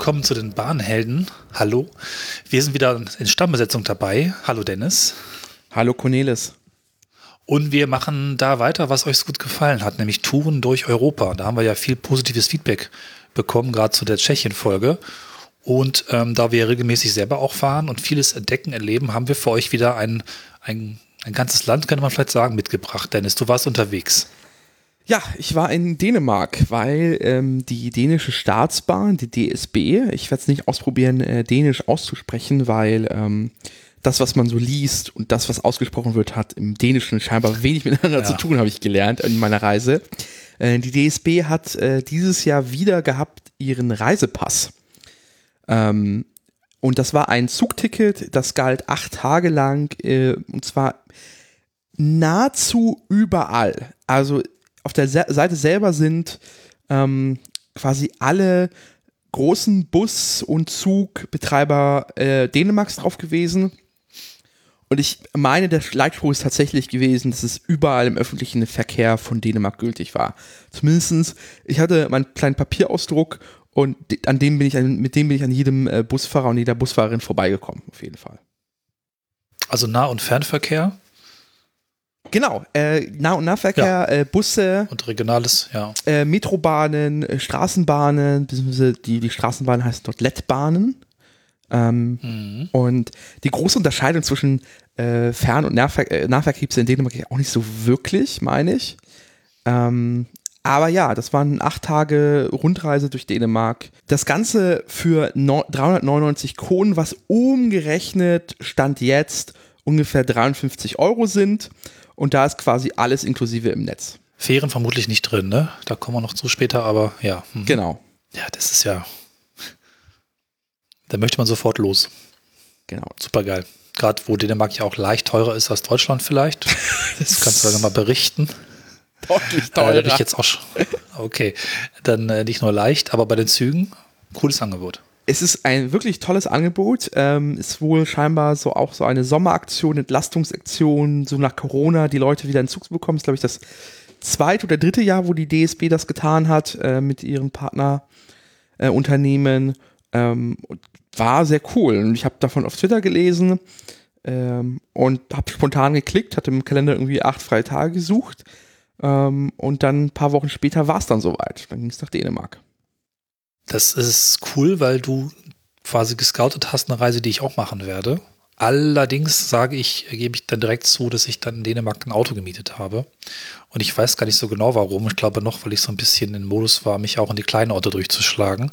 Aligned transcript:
Willkommen 0.00 0.22
zu 0.22 0.32
den 0.32 0.54
Bahnhelden. 0.54 1.26
Hallo. 1.52 1.86
Wir 2.48 2.62
sind 2.62 2.72
wieder 2.72 2.98
in 3.18 3.26
Stammbesetzung 3.26 3.84
dabei. 3.84 4.32
Hallo 4.46 4.64
Dennis. 4.64 5.12
Hallo 5.72 5.92
Cornelis. 5.92 6.54
Und 7.44 7.70
wir 7.70 7.86
machen 7.86 8.38
da 8.38 8.58
weiter, 8.58 8.88
was 8.88 9.06
euch 9.06 9.18
so 9.18 9.26
gut 9.26 9.38
gefallen 9.38 9.84
hat, 9.84 9.98
nämlich 9.98 10.22
Touren 10.22 10.62
durch 10.62 10.88
Europa. 10.88 11.34
Da 11.34 11.44
haben 11.44 11.58
wir 11.58 11.64
ja 11.64 11.74
viel 11.74 11.96
positives 11.96 12.46
Feedback 12.46 12.90
bekommen, 13.34 13.72
gerade 13.72 13.90
zu 13.90 14.06
der 14.06 14.16
Tschechien-Folge. 14.16 14.96
Und 15.64 16.06
ähm, 16.08 16.34
da 16.34 16.50
wir 16.50 16.66
regelmäßig 16.66 17.12
selber 17.12 17.38
auch 17.38 17.52
fahren 17.52 17.90
und 17.90 18.00
vieles 18.00 18.32
entdecken, 18.32 18.72
erleben, 18.72 19.12
haben 19.12 19.28
wir 19.28 19.36
für 19.36 19.50
euch 19.50 19.70
wieder 19.70 19.98
ein, 19.98 20.22
ein, 20.62 20.98
ein 21.24 21.34
ganzes 21.34 21.66
Land, 21.66 21.88
könnte 21.88 22.00
man 22.00 22.10
vielleicht 22.10 22.30
sagen, 22.30 22.54
mitgebracht. 22.54 23.12
Dennis, 23.12 23.34
du 23.34 23.48
warst 23.48 23.66
unterwegs. 23.66 24.28
Ja, 25.10 25.20
ich 25.38 25.56
war 25.56 25.72
in 25.72 25.98
Dänemark, 25.98 26.70
weil 26.70 27.18
ähm, 27.20 27.66
die 27.66 27.90
dänische 27.90 28.30
Staatsbahn, 28.30 29.16
die 29.16 29.28
DSB, 29.28 30.02
ich 30.12 30.30
werde 30.30 30.42
es 30.42 30.46
nicht 30.46 30.68
ausprobieren, 30.68 31.20
äh, 31.20 31.42
dänisch 31.42 31.88
auszusprechen, 31.88 32.68
weil 32.68 33.08
ähm, 33.10 33.50
das, 34.02 34.20
was 34.20 34.36
man 34.36 34.46
so 34.46 34.56
liest 34.56 35.16
und 35.16 35.32
das, 35.32 35.48
was 35.48 35.64
ausgesprochen 35.64 36.14
wird, 36.14 36.36
hat 36.36 36.52
im 36.52 36.76
Dänischen 36.76 37.18
scheinbar 37.18 37.60
wenig 37.64 37.84
miteinander 37.84 38.20
ja. 38.20 38.24
zu 38.24 38.34
tun, 38.34 38.58
habe 38.58 38.68
ich 38.68 38.78
gelernt 38.78 39.18
in 39.18 39.40
meiner 39.40 39.60
Reise. 39.60 40.00
Äh, 40.60 40.78
die 40.78 40.92
DSB 40.92 41.42
hat 41.42 41.74
äh, 41.74 42.04
dieses 42.04 42.44
Jahr 42.44 42.70
wieder 42.70 43.02
gehabt 43.02 43.50
ihren 43.58 43.90
Reisepass. 43.90 44.74
Ähm, 45.66 46.24
und 46.78 47.00
das 47.00 47.14
war 47.14 47.28
ein 47.28 47.48
Zugticket, 47.48 48.36
das 48.36 48.54
galt 48.54 48.88
acht 48.88 49.14
Tage 49.14 49.48
lang, 49.48 49.92
äh, 50.04 50.36
und 50.52 50.64
zwar 50.64 51.02
nahezu 51.96 53.02
überall. 53.08 53.92
Also 54.06 54.40
auf 54.82 54.92
der 54.92 55.08
Seite 55.08 55.56
selber 55.56 55.92
sind 55.92 56.40
ähm, 56.88 57.38
quasi 57.74 58.10
alle 58.18 58.70
großen 59.32 59.86
Bus- 59.86 60.42
und 60.42 60.70
Zugbetreiber 60.70 62.06
äh, 62.16 62.48
Dänemarks 62.48 62.96
drauf 62.96 63.18
gewesen. 63.18 63.72
Und 64.88 64.98
ich 64.98 65.20
meine, 65.36 65.68
der 65.68 65.82
Leitspruch 65.92 66.32
ist 66.32 66.42
tatsächlich 66.42 66.88
gewesen, 66.88 67.30
dass 67.30 67.44
es 67.44 67.58
überall 67.58 68.08
im 68.08 68.18
öffentlichen 68.18 68.66
Verkehr 68.66 69.18
von 69.18 69.40
Dänemark 69.40 69.78
gültig 69.78 70.16
war. 70.16 70.34
Zumindestens, 70.70 71.36
ich 71.64 71.78
hatte 71.78 72.08
meinen 72.08 72.34
kleinen 72.34 72.56
Papierausdruck 72.56 73.38
und 73.72 73.96
an 74.26 74.40
dem 74.40 74.58
bin 74.58 74.66
ich, 74.66 74.74
mit 74.74 75.14
dem 75.14 75.28
bin 75.28 75.36
ich 75.36 75.44
an 75.44 75.52
jedem 75.52 75.86
äh, 75.86 76.02
Busfahrer 76.02 76.48
und 76.48 76.58
jeder 76.58 76.74
Busfahrerin 76.74 77.20
vorbeigekommen, 77.20 77.84
auf 77.88 78.02
jeden 78.02 78.16
Fall. 78.16 78.40
Also 79.68 79.86
Nah- 79.86 80.06
und 80.06 80.20
Fernverkehr? 80.20 80.98
Genau, 82.30 82.64
äh, 82.74 83.00
Nah- 83.18 83.32
und 83.32 83.44
Nahverkehr, 83.44 83.84
ja. 83.84 84.08
äh, 84.08 84.24
Busse. 84.24 84.86
Und 84.90 85.06
Regionales, 85.06 85.70
ja. 85.72 85.92
Äh, 86.06 86.24
Metrobahnen, 86.24 87.22
äh, 87.22 87.40
Straßenbahnen, 87.40 88.46
beziehungsweise 88.46 88.92
die, 88.92 89.20
die 89.20 89.30
Straßenbahnen 89.30 89.84
heißen 89.84 90.02
dort 90.04 90.20
Lettbahnen. 90.20 90.96
Ähm, 91.70 92.18
mhm. 92.22 92.68
Und 92.72 93.10
die 93.44 93.50
große 93.50 93.78
Unterscheidung 93.78 94.22
zwischen 94.22 94.60
äh, 94.96 95.32
Fern- 95.32 95.64
und 95.64 95.74
Nahver 95.74 96.10
äh, 96.10 96.28
Nahverkehr 96.28 96.60
gibt 96.60 96.72
es 96.72 96.78
in 96.78 96.86
Dänemark 96.86 97.14
auch 97.30 97.38
nicht 97.38 97.50
so 97.50 97.64
wirklich, 97.84 98.42
meine 98.42 98.74
ich. 98.74 98.96
Ähm, 99.64 100.26
aber 100.62 100.88
ja, 100.88 101.14
das 101.14 101.32
waren 101.32 101.62
acht 101.62 101.82
Tage 101.82 102.50
Rundreise 102.52 103.08
durch 103.08 103.26
Dänemark. 103.26 103.90
Das 104.08 104.26
Ganze 104.26 104.84
für 104.86 105.32
no 105.34 105.64
399 105.70 106.56
Kronen, 106.56 106.96
was 106.96 107.16
umgerechnet 107.28 108.56
Stand 108.60 109.00
jetzt 109.00 109.54
ungefähr 109.84 110.24
53 110.24 110.98
Euro 110.98 111.26
sind. 111.26 111.70
Und 112.20 112.34
da 112.34 112.44
ist 112.44 112.58
quasi 112.58 112.92
alles 112.96 113.24
inklusive 113.24 113.70
im 113.70 113.86
Netz. 113.86 114.18
Fähren 114.36 114.68
vermutlich 114.68 115.08
nicht 115.08 115.22
drin, 115.22 115.48
ne? 115.48 115.70
Da 115.86 115.96
kommen 115.96 116.18
wir 116.18 116.20
noch 116.20 116.34
zu 116.34 116.50
später, 116.50 116.84
aber 116.84 117.14
ja. 117.22 117.44
Mhm. 117.54 117.64
Genau. 117.64 118.04
Ja, 118.34 118.42
das 118.52 118.72
ist 118.72 118.84
ja. 118.84 119.06
Da 121.08 121.16
möchte 121.16 121.38
man 121.38 121.46
sofort 121.46 121.78
los. 121.78 122.10
Genau. 122.88 123.06
Super 123.18 123.42
geil. 123.42 123.64
Gerade 123.96 124.20
wo 124.26 124.36
Dänemark 124.36 124.76
ja 124.76 124.84
auch 124.84 124.98
leicht 124.98 125.28
teurer 125.28 125.56
ist 125.56 125.70
als 125.70 125.80
Deutschland 125.80 126.22
vielleicht. 126.22 126.66
Das 127.18 127.40
kannst 127.40 127.64
du 127.64 127.68
dann 127.68 127.80
nochmal 127.80 127.90
berichten. 127.90 128.50
Deutlich 129.26 129.70
teurer. 129.70 129.94
Äh, 129.94 130.02
da 130.02 130.12
ich 130.12 130.18
jetzt 130.18 130.34
auch 130.38 130.44
okay. 131.16 131.54
Dann 132.02 132.28
äh, 132.28 132.44
nicht 132.44 132.60
nur 132.60 132.70
leicht, 132.70 133.14
aber 133.14 133.24
bei 133.24 133.36
den 133.36 133.48
Zügen 133.48 133.92
cooles 134.34 134.60
Angebot 134.60 135.00
es 135.26 135.42
ist 135.42 135.64
ein 135.64 135.92
wirklich 135.92 136.18
tolles 136.18 136.46
Angebot. 136.46 137.10
Ähm, 137.14 137.56
ist 137.56 137.80
wohl 137.80 138.06
scheinbar 138.06 138.56
so 138.56 138.72
auch 138.72 138.92
so 138.92 139.04
eine 139.04 139.24
Sommeraktion, 139.24 139.98
Entlastungsaktion, 139.98 141.26
so 141.26 141.38
nach 141.38 141.56
Corona 141.56 142.08
die 142.08 142.18
Leute 142.18 142.48
wieder 142.48 142.60
in 142.60 142.68
Zug 142.68 142.84
zu 142.84 142.92
bekommen. 142.92 143.16
Ist, 143.16 143.24
glaube 143.24 143.36
ich, 143.36 143.40
das 143.40 143.60
zweite 144.20 144.66
oder 144.66 144.76
dritte 144.76 145.02
Jahr, 145.02 145.28
wo 145.28 145.34
die 145.34 145.48
DSB 145.48 145.88
das 145.88 146.06
getan 146.06 146.48
hat 146.48 146.78
äh, 146.82 147.00
mit 147.00 147.22
ihren 147.22 147.50
Partnerunternehmen. 147.50 149.70
Äh, 149.70 149.74
ähm, 150.12 150.56
war 151.16 151.46
sehr 151.46 151.60
cool. 151.74 151.98
Und 151.98 152.14
ich 152.14 152.24
habe 152.24 152.36
davon 152.40 152.64
auf 152.64 152.76
Twitter 152.76 153.00
gelesen 153.00 153.60
ähm, 154.24 154.80
und 154.92 155.20
habe 155.32 155.50
spontan 155.50 155.94
geklickt, 155.94 156.36
hatte 156.36 156.50
im 156.50 156.64
Kalender 156.64 156.94
irgendwie 156.94 157.22
acht 157.22 157.42
freie 157.42 157.64
Tage 157.64 157.92
gesucht. 157.92 158.44
Ähm, 159.02 159.52
und 159.56 159.82
dann 159.82 160.06
ein 160.06 160.10
paar 160.10 160.32
Wochen 160.32 160.48
später 160.48 160.88
war 160.88 160.98
es 160.98 161.06
dann 161.06 161.20
soweit. 161.20 161.66
Dann 161.70 161.80
ging 161.80 161.90
es 161.90 162.02
nach 162.02 162.10
Dänemark. 162.10 162.60
Das 163.70 163.92
ist 163.92 164.40
cool, 164.56 164.80
weil 164.80 165.00
du 165.00 165.30
quasi 165.84 166.16
gescoutet 166.16 166.72
hast, 166.72 166.90
eine 166.90 166.98
Reise, 166.98 167.20
die 167.20 167.30
ich 167.30 167.40
auch 167.40 167.56
machen 167.56 167.86
werde. 167.86 168.20
Allerdings 168.56 169.48
sage 169.48 169.76
ich, 169.76 170.06
gebe 170.10 170.34
ich 170.34 170.48
dann 170.48 170.60
direkt 170.60 170.88
zu, 170.88 171.08
dass 171.08 171.28
ich 171.28 171.38
dann 171.38 171.58
in 171.58 171.62
Dänemark 171.62 172.04
ein 172.04 172.10
Auto 172.10 172.34
gemietet 172.34 172.80
habe. 172.80 173.06
Und 173.68 173.80
ich 173.80 173.96
weiß 173.96 174.16
gar 174.16 174.26
nicht 174.26 174.38
so 174.38 174.48
genau 174.48 174.74
warum. 174.74 175.06
Ich 175.06 175.14
glaube 175.14 175.40
noch, 175.40 175.64
weil 175.64 175.72
ich 175.72 175.82
so 175.82 175.92
ein 175.92 175.96
bisschen 175.96 176.34
in 176.34 176.44
Modus 176.44 176.84
war, 176.84 176.98
mich 176.98 177.20
auch 177.20 177.30
in 177.30 177.36
die 177.36 177.44
kleinen 177.44 177.70
Orte 177.70 177.90
durchzuschlagen. 177.90 178.72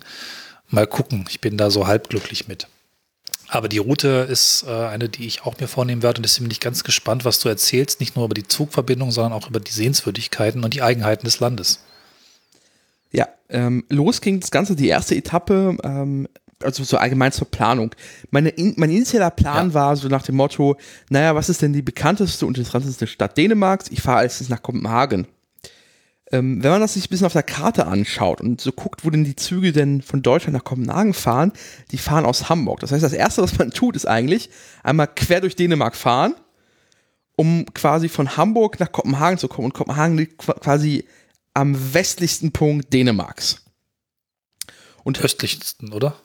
Mal 0.68 0.88
gucken. 0.88 1.26
Ich 1.30 1.42
bin 1.42 1.58
da 1.58 1.70
so 1.70 1.86
halbglücklich 1.86 2.48
mit. 2.48 2.68
Aber 3.50 3.70
die 3.70 3.78
Route 3.78 4.28
ist 4.28 4.66
äh, 4.68 4.72
eine, 4.72 5.10
die 5.10 5.28
ich 5.28 5.44
auch 5.44 5.60
mir 5.60 5.68
vornehmen 5.68 6.02
werde 6.02 6.18
und 6.20 6.24
deswegen 6.24 6.46
bin 6.46 6.52
ich 6.52 6.60
ganz 6.60 6.84
gespannt, 6.84 7.24
was 7.24 7.40
du 7.40 7.50
erzählst. 7.50 8.00
Nicht 8.00 8.16
nur 8.16 8.26
über 8.26 8.34
die 8.34 8.48
Zugverbindung, 8.48 9.12
sondern 9.12 9.34
auch 9.34 9.48
über 9.48 9.60
die 9.60 9.72
Sehenswürdigkeiten 9.72 10.64
und 10.64 10.74
die 10.74 10.82
Eigenheiten 10.82 11.26
des 11.26 11.40
Landes. 11.40 11.82
Ja, 13.12 13.28
ähm, 13.50 13.86
los 13.90 14.22
ging 14.22 14.40
das 14.40 14.52
Ganze, 14.52 14.76
die 14.76 14.88
erste 14.88 15.16
Etappe, 15.16 15.78
ähm, 15.84 16.28
also 16.64 16.84
so 16.84 16.98
allgemein 16.98 17.32
zur 17.32 17.50
Planung. 17.50 17.94
Meine, 18.32 18.50
in, 18.50 18.74
mein 18.78 18.90
initialer 18.90 19.32
Plan 19.32 19.70
ja. 19.70 19.74
war 19.74 19.96
so 19.96 20.08
nach 20.08 20.24
dem 20.24 20.36
Motto, 20.36 20.78
naja, 21.10 21.36
was 21.36 21.50
ist 21.50 21.62
denn 21.62 21.74
die 21.74 21.82
bekannteste 21.82 22.46
und 22.46 22.58
interessanteste 22.58 23.08
Stadt 23.08 23.38
Dänemarks? 23.38 23.90
Ich 23.92 24.02
fahre 24.02 24.20
als 24.20 24.50
nach 24.50 24.62
Kopenhagen. 24.62 25.28
Ähm, 26.30 26.62
wenn 26.62 26.72
man 26.72 26.82
das 26.82 26.96
sich 26.96 27.06
ein 27.06 27.10
bisschen 27.10 27.26
auf 27.26 27.34
der 27.34 27.44
Karte 27.44 27.88
anschaut 27.88 28.42
und 28.42 28.60
so 28.60 28.74
guckt, 28.74 29.06
wo 29.06 29.10
denn 29.10 29.24
die 29.24 29.38
Züge 29.38 29.72
denn 29.72 30.02
von 30.02 30.22
Deutschland 30.22 30.56
nach 30.56 30.66
Kopenhagen 30.66 31.14
fahren, 31.14 31.54
die 31.92 31.98
fahren 31.98 32.26
aus 32.26 32.50
Hamburg. 32.50 32.82
Das 32.82 32.92
heißt, 32.92 33.04
das 33.04 33.14
Erste, 33.14 33.42
was 33.42 33.58
man 33.58 33.72
tut, 33.72 33.96
ist 33.96 34.08
eigentlich 34.08 34.50
einmal 34.84 35.08
quer 35.08 35.40
durch 35.40 35.56
Dänemark 35.56 35.96
fahren, 35.96 36.36
um 37.38 37.66
quasi 37.74 38.10
von 38.10 38.36
Hamburg 38.36 38.80
nach 38.80 38.92
Kopenhagen 38.92 39.38
zu 39.38 39.48
kommen. 39.48 39.68
Und 39.68 39.74
Kopenhagen 39.74 40.18
liegt 40.18 40.40
quasi 40.40 41.06
am 41.58 41.94
westlichsten 41.96 42.52
Punkt 42.52 42.94
Dänemarks. 42.94 43.66
Und 45.04 45.20
östlichsten, 45.20 45.92
oder? 45.92 46.16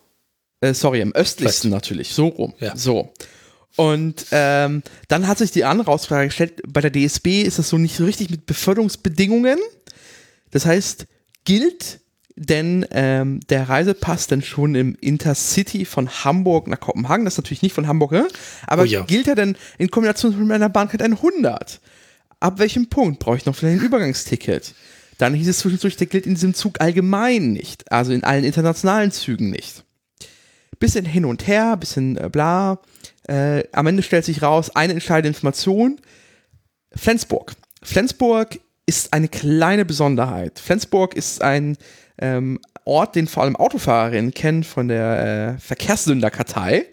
Äh, 0.61 0.75
sorry, 0.75 1.01
am 1.01 1.13
östlichsten 1.13 1.71
Vielleicht. 1.71 1.85
natürlich, 1.85 2.15
so 2.15 2.27
rum. 2.27 2.53
Ja. 2.61 2.77
So. 2.77 3.15
Und 3.77 4.27
ähm, 4.31 4.83
dann 5.09 5.27
hat 5.27 5.39
sich 5.39 5.51
die 5.51 5.65
andere 5.65 5.87
Herausfrage 5.87 6.27
gestellt, 6.27 6.61
bei 6.69 6.83
der 6.83 6.93
DSB 6.93 7.45
ist 7.45 7.59
das 7.59 7.71
so 7.71 7.79
nicht 7.79 7.97
so 7.97 8.05
richtig 8.05 8.29
mit 8.29 8.45
Beförderungsbedingungen. 8.45 9.59
Das 10.51 10.67
heißt, 10.67 11.07
gilt 11.45 12.01
denn 12.37 12.87
ähm, 12.91 13.41
der 13.49 13.71
Reisepass 13.71 14.27
denn 14.27 14.43
schon 14.43 14.75
im 14.75 14.97
Intercity 15.01 15.87
von 15.87 16.11
Hamburg 16.11 16.67
nach 16.67 16.81
Kopenhagen? 16.81 17.25
Das 17.25 17.35
ist 17.35 17.39
natürlich 17.39 17.63
nicht 17.63 17.75
von 17.75 17.87
Hamburg, 17.87 18.13
ne? 18.13 18.29
aber 18.67 18.83
oh 18.83 18.85
ja. 18.85 19.01
gilt 19.05 19.29
er 19.29 19.35
denn 19.35 19.57
in 19.79 19.91
Kombination 19.91 20.39
mit 20.39 20.49
meiner 20.49 20.69
Bahncard 20.69 21.01
100? 21.01 21.81
Ab 22.39 22.59
welchem 22.59 22.91
Punkt 22.91 23.19
brauche 23.19 23.39
ich 23.39 23.47
noch 23.47 23.57
vielleicht 23.57 23.81
ein 23.81 23.87
Übergangsticket? 23.87 24.75
Dann 25.23 25.35
hieß 25.35 25.47
es 25.47 25.59
zwischendurch, 25.61 25.97
der 25.97 26.09
gilt 26.09 26.27
in 26.27 26.35
diesem 26.35 26.53
Zug 26.53 26.81
allgemein 26.81 27.53
nicht, 27.53 27.93
also 27.93 28.11
in 28.11 28.25
allen 28.25 28.43
internationalen 28.43 29.13
Zügen 29.13 29.51
nicht. 29.51 29.85
Bisschen 30.81 31.05
hin 31.05 31.25
und 31.25 31.47
her, 31.47 31.77
bisschen 31.77 32.17
äh, 32.17 32.29
bla. 32.29 32.81
Äh, 33.29 33.63
am 33.71 33.87
Ende 33.87 34.03
stellt 34.03 34.25
sich 34.25 34.43
raus, 34.43 34.75
eine 34.75 34.95
entscheidende 34.95 35.29
Information. 35.29 36.01
Flensburg. 36.93 37.53
Flensburg 37.85 38.59
ist 38.85 39.13
eine 39.13 39.29
kleine 39.29 39.85
Besonderheit. 39.85 40.59
Flensburg 40.59 41.15
ist 41.15 41.41
ein 41.41 41.77
ähm, 42.19 42.59
Ort, 42.85 43.15
den 43.15 43.29
vor 43.29 43.45
allem 43.45 43.55
Autofahrerinnen 43.55 44.35
kennen 44.35 44.65
von 44.65 44.89
der 44.89 45.55
äh, 45.55 45.61
Verkehrssünderkartei. 45.61 46.87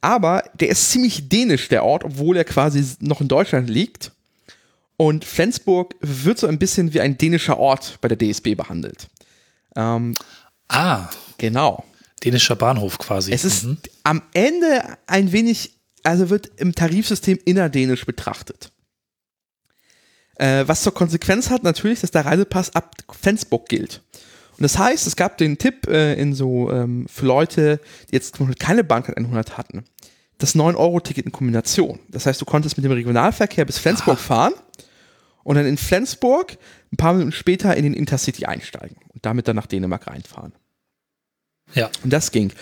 Aber 0.00 0.42
der 0.58 0.70
ist 0.70 0.90
ziemlich 0.90 1.28
dänisch, 1.28 1.68
der 1.68 1.84
Ort, 1.84 2.02
obwohl 2.02 2.36
er 2.36 2.44
quasi 2.44 2.84
noch 2.98 3.20
in 3.20 3.28
Deutschland 3.28 3.70
liegt. 3.70 4.10
Und 5.00 5.24
Flensburg 5.24 5.94
wird 6.02 6.38
so 6.38 6.46
ein 6.46 6.58
bisschen 6.58 6.92
wie 6.92 7.00
ein 7.00 7.16
dänischer 7.16 7.58
Ort 7.58 7.96
bei 8.02 8.08
der 8.08 8.18
DSB 8.18 8.54
behandelt. 8.54 9.08
Ähm, 9.74 10.14
ah. 10.68 11.08
Genau. 11.38 11.86
Dänischer 12.22 12.54
Bahnhof 12.54 12.98
quasi. 12.98 13.32
Es 13.32 13.46
ist 13.46 13.64
mhm. 13.64 13.78
am 14.02 14.20
Ende 14.34 14.82
ein 15.06 15.32
wenig, 15.32 15.72
also 16.02 16.28
wird 16.28 16.50
im 16.58 16.74
Tarifsystem 16.74 17.38
innerdänisch 17.46 18.04
betrachtet. 18.04 18.72
Äh, 20.34 20.68
was 20.68 20.82
zur 20.82 20.92
Konsequenz 20.92 21.48
hat 21.48 21.62
natürlich, 21.62 22.02
dass 22.02 22.10
der 22.10 22.26
Reisepass 22.26 22.74
ab 22.74 22.94
Flensburg 23.10 23.70
gilt. 23.70 24.02
Und 24.58 24.64
das 24.64 24.76
heißt, 24.76 25.06
es 25.06 25.16
gab 25.16 25.38
den 25.38 25.56
Tipp 25.56 25.86
äh, 25.86 26.12
in 26.20 26.34
so 26.34 26.70
ähm, 26.70 27.06
für 27.08 27.24
Leute, 27.24 27.80
die 28.10 28.16
jetzt 28.16 28.38
keine 28.58 28.84
Bahncard 28.84 29.16
100 29.16 29.56
hatten, 29.56 29.84
das 30.36 30.54
9-Euro-Ticket 30.54 31.24
in 31.24 31.32
Kombination. 31.32 32.00
Das 32.08 32.26
heißt, 32.26 32.38
du 32.38 32.44
konntest 32.44 32.76
mit 32.76 32.84
dem 32.84 32.92
Regionalverkehr 32.92 33.64
bis 33.64 33.78
Flensburg 33.78 34.18
ah. 34.18 34.22
fahren 34.22 34.52
und 35.50 35.56
dann 35.56 35.66
in 35.66 35.78
Flensburg 35.78 36.58
ein 36.92 36.96
paar 36.96 37.12
Minuten 37.12 37.32
später 37.32 37.76
in 37.76 37.82
den 37.82 37.92
Intercity 37.92 38.44
einsteigen 38.44 38.96
und 39.08 39.26
damit 39.26 39.48
dann 39.48 39.56
nach 39.56 39.66
Dänemark 39.66 40.06
reinfahren. 40.06 40.52
Ja. 41.74 41.90
Und 42.04 42.12
das 42.12 42.30
ging. 42.30 42.52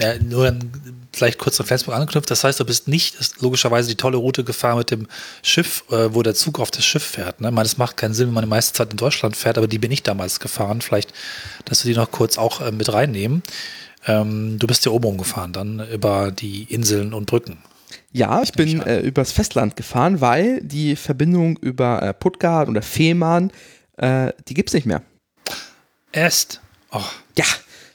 Ja, 0.00 0.18
nur 0.18 0.46
dann 0.46 0.72
vielleicht 1.12 1.38
kurz 1.38 1.60
an 1.60 1.66
Flensburg 1.66 1.94
angeknüpft. 1.94 2.30
Das 2.30 2.42
heißt, 2.42 2.58
du 2.58 2.64
bist 2.64 2.88
nicht 2.88 3.18
logischerweise 3.42 3.90
die 3.90 3.96
tolle 3.96 4.16
Route 4.16 4.44
gefahren 4.44 4.78
mit 4.78 4.90
dem 4.90 5.08
Schiff, 5.42 5.84
äh, 5.90 6.14
wo 6.14 6.22
der 6.22 6.34
Zug 6.34 6.58
auf 6.58 6.70
das 6.70 6.86
Schiff 6.86 7.04
fährt. 7.04 7.42
Ne? 7.42 7.48
Ich 7.48 7.54
meine, 7.54 7.68
das 7.68 7.76
macht 7.76 7.98
keinen 7.98 8.14
Sinn, 8.14 8.28
wenn 8.28 8.34
man 8.34 8.44
die 8.44 8.50
meiste 8.50 8.72
Zeit 8.72 8.92
in 8.92 8.96
Deutschland 8.96 9.36
fährt, 9.36 9.58
aber 9.58 9.68
die 9.68 9.78
bin 9.78 9.92
ich 9.92 10.02
damals 10.02 10.40
gefahren. 10.40 10.80
Vielleicht, 10.80 11.12
dass 11.66 11.84
wir 11.84 11.92
die 11.92 11.98
noch 11.98 12.10
kurz 12.10 12.38
auch 12.38 12.62
äh, 12.62 12.72
mit 12.72 12.90
reinnehmen. 12.90 13.42
Ähm, 14.06 14.58
du 14.58 14.66
bist 14.66 14.86
ja 14.86 14.92
oben 14.92 15.04
rumgefahren, 15.04 15.52
dann 15.52 15.86
über 15.92 16.32
die 16.32 16.62
Inseln 16.62 17.12
und 17.12 17.26
Brücken. 17.26 17.58
Ja, 18.12 18.42
ich 18.42 18.52
bin 18.52 18.80
äh, 18.82 19.00
übers 19.00 19.30
Festland 19.30 19.76
gefahren, 19.76 20.20
weil 20.20 20.60
die 20.62 20.96
Verbindung 20.96 21.56
über 21.58 22.02
äh, 22.02 22.12
Puttgart 22.12 22.68
oder 22.68 22.82
Fehmarn, 22.82 23.52
äh, 23.98 24.32
die 24.48 24.54
es 24.68 24.74
nicht 24.74 24.86
mehr. 24.86 25.02
Erst? 26.12 26.60
Oh. 26.90 27.02
Ja, 27.36 27.44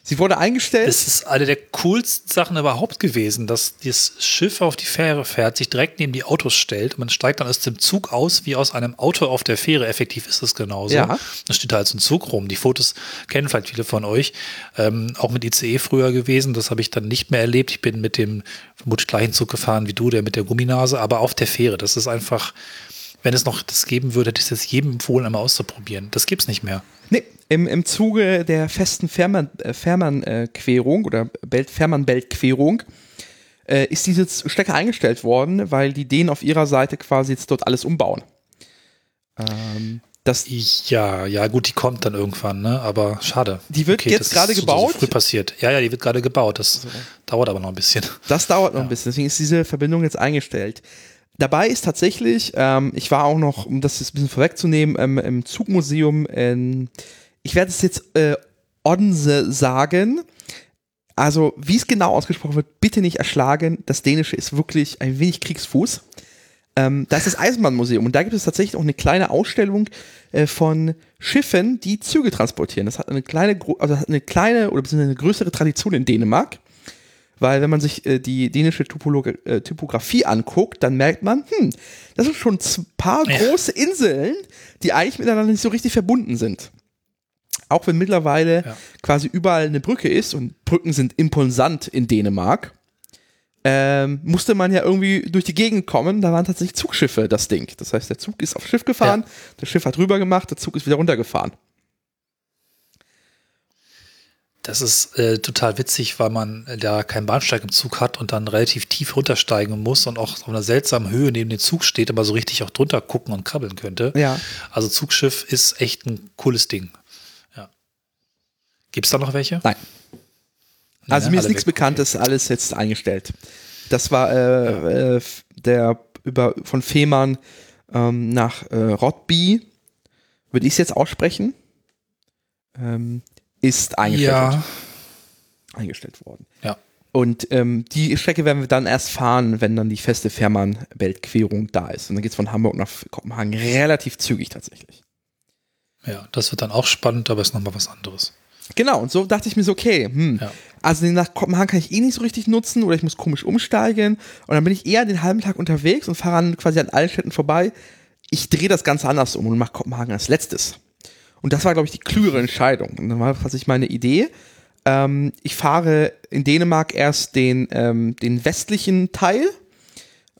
Sie 0.07 0.19
wurde 0.19 0.37
eingestellt. 0.37 0.87
Das 0.87 1.07
ist 1.07 1.25
eine 1.25 1.47
der 1.47 1.55
coolsten 1.55 2.31
Sachen 2.31 2.57
überhaupt 2.57 2.99
gewesen, 2.99 3.47
dass 3.47 3.73
das 3.83 4.13
Schiff 4.19 4.61
auf 4.61 4.75
die 4.75 4.85
Fähre 4.85 5.25
fährt, 5.25 5.57
sich 5.57 5.67
direkt 5.67 5.99
neben 5.99 6.13
die 6.13 6.23
Autos 6.23 6.53
stellt 6.53 6.93
und 6.93 6.99
man 6.99 7.09
steigt 7.09 7.39
dann 7.39 7.47
aus 7.47 7.59
dem 7.61 7.79
Zug 7.79 8.13
aus, 8.13 8.45
wie 8.45 8.55
aus 8.55 8.75
einem 8.75 8.93
Auto 8.99 9.25
auf 9.25 9.43
der 9.43 9.57
Fähre. 9.57 9.87
Effektiv 9.87 10.27
ist 10.27 10.43
es 10.43 10.53
genauso. 10.53 10.93
Ja. 10.93 11.17
Da 11.47 11.53
steht 11.55 11.71
da 11.71 11.77
halt 11.77 11.87
so 11.87 11.97
ein 11.97 11.99
Zug 11.99 12.31
rum. 12.31 12.47
Die 12.47 12.55
Fotos 12.55 12.93
kennen 13.29 13.49
vielleicht 13.49 13.69
viele 13.69 13.83
von 13.83 14.05
euch. 14.05 14.33
Ähm, 14.77 15.15
auch 15.17 15.31
mit 15.31 15.43
ICE 15.43 15.79
früher 15.79 16.11
gewesen. 16.11 16.53
Das 16.53 16.69
habe 16.69 16.81
ich 16.81 16.91
dann 16.91 17.07
nicht 17.07 17.31
mehr 17.31 17.41
erlebt. 17.41 17.71
Ich 17.71 17.81
bin 17.81 17.99
mit 17.99 18.19
dem 18.19 18.43
vermutlich 18.75 19.07
gleichen 19.07 19.33
Zug 19.33 19.49
gefahren 19.49 19.87
wie 19.87 19.93
du, 19.93 20.11
der 20.11 20.21
mit 20.21 20.35
der 20.35 20.43
Gumminase, 20.43 20.99
aber 20.99 21.19
auf 21.19 21.33
der 21.33 21.47
Fähre. 21.47 21.79
Das 21.79 21.97
ist 21.97 22.05
einfach, 22.05 22.53
wenn 23.25 23.33
es 23.33 23.43
noch 23.43 23.63
das 23.63 23.87
geben 23.87 24.13
würde, 24.13 24.29
hätte 24.29 24.39
ich 24.39 24.51
es 24.51 24.69
jedem 24.69 24.93
empfohlen, 24.93 25.25
einmal 25.25 25.41
auszuprobieren. 25.41 26.09
Das 26.11 26.27
gibt 26.27 26.43
es 26.43 26.47
nicht 26.47 26.61
mehr. 26.61 26.83
Nee, 27.09 27.23
im, 27.49 27.65
im 27.65 27.83
Zuge 27.83 28.45
der 28.45 28.69
festen 28.69 29.09
Fährmann-Querung 29.09 31.01
äh, 31.01 31.07
oder 31.07 31.29
Fährmann-Belt-Querung 31.67 32.83
äh, 33.67 33.87
ist 33.87 34.05
diese 34.05 34.27
Strecke 34.47 34.75
eingestellt 34.75 35.23
worden, 35.23 35.71
weil 35.71 35.91
die 35.91 36.05
Dänen 36.07 36.29
auf 36.29 36.43
ihrer 36.43 36.67
Seite 36.67 36.97
quasi 36.97 37.31
jetzt 37.33 37.49
dort 37.49 37.65
alles 37.65 37.83
umbauen. 37.83 38.21
Ähm, 39.39 40.01
das 40.23 40.45
ja, 40.89 41.25
ja, 41.25 41.47
gut, 41.47 41.67
die 41.67 41.73
kommt 41.73 42.05
dann 42.05 42.13
irgendwann, 42.13 42.61
ne? 42.61 42.79
Aber 42.81 43.19
schade. 43.21 43.59
Die 43.69 43.87
wird 43.87 44.01
okay, 44.01 44.11
jetzt 44.11 44.33
gerade 44.33 44.53
gebaut. 44.53 44.87
So, 44.87 44.93
so 44.93 44.99
früh 44.99 45.07
passiert. 45.07 45.55
Ja, 45.61 45.71
ja, 45.71 45.81
die 45.81 45.91
wird 45.91 46.01
gerade 46.01 46.21
gebaut. 46.21 46.59
Das 46.59 46.81
so. 46.81 46.87
dauert 47.25 47.49
aber 47.49 47.59
noch 47.59 47.69
ein 47.69 47.75
bisschen. 47.75 48.05
Das 48.27 48.45
dauert 48.45 48.73
noch 48.73 48.81
ja. 48.81 48.85
ein 48.85 48.89
bisschen. 48.89 49.11
Deswegen 49.11 49.27
ist 49.27 49.39
diese 49.39 49.65
Verbindung 49.65 50.03
jetzt 50.03 50.17
eingestellt. 50.17 50.83
Dabei 51.37 51.67
ist 51.67 51.83
tatsächlich, 51.83 52.53
ähm, 52.55 52.91
ich 52.95 53.11
war 53.11 53.25
auch 53.25 53.37
noch, 53.37 53.65
um 53.65 53.81
das 53.81 53.99
jetzt 53.99 54.11
ein 54.11 54.15
bisschen 54.15 54.29
vorwegzunehmen, 54.29 54.95
ähm, 54.97 55.17
im 55.17 55.45
Zugmuseum 55.45 56.25
in 56.27 56.89
ich 57.45 57.53
werde 57.53 57.69
es 57.69 57.81
jetzt 57.83 58.15
äh, 58.15 58.35
Odense 58.83 59.51
sagen. 59.51 60.21
Also, 61.15 61.53
wie 61.57 61.75
es 61.75 61.85
genau 61.85 62.15
ausgesprochen 62.15 62.55
wird, 62.55 62.81
bitte 62.81 63.01
nicht 63.01 63.17
erschlagen. 63.17 63.83
Das 63.85 64.01
Dänische 64.01 64.35
ist 64.35 64.57
wirklich 64.57 65.01
ein 65.01 65.19
wenig 65.19 65.41
Kriegsfuß. 65.41 66.01
Ähm, 66.75 67.05
da 67.07 67.17
ist 67.17 67.27
das 67.27 67.37
Eisenbahnmuseum 67.37 68.05
und 68.05 68.15
da 68.15 68.23
gibt 68.23 68.35
es 68.35 68.43
tatsächlich 68.43 68.75
auch 68.75 68.81
eine 68.81 68.93
kleine 68.93 69.29
Ausstellung 69.29 69.87
äh, 70.33 70.45
von 70.45 70.95
Schiffen, 71.19 71.79
die 71.79 71.99
Züge 71.99 72.31
transportieren. 72.31 72.85
Das 72.85 72.99
hat 72.99 73.07
eine 73.07 73.21
kleine, 73.21 73.57
also 73.79 73.97
hat 73.97 74.09
eine 74.09 74.19
kleine 74.19 74.71
oder 74.71 74.81
beziehungsweise 74.81 75.11
eine 75.11 75.15
größere 75.15 75.51
Tradition 75.51 75.93
in 75.93 76.03
Dänemark. 76.03 76.57
Weil 77.39 77.61
wenn 77.61 77.69
man 77.69 77.81
sich 77.81 78.05
äh, 78.05 78.19
die 78.19 78.49
dänische 78.49 78.85
Typolog 78.85 79.27
äh, 79.45 79.61
Typografie 79.61 80.25
anguckt, 80.25 80.83
dann 80.83 80.95
merkt 80.95 81.23
man, 81.23 81.43
hm, 81.49 81.71
das 82.15 82.25
sind 82.25 82.35
schon 82.35 82.55
ein 82.55 82.85
paar 82.97 83.27
ja. 83.29 83.37
große 83.37 83.71
Inseln, 83.71 84.35
die 84.83 84.93
eigentlich 84.93 85.19
miteinander 85.19 85.51
nicht 85.51 85.61
so 85.61 85.69
richtig 85.69 85.93
verbunden 85.93 86.37
sind 86.37 86.71
auch 87.69 87.87
wenn 87.87 87.97
mittlerweile 87.97 88.63
ja. 88.65 88.77
quasi 89.01 89.27
überall 89.31 89.65
eine 89.65 89.79
Brücke 89.79 90.09
ist 90.09 90.33
und 90.33 90.63
Brücken 90.65 90.93
sind 90.93 91.13
impulsant 91.17 91.87
in 91.87 92.07
Dänemark, 92.07 92.73
ähm, 93.63 94.19
musste 94.23 94.53
man 94.53 94.71
ja 94.71 94.83
irgendwie 94.83 95.21
durch 95.21 95.43
die 95.43 95.55
Gegend 95.55 95.87
kommen. 95.87 96.21
Da 96.21 96.31
waren 96.31 96.45
tatsächlich 96.45 96.75
Zugschiffe 96.75 97.27
das 97.27 97.47
Ding. 97.47 97.67
Das 97.77 97.93
heißt, 97.93 98.09
der 98.09 98.19
Zug 98.19 98.41
ist 98.41 98.55
aufs 98.55 98.69
Schiff 98.69 98.85
gefahren, 98.85 99.21
ja. 99.25 99.31
das 99.57 99.69
Schiff 99.69 99.85
hat 99.85 99.97
rüber 99.97 100.19
gemacht, 100.19 100.51
der 100.51 100.57
Zug 100.57 100.75
ist 100.75 100.85
wieder 100.85 100.97
runtergefahren. 100.97 101.53
Das 104.65 104.81
ist 104.81 105.17
äh, 105.19 105.37
total 105.37 105.77
witzig, 105.77 106.19
weil 106.19 106.31
man 106.31 106.65
da 106.79 107.03
keinen 107.03 107.27
Bahnsteig 107.27 107.61
im 107.63 107.71
Zug 107.71 108.01
hat 108.01 108.19
und 108.19 108.31
dann 108.31 108.47
relativ 108.47 108.87
tief 108.87 109.15
runtersteigen 109.15 109.79
muss 109.79 110.07
und 110.07 110.17
auch 110.17 110.33
auf 110.33 110.49
einer 110.49 110.63
seltsamen 110.63 111.11
Höhe 111.11 111.31
neben 111.31 111.51
dem 111.51 111.59
Zug 111.59 111.83
steht, 111.83 112.09
aber 112.09 112.25
so 112.25 112.33
richtig 112.33 112.63
auch 112.63 112.71
drunter 112.71 112.99
gucken 112.99 113.31
und 113.31 113.43
krabbeln 113.43 113.75
könnte. 113.75 114.11
Ja. 114.15 114.39
Also 114.71 114.87
Zugschiff 114.87 115.43
ist 115.43 115.79
echt 115.81 116.07
ein 116.07 116.31
cooles 116.35 116.67
Ding. 116.67 116.89
Gibt 118.95 119.07
es 119.07 119.11
da 119.11 119.17
noch 119.17 119.33
welche? 119.33 119.59
Nein. 119.61 119.75
Also 121.09 121.29
mir 121.29 121.41
ist 121.41 121.49
nichts 121.49 121.65
Bekanntes, 121.65 122.15
alles 122.15 122.47
jetzt 122.47 122.73
eingestellt. 122.73 123.33
Das 123.89 124.09
war 124.09 124.31
äh, 124.31 125.17
äh, 125.17 125.21
der 125.57 125.99
über 126.23 126.55
von 126.63 126.81
Fehmarn 126.81 127.37
ähm, 127.93 128.29
nach 128.29 128.63
äh, 128.71 128.77
Rotby, 128.77 129.67
würde 130.51 130.65
ich 130.65 130.73
es 130.73 130.77
jetzt 130.77 130.95
aussprechen, 130.95 131.53
ähm, 132.79 133.21
ist 133.67 133.97
eingestellt. 133.97 134.31
Ja. 134.31 134.63
Eingestellt 135.73 136.25
worden. 136.25 136.45
Ja. 136.61 136.77
Und 137.11 137.47
ähm, 137.51 137.85
die 137.93 138.17
Strecke 138.17 138.43
werden 138.43 138.59
wir 138.59 138.67
dann 138.67 138.85
erst 138.85 139.09
fahren, 139.09 139.61
wenn 139.61 139.75
dann 139.75 139.89
die 139.89 139.97
feste 139.97 140.29
Fährmann-Weltquerung 140.29 141.71
da 141.71 141.87
ist. 141.87 142.09
Und 142.09 142.17
dann 142.17 142.23
geht 142.23 142.33
es 142.33 142.35
von 142.35 142.51
Hamburg 142.51 142.75
nach 142.75 142.89
Kopenhagen 143.09 143.53
relativ 143.53 144.17
zügig 144.17 144.49
tatsächlich. 144.49 145.01
Ja, 146.05 146.27
das 146.33 146.51
wird 146.51 146.61
dann 146.61 146.71
auch 146.71 146.85
spannend, 146.85 147.29
aber 147.29 147.41
ist 147.41 147.53
nochmal 147.53 147.73
was 147.73 147.87
anderes. 147.87 148.33
Genau, 148.75 148.99
und 148.99 149.11
so 149.11 149.25
dachte 149.25 149.47
ich 149.47 149.55
mir 149.55 149.63
so, 149.63 149.71
okay, 149.71 150.05
hm, 150.05 150.39
ja. 150.41 150.51
also 150.81 151.05
nach 151.05 151.33
Kopenhagen 151.33 151.67
kann 151.67 151.79
ich 151.79 151.91
eh 151.91 152.01
nicht 152.01 152.15
so 152.15 152.21
richtig 152.21 152.47
nutzen 152.47 152.83
oder 152.83 152.95
ich 152.95 153.03
muss 153.03 153.15
komisch 153.15 153.43
umsteigen. 153.43 154.17
Und 154.47 154.55
dann 154.55 154.63
bin 154.63 154.73
ich 154.73 154.85
eher 154.85 155.05
den 155.05 155.21
halben 155.21 155.41
Tag 155.41 155.57
unterwegs 155.57 156.07
und 156.07 156.15
fahre 156.15 156.37
an, 156.37 156.57
quasi 156.57 156.79
an 156.79 156.89
allen 156.89 157.09
Städten 157.09 157.31
vorbei. 157.31 157.71
Ich 158.29 158.49
drehe 158.49 158.69
das 158.69 158.83
Ganze 158.83 159.07
anders 159.07 159.35
um 159.35 159.47
und 159.47 159.57
mache 159.57 159.71
Kopenhagen 159.71 160.11
als 160.11 160.27
letztes. 160.27 160.79
Und 161.45 161.53
das 161.53 161.63
war, 161.63 161.73
glaube 161.73 161.85
ich, 161.85 161.91
die 161.91 161.99
klügere 161.99 162.39
Entscheidung. 162.39 162.97
Und 162.97 163.07
dann 163.07 163.19
war 163.19 163.35
tatsächlich 163.35 163.67
meine 163.67 163.85
Idee. 163.85 164.29
Ähm, 164.83 165.31
ich 165.43 165.55
fahre 165.55 166.13
in 166.31 166.43
Dänemark 166.43 166.95
erst 166.95 167.35
den, 167.35 167.67
ähm, 167.69 168.15
den 168.15 168.43
westlichen 168.43 169.11
Teil. 169.11 169.47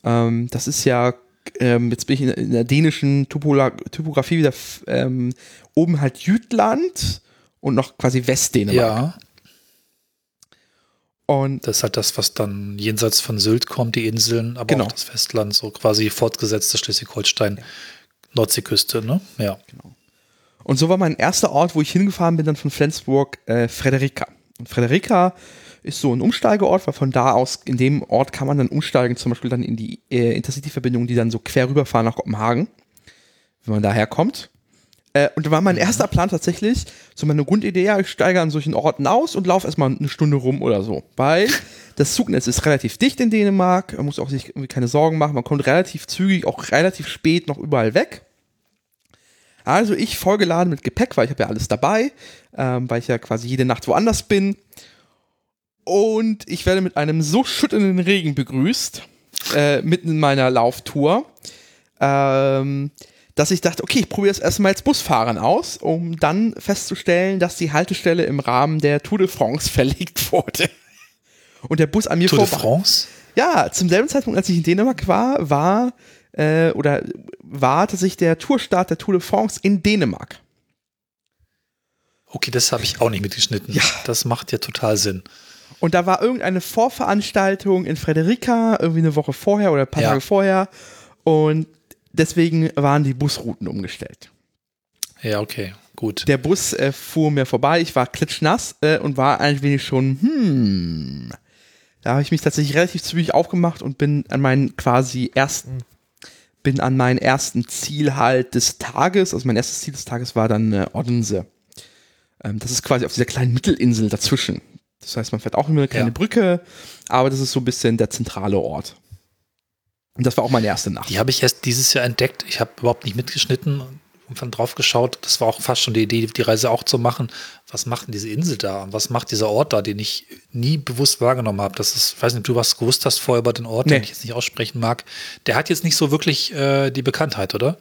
Ähm, 0.02 0.48
das 0.50 0.66
ist 0.66 0.84
ja, 0.84 1.14
ähm, 1.60 1.92
jetzt 1.92 2.08
bin 2.08 2.14
ich 2.14 2.22
in, 2.22 2.30
in 2.30 2.50
der 2.50 2.64
dänischen 2.64 3.28
Topola 3.28 3.70
Typografie 3.92 4.38
wieder 4.38 4.52
ähm, 4.88 5.32
oben 5.74 6.00
halt 6.00 6.18
Jütland 6.18 7.22
und 7.60 7.76
noch 7.76 7.96
quasi 7.98 8.26
Westdänemark. 8.26 8.76
Ja. 8.76 9.18
Und 11.26 11.68
das 11.68 11.76
ist 11.76 11.82
halt 11.84 11.96
das, 11.96 12.18
was 12.18 12.34
dann 12.34 12.80
jenseits 12.80 13.20
von 13.20 13.38
Sylt 13.38 13.68
kommt, 13.68 13.94
die 13.94 14.08
Inseln, 14.08 14.56
aber 14.56 14.66
genau. 14.66 14.86
auch 14.86 14.92
das 14.92 15.04
Festland, 15.04 15.54
so 15.54 15.70
quasi 15.70 16.10
fortgesetzte 16.10 16.78
Schleswig-Holstein, 16.78 17.58
ja. 17.58 17.64
Nordseeküste, 18.34 19.02
ne? 19.02 19.20
Ja. 19.38 19.56
Genau. 19.68 19.94
Und 20.66 20.78
so 20.78 20.88
war 20.88 20.96
mein 20.96 21.14
erster 21.14 21.52
Ort, 21.52 21.76
wo 21.76 21.80
ich 21.80 21.92
hingefahren 21.92 22.36
bin, 22.36 22.44
dann 22.44 22.56
von 22.56 22.72
Flensburg, 22.72 23.38
äh, 23.46 23.68
Frederika. 23.68 24.26
Und 24.58 24.68
Frederika 24.68 25.32
ist 25.84 26.00
so 26.00 26.12
ein 26.12 26.20
Umsteigeort, 26.20 26.88
weil 26.88 26.92
von 26.92 27.12
da 27.12 27.30
aus, 27.30 27.60
in 27.66 27.76
dem 27.76 28.02
Ort 28.02 28.32
kann 28.32 28.48
man 28.48 28.58
dann 28.58 28.66
umsteigen, 28.66 29.16
zum 29.16 29.30
Beispiel 29.30 29.48
dann 29.48 29.62
in 29.62 29.76
die 29.76 30.00
äh, 30.10 30.32
Intercity-Verbindung, 30.32 31.06
die 31.06 31.14
dann 31.14 31.30
so 31.30 31.38
quer 31.38 31.68
rüberfahren 31.68 32.04
nach 32.04 32.16
Kopenhagen, 32.16 32.66
wenn 33.64 33.74
man 33.74 33.82
daher 33.84 34.08
kommt. 34.08 34.50
Äh, 35.12 35.28
und 35.36 35.46
da 35.46 35.52
war 35.52 35.60
mein 35.60 35.76
erster 35.76 36.08
Plan 36.08 36.30
tatsächlich, 36.30 36.86
so 37.14 37.26
meine 37.26 37.44
Grundidee, 37.44 37.84
ja, 37.84 38.00
ich 38.00 38.08
steige 38.08 38.40
an 38.40 38.50
solchen 38.50 38.74
Orten 38.74 39.06
aus 39.06 39.36
und 39.36 39.46
laufe 39.46 39.68
erstmal 39.68 39.94
eine 39.96 40.08
Stunde 40.08 40.36
rum 40.36 40.62
oder 40.62 40.82
so. 40.82 41.04
Weil 41.14 41.48
das 41.94 42.16
Zugnetz 42.16 42.48
ist 42.48 42.66
relativ 42.66 42.98
dicht 42.98 43.20
in 43.20 43.30
Dänemark, 43.30 43.96
man 43.96 44.06
muss 44.06 44.18
auch 44.18 44.30
sich 44.30 44.48
irgendwie 44.48 44.66
keine 44.66 44.88
Sorgen 44.88 45.16
machen, 45.16 45.36
man 45.36 45.44
kommt 45.44 45.64
relativ 45.64 46.08
zügig, 46.08 46.44
auch 46.44 46.72
relativ 46.72 47.06
spät 47.06 47.46
noch 47.46 47.58
überall 47.58 47.94
weg. 47.94 48.25
Also 49.66 49.94
ich 49.94 50.16
vollgeladen 50.16 50.70
mit 50.70 50.84
Gepäck, 50.84 51.16
weil 51.16 51.24
ich 51.24 51.30
habe 51.32 51.42
ja 51.42 51.48
alles 51.48 51.66
dabei, 51.66 52.12
ähm, 52.56 52.88
weil 52.88 53.00
ich 53.00 53.08
ja 53.08 53.18
quasi 53.18 53.48
jede 53.48 53.64
Nacht 53.64 53.88
woanders 53.88 54.22
bin. 54.22 54.56
Und 55.84 56.48
ich 56.48 56.66
werde 56.66 56.80
mit 56.80 56.96
einem 56.96 57.20
so 57.20 57.42
schüttenden 57.42 57.98
Regen 57.98 58.36
begrüßt, 58.36 59.02
äh, 59.56 59.82
mitten 59.82 60.10
in 60.10 60.20
meiner 60.20 60.50
Lauftour. 60.50 61.26
Ähm, 62.00 62.92
dass 63.34 63.50
ich 63.50 63.60
dachte, 63.60 63.82
okay, 63.82 63.98
ich 63.98 64.08
probiere 64.08 64.30
es 64.30 64.38
erstmal 64.38 64.70
als 64.70 64.82
Busfahren 64.82 65.36
aus, 65.36 65.76
um 65.76 66.16
dann 66.16 66.54
festzustellen, 66.56 67.40
dass 67.40 67.56
die 67.56 67.72
Haltestelle 67.72 68.24
im 68.24 68.38
Rahmen 68.38 68.78
der 68.78 69.02
Tour 69.02 69.18
de 69.18 69.26
France 69.26 69.68
verlegt 69.72 70.30
wurde. 70.30 70.70
Und 71.68 71.80
der 71.80 71.88
Bus 71.88 72.06
an 72.06 72.18
mir 72.20 72.28
Tour 72.28 72.38
de 72.38 72.46
France? 72.46 73.08
Ja, 73.34 73.70
zum 73.72 73.88
selben 73.88 74.08
Zeitpunkt, 74.08 74.38
als 74.38 74.48
ich 74.48 74.56
in 74.56 74.62
Dänemark 74.62 75.08
war, 75.08 75.50
war 75.50 75.92
äh, 76.36 76.70
oder 76.72 77.02
war 77.42 77.88
tatsächlich 77.88 78.16
der 78.16 78.38
Tourstart 78.38 78.90
der 78.90 78.98
Tour 78.98 79.14
de 79.14 79.20
France 79.20 79.58
in 79.62 79.82
Dänemark. 79.82 80.40
Okay, 82.26 82.50
das 82.50 82.72
habe 82.72 82.82
ich 82.82 83.00
auch 83.00 83.10
nicht 83.10 83.22
mitgeschnitten. 83.22 83.72
Ja. 83.72 83.82
Das 84.04 84.24
macht 84.24 84.52
ja 84.52 84.58
total 84.58 84.96
Sinn. 84.96 85.22
Und 85.80 85.94
da 85.94 86.06
war 86.06 86.22
irgendeine 86.22 86.60
Vorveranstaltung 86.60 87.84
in 87.84 87.96
Frederica, 87.96 88.78
irgendwie 88.80 89.00
eine 89.00 89.16
Woche 89.16 89.32
vorher 89.32 89.72
oder 89.72 89.82
ein 89.82 89.90
paar 89.90 90.02
ja. 90.02 90.08
Tage 90.10 90.20
vorher. 90.20 90.68
Und 91.24 91.66
deswegen 92.12 92.70
waren 92.76 93.04
die 93.04 93.14
Busrouten 93.14 93.68
umgestellt. 93.68 94.30
Ja, 95.22 95.40
okay, 95.40 95.74
gut. 95.96 96.28
Der 96.28 96.38
Bus 96.38 96.72
äh, 96.72 96.92
fuhr 96.92 97.30
mir 97.30 97.46
vorbei, 97.46 97.80
ich 97.80 97.96
war 97.96 98.06
klitschnass 98.06 98.76
äh, 98.80 98.98
und 98.98 99.16
war 99.16 99.40
ein 99.40 99.62
wenig 99.62 99.82
schon, 99.84 100.18
hm. 100.20 101.30
Da 102.02 102.12
habe 102.12 102.22
ich 102.22 102.30
mich 102.30 102.40
tatsächlich 102.40 102.76
relativ 102.76 103.02
zügig 103.02 103.34
aufgemacht 103.34 103.82
und 103.82 103.98
bin 103.98 104.24
an 104.28 104.40
meinen 104.40 104.76
quasi 104.76 105.32
ersten, 105.34 105.78
bin 106.66 106.80
an 106.80 106.96
meinen 106.96 107.18
ersten 107.18 107.68
Ziel 107.68 108.16
halt 108.16 108.56
des 108.56 108.78
Tages, 108.78 109.32
also 109.32 109.46
mein 109.46 109.54
erstes 109.54 109.82
Ziel 109.82 109.92
des 109.92 110.04
Tages 110.04 110.34
war 110.34 110.48
dann 110.48 110.72
äh, 110.72 110.86
Odense. 110.94 111.46
Ähm, 112.42 112.58
das 112.58 112.72
ist 112.72 112.82
quasi 112.82 113.06
auf 113.06 113.12
dieser 113.12 113.24
kleinen 113.24 113.54
Mittelinsel 113.54 114.08
dazwischen. 114.08 114.60
Das 115.00 115.16
heißt, 115.16 115.30
man 115.30 115.40
fährt 115.40 115.54
auch 115.54 115.68
immer 115.68 115.82
eine 115.82 115.88
kleine 115.88 116.08
ja. 116.08 116.12
Brücke, 116.12 116.60
aber 117.06 117.30
das 117.30 117.38
ist 117.38 117.52
so 117.52 117.60
ein 117.60 117.64
bisschen 117.64 117.98
der 117.98 118.10
zentrale 118.10 118.58
Ort. 118.58 118.96
Und 120.14 120.26
das 120.26 120.36
war 120.36 120.42
auch 120.42 120.50
meine 120.50 120.66
erste 120.66 120.90
Nacht. 120.90 121.08
Die 121.08 121.20
habe 121.20 121.30
ich 121.30 121.40
erst 121.44 121.64
dieses 121.66 121.94
Jahr 121.94 122.04
entdeckt. 122.04 122.44
Ich 122.48 122.58
habe 122.58 122.72
überhaupt 122.80 123.04
nicht 123.04 123.14
mitgeschnitten 123.14 123.80
irgendwann 124.26 124.50
drauf 124.50 124.74
geschaut. 124.74 125.18
Das 125.22 125.40
war 125.40 125.48
auch 125.48 125.60
fast 125.60 125.82
schon 125.82 125.94
die 125.94 126.02
Idee, 126.02 126.26
die 126.26 126.42
Reise 126.42 126.70
auch 126.70 126.82
zu 126.82 126.98
machen. 126.98 127.28
Was 127.70 127.86
macht 127.86 128.06
denn 128.06 128.12
diese 128.12 128.28
Insel 128.28 128.58
da? 128.58 128.82
Und 128.82 128.92
was 128.92 129.08
macht 129.08 129.30
dieser 129.30 129.48
Ort 129.48 129.72
da, 129.72 129.82
den 129.82 129.98
ich 129.98 130.26
nie 130.52 130.76
bewusst 130.76 131.20
wahrgenommen 131.20 131.60
habe? 131.60 131.76
Das 131.76 131.94
ist, 131.94 132.14
ich 132.16 132.22
weiß 132.22 132.34
nicht, 132.34 132.40
ob 132.40 132.44
du 132.44 132.54
was 132.56 132.76
gewusst 132.76 133.06
hast 133.06 133.18
vorher 133.18 133.40
über 133.40 133.52
den 133.52 133.66
Ort, 133.66 133.86
nee. 133.86 133.94
den 133.94 134.02
ich 134.02 134.10
jetzt 134.10 134.24
nicht 134.24 134.34
aussprechen 134.34 134.80
mag. 134.80 135.04
Der 135.46 135.54
hat 135.54 135.68
jetzt 135.68 135.84
nicht 135.84 135.96
so 135.96 136.10
wirklich 136.10 136.52
äh, 136.54 136.90
die 136.90 137.02
Bekanntheit, 137.02 137.54
oder? 137.54 137.78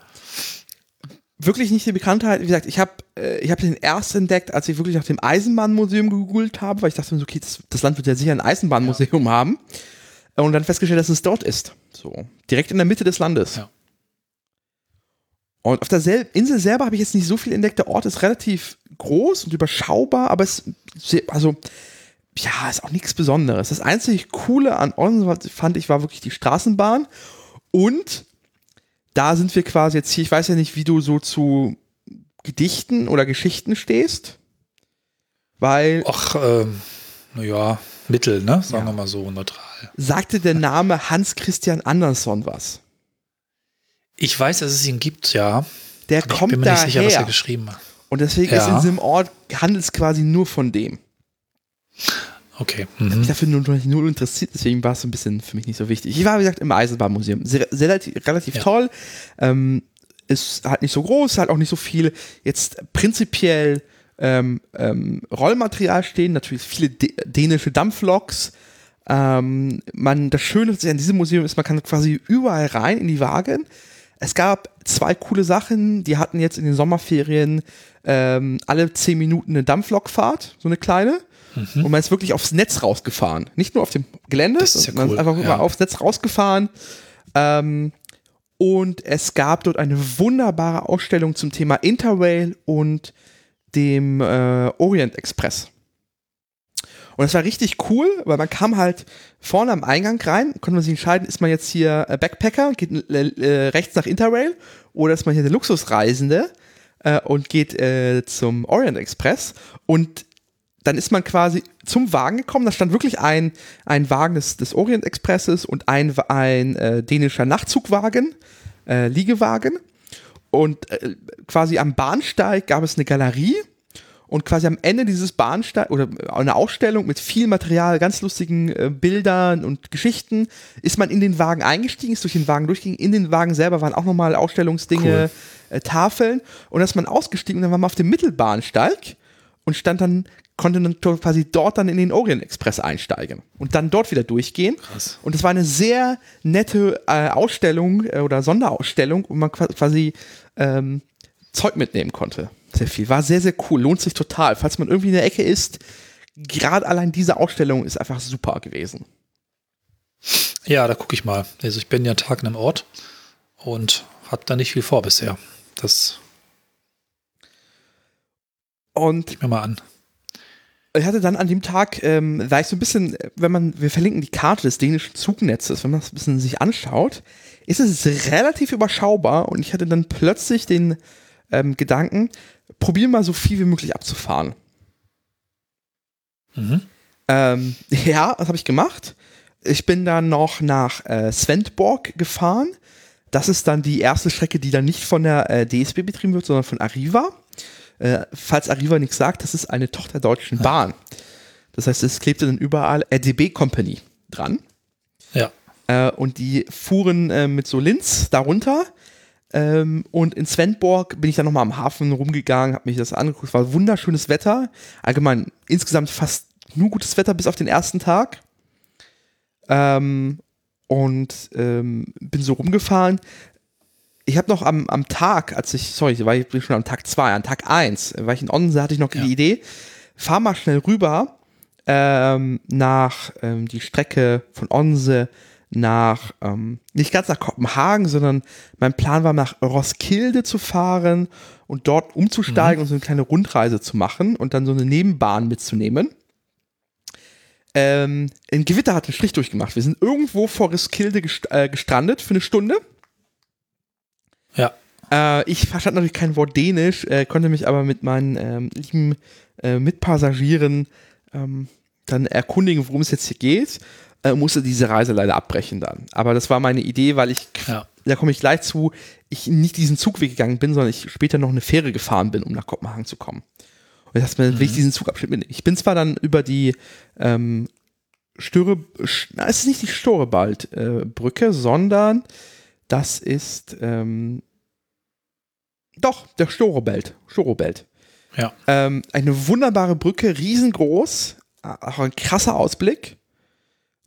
Wirklich 1.38 1.72
nicht 1.72 1.86
die 1.86 1.92
Bekanntheit. 1.92 2.42
Wie 2.42 2.46
gesagt, 2.46 2.66
ich 2.66 2.80
habe 2.80 2.92
äh, 3.18 3.40
ich 3.40 3.52
hab 3.52 3.60
den 3.60 3.74
erst 3.74 4.16
entdeckt, 4.16 4.54
als 4.54 4.70
ich 4.70 4.78
wirklich 4.78 4.96
nach 4.96 5.04
dem 5.04 5.20
Eisenbahnmuseum 5.22 6.10
gegoogelt 6.10 6.62
habe, 6.62 6.82
weil 6.82 6.90
ich 6.90 6.96
dachte, 6.96 7.16
okay, 7.22 7.40
das, 7.40 7.60
das 7.70 7.82
Land 7.82 7.98
wird 7.98 8.08
ja 8.08 8.16
sicher 8.16 8.32
ein 8.32 8.42
Eisenbahnmuseum 8.42 9.26
ja. 9.26 9.32
haben. 9.32 9.60
Und 10.38 10.52
dann 10.52 10.66
festgestellt, 10.66 11.00
dass 11.00 11.10
es 11.10 11.22
dort 11.22 11.44
ist. 11.44 11.74
So. 11.94 12.28
Direkt 12.52 12.72
in 12.72 12.78
der 12.78 12.86
Mitte 12.86 13.06
des 13.06 13.20
Landes. 13.20 13.56
Ja. 13.56 13.70
Und 15.66 15.82
auf 15.82 15.88
der 15.88 16.00
Sel 16.00 16.28
Insel 16.34 16.60
selber 16.60 16.86
habe 16.86 16.96
ich 16.96 17.00
jetzt 17.00 17.16
nicht 17.16 17.26
so 17.26 17.38
viel 17.38 17.52
entdeckt. 17.52 17.80
Der 17.80 17.88
Ort 17.88 18.06
ist 18.06 18.22
relativ 18.22 18.78
groß 19.00 19.46
und 19.46 19.54
überschaubar, 19.54 20.30
aber 20.30 20.44
es, 20.44 20.64
also, 21.28 21.56
ja, 22.38 22.70
ist 22.70 22.84
auch 22.84 22.92
nichts 22.92 23.16
Besonderes. 23.16 23.70
Das 23.70 23.82
einzige 23.82 24.28
Coole 24.28 24.78
an 24.78 24.94
Onsen 24.96 25.50
fand 25.50 25.76
ich 25.76 25.90
war 25.90 26.04
wirklich 26.04 26.22
die 26.22 26.30
Straßenbahn. 26.30 27.08
Und 27.72 28.26
da 29.16 29.36
sind 29.36 29.56
wir 29.56 29.64
quasi 29.64 29.98
jetzt 29.98 30.12
hier. 30.12 30.22
Ich 30.22 30.32
weiß 30.32 30.50
ja 30.50 30.56
nicht, 30.56 30.76
wie 30.76 30.84
du 30.84 31.02
so 31.02 31.18
zu 31.18 31.76
Gedichten 32.44 33.08
oder 33.08 33.26
Geschichten 33.26 33.76
stehst. 33.76 34.38
Weil. 35.58 36.04
Ach, 36.08 36.36
ähm, 36.36 36.80
naja, 37.34 37.80
Mittel, 38.08 38.44
ne? 38.44 38.62
Sagen 38.62 38.86
ja. 38.86 38.92
wir 38.92 38.98
mal 38.98 39.08
so 39.08 39.32
neutral. 39.32 39.66
Sagte 39.98 40.40
der 40.40 40.54
Name 40.54 41.10
Hans 41.10 41.34
Christian 41.34 41.82
Andersson 41.82 42.46
was? 42.46 42.82
Ich 44.18 44.40
weiß, 44.40 44.60
dass 44.60 44.72
es 44.72 44.88
ihn 44.88 45.00
gibt, 45.00 45.34
ja. 45.34 45.66
Der 46.10 46.20
ich 46.20 46.28
kommt 46.28 46.52
bin 46.52 46.60
mir 46.62 46.68
daher. 46.68 46.86
nicht 46.86 46.94
sicher, 46.94 47.06
was 47.06 47.14
er 47.14 47.24
geschrieben 47.24 47.70
hat. 47.70 47.80
Und 48.10 48.22
deswegen 48.22 48.54
ja. 48.54 48.62
ist 48.62 48.68
in 48.68 48.76
diesem 48.76 49.00
Ort 49.00 49.32
handelt 49.54 49.84
es 49.84 49.92
quasi 49.92 50.22
nur 50.22 50.46
von 50.46 50.72
dem. 50.72 51.00
Okay. 52.58 52.88
Mhm. 53.00 53.08
Ich 53.08 53.12
habe 53.12 53.20
mich 53.20 53.28
dafür 53.28 53.48
nur, 53.48 53.62
nur 53.62 54.08
interessiert, 54.08 54.52
deswegen 54.54 54.84
war 54.84 54.94
es 54.94 55.02
so 55.02 55.08
ein 55.08 55.12
bisschen 55.12 55.42
für 55.42 55.58
mich 55.58 55.68
nicht 55.68 55.78
so 55.78 55.90
wichtig. 55.90 56.18
Ich 56.18 56.24
war, 56.24 56.40
wie 56.40 56.44
gesagt, 56.44 56.60
im 56.60 56.72
Eisenbahnmuseum. 56.72 57.46
Sehr, 57.46 57.68
sehr 57.72 57.90
relativ 58.26 58.56
ja. 58.56 58.62
toll. 58.62 58.90
Ähm, 59.38 59.84
ist 60.28 60.66
halt 60.66 60.82
nicht 60.82 60.92
so 60.92 61.04
groß, 61.04 61.38
halt 61.38 61.50
auch 61.50 61.58
nicht 61.58 61.70
so 61.70 61.76
viel 61.76 62.14
jetzt 62.44 62.78
prinzipiell 62.94 63.84
ähm, 64.18 64.62
ähm, 64.74 65.22
Rollmaterial 65.30 66.04
stehen, 66.04 66.34
natürlich 66.34 66.64
viele 66.64 66.90
dänische 66.90 67.72
Dampfloks. 67.72 68.54
Ähm, 69.08 69.82
man, 69.94 70.30
das 70.30 70.42
Schöne 70.42 70.72
an 70.72 70.98
diesem 70.98 71.18
Museum 71.18 71.46
ist, 71.46 71.58
man 71.58 71.64
kann 71.64 71.84
quasi 71.84 72.20
überall 72.28 72.68
rein 72.68 72.98
in 72.98 73.08
die 73.08 73.20
Wagen. 73.20 73.66
Es 74.26 74.34
gab 74.34 74.70
zwei 74.84 75.14
coole 75.14 75.44
Sachen, 75.44 76.04
die 76.04 76.18
hatten 76.18 76.40
jetzt 76.40 76.58
in 76.58 76.66
den 76.66 76.74
Sommerferien 76.74 77.62
ähm, 78.04 78.58
alle 78.66 78.92
zehn 78.92 79.20
Minuten 79.20 79.52
eine 79.52 79.64
Dampflokfahrt, 79.64 80.56
so 80.58 80.68
eine 80.68 80.78
kleine. 80.78 81.20
Mhm. 81.54 81.86
Und 81.86 81.92
man 81.92 82.00
ist 82.00 82.10
wirklich 82.10 82.34
aufs 82.34 82.52
Netz 82.52 82.82
rausgefahren. 82.82 83.52
Nicht 83.56 83.76
nur 83.76 83.84
auf 83.84 83.92
dem 83.92 84.06
Gelände, 84.28 84.62
das 84.62 84.74
ist 84.74 84.88
ja 84.88 84.94
man 84.94 85.10
cool. 85.10 85.14
ist 85.14 85.20
einfach 85.20 85.38
ja. 85.38 85.60
aufs 85.60 85.80
Netz 85.80 86.02
rausgefahren. 86.02 86.70
Ähm, 87.36 87.92
und 88.58 89.06
es 89.06 89.36
gab 89.36 89.64
dort 89.64 89.78
eine 89.78 89.96
wunderbare 90.18 90.90
Ausstellung 90.90 91.36
zum 91.36 91.52
Thema 91.52 91.76
Interrail 91.76 92.58
und 92.66 93.14
dem 93.76 94.22
äh, 94.22 94.72
Orient 94.80 95.20
Express. 95.20 95.68
Und 97.18 97.24
das 97.24 97.34
war 97.34 97.44
richtig 97.44 97.78
cool, 97.90 98.08
weil 98.26 98.38
man 98.38 98.50
kam 98.50 98.78
halt 98.78 99.06
vorne 99.40 99.72
am 99.72 99.84
Eingang 99.84 100.20
rein, 100.22 100.54
konnte 100.60 100.72
man 100.72 100.82
sich 100.82 100.92
entscheiden, 100.92 101.28
ist 101.28 101.40
man 101.42 101.50
jetzt 101.50 101.70
hier 101.70 102.06
äh, 102.10 102.18
Backpacker, 102.18 102.74
geht 102.74 102.92
äh, 103.10 103.70
rechts 103.70 103.96
nach 103.96 104.06
Interrail 104.06 104.56
oder 104.94 105.14
ist 105.14 105.26
man 105.26 105.34
hier 105.34 105.44
der 105.44 105.52
Luxusreisende 105.52 106.50
äh, 107.00 107.22
und 107.22 107.50
geht 107.50 107.80
äh, 107.80 108.24
zum 108.26 108.66
Orient 108.66 108.98
Express 108.98 109.54
und 109.86 110.26
dann 110.84 110.98
ist 110.98 111.12
man 111.12 111.24
quasi 111.24 111.64
zum 111.84 112.14
Wagen 112.14 112.38
gekommen. 112.38 112.66
Da 112.66 112.72
stand 112.72 112.92
wirklich 112.92 113.20
ein, 113.20 113.54
ein 113.86 114.10
Wagen 114.10 114.36
des, 114.36 114.58
des 114.58 114.76
Orient 114.76 115.04
Expresses 115.04 115.66
und 115.66 115.90
ein, 115.90 116.14
ein 116.30 116.76
äh, 116.76 117.02
dänischer 117.02 117.46
Nachtzugwagen, 117.46 118.36
äh, 118.88 119.08
Liegewagen. 119.08 119.80
Und 120.52 120.90
äh, 120.92 121.16
quasi 121.48 121.80
am 121.80 121.96
Bahnsteig 121.96 122.68
gab 122.68 122.84
es 122.84 122.98
eine 122.98 123.06
Galerie 123.06 123.56
und 124.28 124.46
quasi 124.46 124.68
am 124.68 124.78
Ende 124.82 125.06
dieses 125.06 125.32
Bahnsteig 125.32 125.90
oder 125.92 126.08
eine 126.30 126.56
Ausstellung 126.56 127.06
mit 127.06 127.20
viel 127.20 127.48
Material, 127.48 128.00
ganz 128.00 128.22
lustigen 128.22 128.70
äh, 128.70 128.90
Bildern 128.90 129.66
und 129.66 129.92
Geschichten, 129.92 130.48
ist 130.82 130.98
man 130.98 131.10
in 131.10 131.20
den 131.20 131.40
Wagen 131.40 131.64
eingestiegen, 131.64 132.14
ist 132.14 132.24
durch 132.24 132.34
den 132.34 132.48
Wagen 132.48 132.68
durchgegangen. 132.68 133.00
In 133.00 133.12
den 133.12 133.32
Wagen 133.32 133.54
selber 133.54 133.82
waren 133.82 133.94
auch 133.94 134.06
nochmal 134.06 134.36
Ausstellungsdinge, 134.36 135.30
cool. 135.70 135.78
äh, 135.78 135.80
Tafeln 135.80 136.42
und 136.70 136.80
dann 136.80 136.86
ist 136.86 136.96
man 136.96 137.06
ausgestiegen 137.06 137.60
und 137.60 137.64
dann 137.64 137.72
war 137.72 137.78
man 137.78 137.88
auf 137.88 137.96
dem 137.96 138.10
Mittelbahnsteig 138.10 139.16
und 139.64 139.76
stand 139.76 140.02
dann 140.02 140.26
konnte 140.58 140.80
dann 140.80 141.00
quasi 141.02 141.46
dort 141.52 141.78
dann 141.78 141.90
in 141.90 141.98
den 141.98 142.12
Orient 142.12 142.42
Express 142.42 142.80
einsteigen 142.80 143.42
und 143.58 143.76
dann 143.76 143.90
dort 143.90 144.10
wieder 144.12 144.24
durchgehen. 144.24 144.78
Krass. 144.78 145.20
Und 145.22 145.36
es 145.36 145.44
war 145.44 145.50
eine 145.50 145.66
sehr 145.66 146.18
nette 146.44 147.02
äh, 147.08 147.30
Ausstellung 147.30 148.06
äh, 148.06 148.20
oder 148.20 148.42
Sonderausstellung, 148.42 149.26
wo 149.28 149.34
man 149.34 149.52
quasi 149.52 150.14
ähm, 150.56 151.02
Zeug 151.56 151.76
mitnehmen 151.76 152.12
konnte 152.12 152.50
sehr 152.78 152.88
viel. 152.88 153.10
War 153.10 153.24
sehr, 153.24 153.42
sehr 153.42 153.54
cool. 153.70 153.82
Lohnt 153.82 154.02
sich 154.02 154.14
total. 154.14 154.56
Falls 154.56 154.78
man 154.78 154.88
irgendwie 154.88 155.08
in 155.08 155.14
der 155.14 155.26
Ecke 155.26 155.44
ist, 155.44 155.80
gerade 156.36 156.88
allein 156.88 157.12
diese 157.12 157.38
Ausstellung 157.38 157.86
ist 157.86 157.98
einfach 157.98 158.20
super 158.20 158.60
gewesen. 158.60 159.06
Ja, 160.66 160.88
da 160.88 160.96
gucke 160.96 161.14
ich 161.14 161.26
mal. 161.26 161.46
Also 161.62 161.78
ich 161.78 161.88
bin 161.88 162.06
ja 162.06 162.14
Tag 162.16 162.42
in 162.42 162.48
einem 162.48 162.56
Ort 162.56 162.86
und 163.58 164.06
habe 164.30 164.44
da 164.46 164.56
nicht 164.56 164.74
viel 164.74 164.82
vor 164.82 165.02
bisher. 165.02 165.38
Das 165.76 166.20
und 168.94 169.32
ich 169.32 169.42
mir 169.42 169.50
mal 169.50 169.62
an. 169.62 169.82
Ich 170.98 171.04
hatte 171.04 171.20
dann 171.20 171.36
an 171.36 171.50
dem 171.50 171.62
Tag, 171.62 172.02
ähm, 172.04 172.48
da 172.50 172.62
ich 172.62 172.68
so 172.68 172.78
ein 172.78 172.80
bisschen, 172.80 173.18
wenn 173.36 173.52
man, 173.52 173.80
wir 173.80 173.92
verlinken 173.92 174.22
die 174.22 174.30
Karte 174.30 174.62
des 174.62 174.78
dänischen 174.78 175.14
Zugnetzes, 175.14 175.84
wenn 175.84 175.92
man 175.92 176.00
das 176.00 176.14
ein 176.14 176.16
bisschen 176.16 176.40
sich 176.40 176.62
anschaut, 176.62 177.22
ist 177.68 177.82
es 177.82 178.32
relativ 178.32 178.72
überschaubar 178.72 179.50
und 179.50 179.60
ich 179.60 179.74
hatte 179.74 179.86
dann 179.86 180.06
plötzlich 180.06 180.66
den 180.66 180.96
ähm, 181.52 181.78
Gedanken, 181.78 182.30
probier 182.80 183.08
mal 183.08 183.24
so 183.24 183.34
viel 183.34 183.60
wie 183.60 183.66
möglich 183.66 183.96
abzufahren. 183.96 184.56
Mhm. 186.56 186.82
Ähm, 187.28 187.76
ja, 188.06 188.36
das 188.38 188.48
habe 188.48 188.58
ich 188.58 188.66
gemacht. 188.66 189.16
Ich 189.64 189.86
bin 189.86 190.06
dann 190.06 190.30
noch 190.30 190.62
nach 190.62 191.06
äh, 191.06 191.32
Svendborg 191.32 192.18
gefahren. 192.18 192.70
Das 193.32 193.50
ist 193.50 193.68
dann 193.68 193.82
die 193.82 194.00
erste 194.00 194.30
Strecke, 194.30 194.60
die 194.60 194.72
dann 194.72 194.86
nicht 194.86 195.04
von 195.04 195.24
der 195.24 195.50
äh, 195.50 195.66
DSB 195.66 196.04
betrieben 196.04 196.34
wird, 196.34 196.46
sondern 196.46 196.64
von 196.64 196.80
Arriva. 196.80 197.32
Äh, 198.00 198.26
falls 198.34 198.70
Arriva 198.70 199.00
nichts 199.00 199.18
sagt, 199.18 199.44
das 199.44 199.54
ist 199.54 199.66
eine 199.66 199.90
Tochter 199.90 200.14
der 200.14 200.22
Deutschen 200.22 200.60
Bahn. 200.60 200.94
Das 201.72 201.88
heißt, 201.88 202.04
es 202.04 202.20
klebte 202.20 202.46
dann 202.46 202.58
überall 202.58 203.04
RDB 203.12 203.50
Company 203.50 204.00
dran. 204.30 204.60
Ja. 205.34 205.52
Äh, 205.88 206.12
und 206.12 206.38
die 206.38 206.66
fuhren 206.70 207.30
äh, 207.30 207.48
mit 207.48 207.68
so 207.68 207.80
Linz 207.80 208.30
darunter 208.30 208.86
ähm, 209.54 210.04
und 210.12 210.34
in 210.34 210.46
Svendborg 210.46 211.22
bin 211.22 211.30
ich 211.30 211.36
dann 211.36 211.46
nochmal 211.46 211.62
am 211.62 211.78
Hafen 211.78 212.12
rumgegangen, 212.12 212.76
habe 212.76 212.90
mich 212.90 212.98
das 212.98 213.14
angeguckt. 213.14 213.48
Es 213.48 213.54
war 213.54 213.74
wunderschönes 213.74 214.28
Wetter. 214.28 214.70
Allgemein 215.02 215.48
insgesamt 215.68 216.10
fast 216.10 216.48
nur 216.76 216.90
gutes 216.90 217.16
Wetter 217.18 217.34
bis 217.34 217.48
auf 217.48 217.56
den 217.56 217.68
ersten 217.68 218.00
Tag. 218.00 218.42
Ähm, 219.70 220.40
und 220.88 221.50
ähm, 221.56 222.14
bin 222.20 222.42
so 222.42 222.54
rumgefahren. 222.54 223.20
Ich 224.26 224.38
habe 224.38 224.52
noch 224.52 224.62
am, 224.62 224.90
am 224.90 225.08
Tag, 225.08 225.56
als 225.56 225.74
ich, 225.74 225.92
sorry, 225.92 226.24
war 226.26 226.36
ich 226.36 226.48
schon 226.64 226.76
am 226.76 226.84
Tag 226.84 227.06
zwei, 227.08 227.34
an 227.34 227.44
Tag 227.44 227.70
eins, 227.70 228.14
war 228.20 228.34
ich 228.34 228.42
in 228.42 228.50
Onsen, 228.50 228.82
hatte 228.82 228.94
ich 228.94 229.00
noch 229.00 229.14
ja. 229.14 229.22
die 229.22 229.32
Idee, 229.32 229.62
fahr 230.16 230.40
mal 230.40 230.56
schnell 230.56 230.80
rüber 230.80 231.38
ähm, 231.86 232.60
nach 232.68 233.32
ähm, 233.42 233.68
die 233.68 233.82
Strecke 233.82 234.44
von 234.54 234.68
Onse 234.72 235.30
nach, 235.76 236.32
ähm, 236.42 236.80
nicht 236.94 237.12
ganz 237.12 237.28
nach 237.28 237.40
Kopenhagen, 237.40 238.08
sondern 238.08 238.44
mein 238.80 238.94
Plan 238.94 239.24
war 239.24 239.34
nach 239.34 239.62
Roskilde 239.62 240.44
zu 240.44 240.58
fahren 240.58 241.28
und 241.68 241.88
dort 241.88 242.16
umzusteigen 242.16 242.78
mhm. 242.78 242.82
und 242.82 242.88
so 242.88 242.94
eine 242.94 243.02
kleine 243.02 243.22
Rundreise 243.22 243.80
zu 243.80 243.98
machen 243.98 244.36
und 244.36 244.54
dann 244.54 244.66
so 244.66 244.72
eine 244.72 244.86
Nebenbahn 244.86 245.48
mitzunehmen. 245.48 246.10
Ähm, 247.74 248.30
ein 248.52 248.66
Gewitter 248.66 248.96
hat 248.96 249.06
einen 249.06 249.14
Strich 249.14 249.34
durchgemacht. 249.34 249.76
Wir 249.76 249.84
sind 249.84 250.02
irgendwo 250.02 250.48
vor 250.48 250.72
Roskilde 250.72 251.22
gest 251.22 251.48
äh, 251.52 251.68
gestrandet 251.68 252.22
für 252.22 252.32
eine 252.32 252.42
Stunde. 252.42 252.76
Ja. 254.56 254.74
Äh, 255.12 255.50
ich 255.50 255.68
verstand 255.68 255.96
natürlich 255.96 256.14
kein 256.14 256.36
Wort 256.38 256.56
Dänisch, 256.56 257.04
äh, 257.06 257.26
konnte 257.26 257.50
mich 257.50 257.68
aber 257.68 257.84
mit 257.84 258.02
meinen 258.02 258.38
ähm, 258.38 258.70
lieben 258.74 259.16
äh, 259.62 259.80
Mitpassagieren 259.80 260.88
ähm, 261.34 261.68
dann 262.06 262.28
erkundigen, 262.28 262.88
worum 262.88 263.02
es 263.02 263.12
jetzt 263.12 263.28
hier 263.28 263.38
geht 263.38 263.80
äh, 264.26 264.34
musste 264.34 264.64
diese 264.64 264.90
Reise 264.90 265.14
leider 265.14 265.36
abbrechen 265.36 265.80
dann. 265.80 266.08
Aber 266.12 266.34
das 266.34 266.50
war 266.50 266.60
meine 266.60 266.82
Idee, 266.82 267.16
weil 267.16 267.30
ich, 267.30 267.48
ja. 267.68 267.88
da 268.06 268.16
komme 268.16 268.32
ich 268.32 268.40
gleich 268.40 268.62
zu, 268.62 268.92
ich 269.30 269.46
nicht 269.48 269.78
diesen 269.78 269.98
Zugweg 269.98 270.32
gegangen 270.32 270.58
bin, 270.58 270.74
sondern 270.74 270.90
ich 270.90 271.12
später 271.12 271.38
noch 271.38 271.50
eine 271.50 271.62
Fähre 271.62 271.92
gefahren 271.92 272.32
bin, 272.32 272.42
um 272.42 272.52
nach 272.52 272.66
Kopenhagen 272.66 273.06
zu 273.06 273.18
kommen. 273.18 273.44
Und 274.06 274.16
ich 274.16 274.24
dachte 274.24 274.42
mir, 274.42 274.52
mhm. 274.52 274.60
will 274.60 274.66
ich 274.66 274.74
diesen 274.74 274.92
Zugabschnitt 274.92 275.30
mitnehmen. 275.30 275.52
Ich 275.52 275.64
bin 275.64 275.78
zwar 275.78 275.94
dann 275.94 276.18
über 276.18 276.42
die 276.42 276.76
ähm, 277.20 277.68
Störe, 278.38 278.78
na, 279.34 279.48
es 279.48 279.60
ist 279.60 279.68
nicht 279.68 279.84
die 279.84 279.88
Storebald-Brücke, 279.88 281.46
äh, 281.46 281.54
sondern 281.54 282.24
das 282.88 283.20
ist 283.20 283.78
ähm, 283.80 284.42
doch 285.98 286.26
der 286.34 286.48
Storebelt. 286.48 287.14
Storebelt. 287.28 287.86
Ja. 288.36 288.54
Ähm, 288.66 289.04
eine 289.14 289.48
wunderbare 289.48 289.96
Brücke, 289.96 290.36
riesengroß, 290.36 291.38
auch 291.62 292.00
ein 292.00 292.16
krasser 292.16 292.56
Ausblick. 292.56 293.18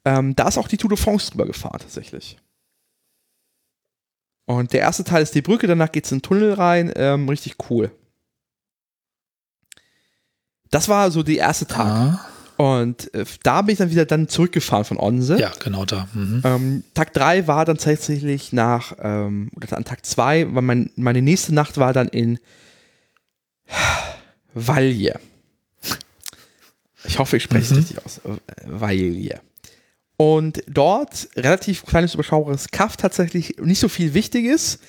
Ähm, 0.08 0.34
da 0.34 0.48
ist 0.48 0.56
auch 0.56 0.68
die 0.68 0.78
Tour 0.78 0.88
de 0.88 0.96
France 0.96 1.30
drüber 1.30 1.44
gefahren, 1.44 1.80
tatsächlich. 1.80 2.38
Und 4.46 4.72
der 4.72 4.80
erste 4.80 5.04
Teil 5.04 5.22
ist 5.22 5.34
die 5.34 5.42
Brücke, 5.42 5.66
danach 5.66 5.92
geht 5.92 6.06
es 6.06 6.12
in 6.12 6.18
den 6.18 6.22
Tunnel 6.22 6.54
rein. 6.54 6.90
Ähm, 6.96 7.28
richtig 7.28 7.56
cool. 7.68 7.90
Das 10.70 10.88
war 10.88 11.10
so 11.10 11.22
der 11.22 11.36
erste 11.36 11.66
Tag. 11.66 11.86
Ah. 11.86 12.26
Und 12.56 13.12
äh, 13.12 13.26
da 13.42 13.60
bin 13.60 13.74
ich 13.74 13.78
dann 13.78 13.90
wieder 13.90 14.06
dann 14.06 14.28
zurückgefahren 14.28 14.86
von 14.86 14.98
Onse. 14.98 15.38
Ja, 15.38 15.52
genau 15.58 15.84
da. 15.84 16.08
Mhm. 16.14 16.40
Ähm, 16.42 16.84
Tag 16.94 17.12
3 17.12 17.46
war 17.46 17.66
dann 17.66 17.76
tatsächlich 17.76 18.54
nach, 18.54 18.94
ähm, 19.00 19.50
oder 19.54 19.76
an 19.76 19.84
Tag 19.84 20.06
2, 20.06 20.54
weil 20.54 20.62
mein, 20.62 20.90
meine 20.96 21.20
nächste 21.20 21.54
Nacht 21.54 21.76
war 21.76 21.92
dann 21.92 22.08
in 22.08 22.38
Valje. 24.54 25.20
Ich 27.04 27.18
hoffe, 27.18 27.36
ich 27.36 27.42
spreche 27.42 27.64
es 27.64 27.70
mhm. 27.72 27.76
richtig 27.76 28.04
aus. 28.04 28.18
Äh, 28.24 28.38
Valje. 28.64 29.40
Und 30.20 30.64
dort 30.66 31.28
relativ 31.37 31.87
kleines, 31.87 32.14
überschaubares 32.14 32.72
Kaff 32.72 32.96
tatsächlich 32.96 33.56
nicht 33.58 33.78
so 33.78 33.88
viel 33.88 34.14
Wichtiges. 34.14 34.80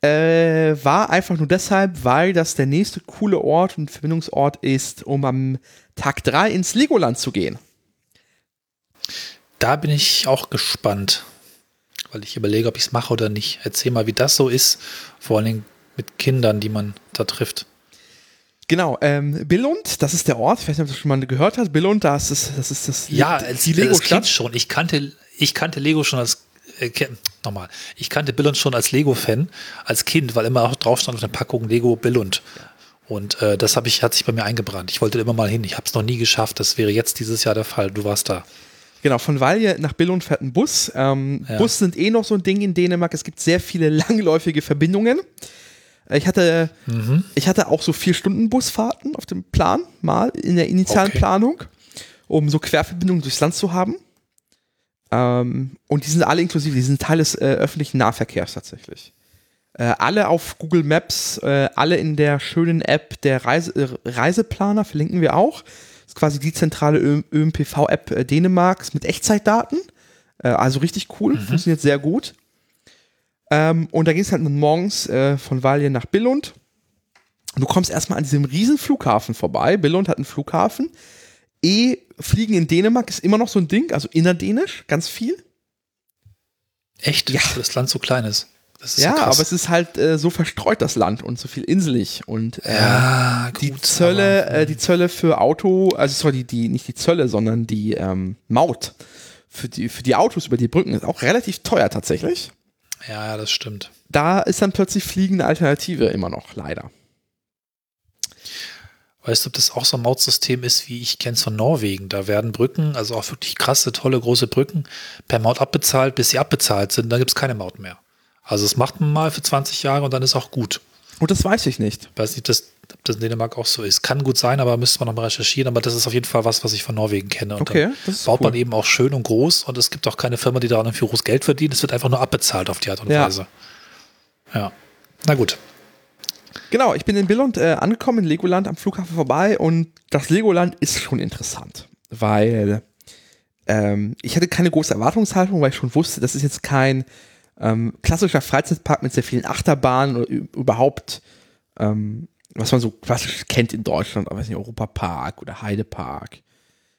Äh, 0.00 0.74
war 0.82 1.10
einfach 1.10 1.36
nur 1.36 1.46
deshalb, 1.46 2.04
weil 2.04 2.32
das 2.32 2.54
der 2.54 2.64
nächste 2.66 3.00
coole 3.00 3.38
Ort 3.38 3.76
und 3.76 3.90
Verbindungsort 3.90 4.56
ist, 4.56 5.04
um 5.04 5.24
am 5.26 5.58
Tag 5.94 6.24
3 6.24 6.50
ins 6.50 6.74
Legoland 6.74 7.18
zu 7.18 7.32
gehen. 7.32 7.58
Da 9.58 9.76
bin 9.76 9.90
ich 9.90 10.26
auch 10.26 10.48
gespannt, 10.48 11.24
weil 12.10 12.24
ich 12.24 12.36
überlege, 12.36 12.66
ob 12.66 12.78
ich 12.78 12.84
es 12.84 12.92
mache 12.92 13.12
oder 13.12 13.28
nicht. 13.28 13.60
Erzähl 13.62 13.92
mal, 13.92 14.06
wie 14.06 14.14
das 14.14 14.36
so 14.36 14.48
ist, 14.48 14.80
vor 15.20 15.36
allen 15.36 15.46
Dingen 15.46 15.64
mit 15.98 16.18
Kindern, 16.18 16.60
die 16.60 16.70
man 16.70 16.94
da 17.12 17.24
trifft. 17.24 17.66
Genau, 18.68 18.96
ähm, 19.00 19.46
Billund, 19.46 20.00
das 20.02 20.14
ist 20.14 20.28
der 20.28 20.38
Ort, 20.38 20.60
ich 20.60 20.68
weiß 20.68 20.78
nicht, 20.78 20.88
ob 20.88 20.94
du 20.94 21.00
schon 21.00 21.08
mal 21.08 21.20
gehört 21.26 21.58
hast. 21.58 21.72
Billund, 21.72 22.04
das 22.04 22.30
ist 22.30 22.52
das, 22.56 22.70
ist 22.70 22.88
das 22.88 23.08
Ja, 23.10 23.36
als, 23.36 23.64
die 23.64 23.72
Lego-Stadt. 23.72 24.26
schon. 24.26 24.54
Ich 24.54 24.68
kannte, 24.68 25.12
ich 25.36 25.52
kannte 25.52 25.80
Lego 25.80 26.04
schon 26.04 26.18
als, 26.18 26.44
äh, 26.78 26.90
nochmal, 27.44 27.68
ich 27.96 28.08
kannte 28.08 28.32
Billund 28.32 28.56
schon 28.56 28.74
als 28.74 28.92
Lego-Fan, 28.92 29.48
als 29.84 30.04
Kind, 30.04 30.34
weil 30.36 30.46
immer 30.46 30.62
auch 30.62 30.76
drauf 30.76 31.00
stand 31.00 31.16
auf 31.16 31.20
der 31.20 31.28
Packung 31.28 31.68
Lego 31.68 31.96
Billund. 31.96 32.42
Und 33.08 33.42
äh, 33.42 33.58
das 33.58 33.76
ich, 33.84 34.02
hat 34.02 34.14
sich 34.14 34.24
bei 34.24 34.32
mir 34.32 34.44
eingebrannt. 34.44 34.90
Ich 34.90 35.02
wollte 35.02 35.18
immer 35.18 35.34
mal 35.34 35.48
hin. 35.48 35.64
Ich 35.64 35.74
habe 35.74 35.84
es 35.86 35.92
noch 35.92 36.02
nie 36.02 36.16
geschafft. 36.16 36.60
Das 36.60 36.78
wäre 36.78 36.90
jetzt 36.90 37.20
dieses 37.20 37.44
Jahr 37.44 37.54
der 37.54 37.64
Fall. 37.64 37.90
Du 37.90 38.04
warst 38.04 38.28
da. 38.30 38.44
Genau, 39.02 39.18
von 39.18 39.40
Valje 39.40 39.76
nach 39.80 39.92
Billund 39.92 40.24
fährt 40.24 40.40
ein 40.40 40.52
Bus. 40.52 40.90
Ähm, 40.94 41.44
ja. 41.48 41.58
Bus 41.58 41.78
sind 41.78 41.96
eh 41.98 42.10
noch 42.10 42.24
so 42.24 42.34
ein 42.34 42.42
Ding 42.42 42.62
in 42.62 42.72
Dänemark. 42.72 43.12
Es 43.12 43.24
gibt 43.24 43.40
sehr 43.40 43.60
viele 43.60 43.90
langläufige 44.08 44.62
Verbindungen. 44.62 45.20
Ich 46.14 46.26
hatte, 46.26 46.70
mhm. 46.86 47.24
ich 47.34 47.48
hatte 47.48 47.68
auch 47.68 47.82
so 47.82 47.92
vier 47.92 48.14
Stunden 48.14 48.50
Busfahrten 48.50 49.16
auf 49.16 49.26
dem 49.26 49.44
Plan, 49.44 49.82
mal 50.00 50.28
in 50.30 50.56
der 50.56 50.68
initialen 50.68 51.08
okay. 51.08 51.18
Planung, 51.18 51.64
um 52.28 52.48
so 52.48 52.58
Querverbindungen 52.58 53.22
durchs 53.22 53.40
Land 53.40 53.54
zu 53.54 53.72
haben. 53.72 53.96
Ähm, 55.10 55.76
und 55.88 56.06
die 56.06 56.10
sind 56.10 56.22
alle 56.22 56.42
inklusive, 56.42 56.74
die 56.74 56.82
sind 56.82 57.00
Teil 57.00 57.18
des 57.18 57.34
äh, 57.34 57.44
öffentlichen 57.44 57.98
Nahverkehrs 57.98 58.54
tatsächlich. 58.54 59.12
Äh, 59.74 59.94
alle 59.98 60.28
auf 60.28 60.58
Google 60.58 60.82
Maps, 60.82 61.38
äh, 61.38 61.68
alle 61.74 61.96
in 61.96 62.16
der 62.16 62.40
schönen 62.40 62.82
App 62.82 63.20
der 63.22 63.44
Reise, 63.44 63.98
äh, 64.04 64.08
Reiseplaner, 64.08 64.84
verlinken 64.84 65.20
wir 65.20 65.36
auch. 65.36 65.62
Das 65.62 66.08
ist 66.08 66.14
quasi 66.16 66.38
die 66.38 66.52
zentrale 66.52 66.98
ÖMPV-App 67.32 68.10
äh, 68.10 68.24
Dänemarks 68.24 68.92
mit 68.92 69.04
Echtzeitdaten. 69.04 69.78
Äh, 70.42 70.48
also 70.48 70.80
richtig 70.80 71.08
cool, 71.20 71.34
mhm. 71.34 71.40
funktioniert 71.40 71.80
sehr 71.80 71.98
gut. 71.98 72.34
Ähm, 73.52 73.86
und 73.90 74.08
da 74.08 74.14
ging 74.14 74.22
es 74.22 74.32
halt 74.32 74.42
morgens 74.42 75.06
äh, 75.10 75.36
von 75.36 75.62
Valje 75.62 75.90
nach 75.90 76.06
Billund. 76.06 76.54
Du 77.56 77.66
kommst 77.66 77.90
erstmal 77.90 78.16
an 78.16 78.24
diesem 78.24 78.46
riesen 78.46 78.78
Flughafen 78.78 79.34
vorbei. 79.34 79.76
Billund 79.76 80.08
hat 80.08 80.16
einen 80.16 80.24
Flughafen. 80.24 80.90
E, 81.62 81.98
Fliegen 82.18 82.54
in 82.54 82.66
Dänemark 82.66 83.10
ist 83.10 83.18
immer 83.18 83.36
noch 83.36 83.48
so 83.48 83.58
ein 83.58 83.68
Ding, 83.68 83.92
also 83.92 84.08
innerdänisch, 84.10 84.84
ganz 84.86 85.06
viel. 85.06 85.36
Echt? 86.98 87.28
Ja. 87.28 87.42
Weil 87.50 87.58
das 87.58 87.74
Land 87.74 87.90
so 87.90 87.98
klein 87.98 88.24
ist. 88.24 88.48
ist 88.82 88.98
ja, 88.98 89.16
so 89.16 89.22
aber 89.22 89.40
es 89.40 89.52
ist 89.52 89.68
halt 89.68 89.98
äh, 89.98 90.18
so 90.18 90.30
verstreut, 90.30 90.80
das 90.80 90.96
Land, 90.96 91.22
und 91.22 91.38
so 91.38 91.46
viel 91.46 91.64
inselig. 91.64 92.22
Und 92.24 92.64
äh, 92.64 92.74
ja, 92.74 93.50
gut, 93.52 93.60
die 93.60 93.76
Zölle, 93.76 94.46
aber, 94.46 94.54
äh, 94.60 94.66
die 94.66 94.78
Zölle 94.78 95.10
für 95.10 95.42
Auto, 95.42 95.90
also 95.90 96.14
sorry, 96.14 96.38
die, 96.38 96.44
die, 96.44 96.68
nicht 96.70 96.88
die 96.88 96.94
Zölle, 96.94 97.28
sondern 97.28 97.66
die 97.66 97.92
ähm, 97.92 98.36
Maut 98.48 98.94
für 99.50 99.68
die, 99.68 99.90
für 99.90 100.02
die 100.02 100.16
Autos 100.16 100.46
über 100.46 100.56
die 100.56 100.68
Brücken 100.68 100.94
ist 100.94 101.04
auch 101.04 101.20
relativ 101.20 101.58
teuer 101.58 101.90
tatsächlich. 101.90 102.50
Ja, 103.08 103.36
das 103.36 103.50
stimmt. 103.50 103.90
Da 104.08 104.40
ist 104.40 104.62
dann 104.62 104.72
plötzlich 104.72 105.04
fliegende 105.04 105.44
Alternative 105.44 106.06
immer 106.06 106.28
noch, 106.28 106.54
leider. 106.54 106.90
Weißt 109.24 109.44
du, 109.44 109.48
ob 109.48 109.52
das 109.54 109.70
auch 109.70 109.84
so 109.84 109.96
ein 109.96 110.02
Mautsystem 110.02 110.64
ist, 110.64 110.88
wie 110.88 111.00
ich 111.00 111.18
kenne 111.18 111.34
es 111.34 111.42
von 111.42 111.54
Norwegen? 111.54 112.08
Da 112.08 112.26
werden 112.26 112.50
Brücken, 112.50 112.96
also 112.96 113.14
auch 113.14 113.30
wirklich 113.30 113.56
krasse, 113.56 113.92
tolle, 113.92 114.18
große 114.18 114.48
Brücken, 114.48 114.84
per 115.28 115.38
Maut 115.38 115.60
abbezahlt, 115.60 116.16
bis 116.16 116.30
sie 116.30 116.40
abbezahlt 116.40 116.90
sind, 116.90 117.08
dann 117.08 117.20
gibt 117.20 117.30
es 117.30 117.36
keine 117.36 117.54
Maut 117.54 117.78
mehr. 117.78 117.98
Also 118.42 118.64
das 118.64 118.76
macht 118.76 119.00
man 119.00 119.12
mal 119.12 119.30
für 119.30 119.42
20 119.42 119.84
Jahre 119.84 120.04
und 120.04 120.12
dann 120.12 120.22
ist 120.22 120.34
auch 120.34 120.50
gut. 120.50 120.80
Und 121.22 121.30
das 121.30 121.44
weiß 121.44 121.66
ich 121.66 121.78
nicht. 121.78 122.10
Ich 122.12 122.18
weiß 122.18 122.32
nicht, 122.32 122.48
das 122.48 122.72
ob 122.92 123.04
das 123.04 123.14
in 123.14 123.22
Dänemark 123.22 123.56
auch 123.56 123.64
so 123.64 123.84
ist. 123.84 124.02
Kann 124.02 124.24
gut 124.24 124.36
sein, 124.36 124.58
aber 124.58 124.76
müsste 124.76 124.98
man 124.98 125.06
nochmal 125.06 125.26
recherchieren. 125.26 125.68
Aber 125.68 125.80
das 125.80 125.94
ist 125.94 126.08
auf 126.08 126.12
jeden 126.12 126.26
Fall 126.26 126.44
was, 126.44 126.64
was 126.64 126.72
ich 126.72 126.82
von 126.82 126.96
Norwegen 126.96 127.28
kenne. 127.28 127.54
Und 127.54 127.62
okay, 127.62 127.90
dann 128.06 128.16
baut 128.26 128.40
cool. 128.40 128.48
man 128.48 128.54
eben 128.54 128.74
auch 128.74 128.84
schön 128.84 129.14
und 129.14 129.22
groß 129.22 129.62
und 129.62 129.78
es 129.78 129.90
gibt 129.90 130.08
auch 130.08 130.16
keine 130.16 130.36
Firma, 130.36 130.58
die 130.58 130.66
daran 130.66 130.86
irgendwie 130.86 131.06
groß 131.06 131.22
Geld 131.22 131.44
verdient. 131.44 131.74
Es 131.74 131.82
wird 131.82 131.92
einfach 131.92 132.08
nur 132.08 132.20
abbezahlt 132.20 132.68
auf 132.68 132.80
die 132.80 132.90
Art 132.90 133.02
und 133.02 133.08
ja. 133.08 133.24
Weise. 133.24 133.46
Ja. 134.52 134.72
Na 135.24 135.34
gut. 135.36 135.58
Genau, 136.70 136.92
ich 136.92 137.04
bin 137.04 137.14
in 137.14 137.28
Billund 137.28 137.56
äh, 137.56 137.74
angekommen, 137.74 138.18
in 138.18 138.24
Legoland 138.24 138.66
am 138.66 138.74
Flughafen 138.74 139.14
vorbei 139.14 139.56
und 139.56 139.92
das 140.10 140.28
Legoland 140.28 140.74
ist 140.80 141.00
schon 141.00 141.20
interessant, 141.20 141.86
weil 142.10 142.82
ähm, 143.68 144.16
ich 144.22 144.34
hatte 144.34 144.48
keine 144.48 144.72
große 144.72 144.92
Erwartungshaltung, 144.92 145.60
weil 145.60 145.70
ich 145.70 145.76
schon 145.76 145.94
wusste, 145.94 146.20
das 146.20 146.34
ist 146.34 146.42
jetzt 146.42 146.64
kein 146.64 147.04
ähm, 147.60 147.94
klassischer 148.02 148.40
Freizeitpark 148.40 149.02
mit 149.02 149.12
sehr 149.12 149.22
vielen 149.22 149.44
Achterbahnen 149.44 150.16
oder 150.16 150.28
überhaupt 150.28 151.22
ähm, 151.78 152.28
was 152.54 152.72
man 152.72 152.80
so 152.80 152.90
klassisch 152.90 153.46
kennt 153.48 153.72
in 153.72 153.84
Deutschland, 153.84 154.28
aber 154.28 154.38
weiß 154.38 154.48
nicht, 154.48 154.56
Europapark 154.56 155.40
oder 155.40 155.62
Heidepark. 155.62 156.42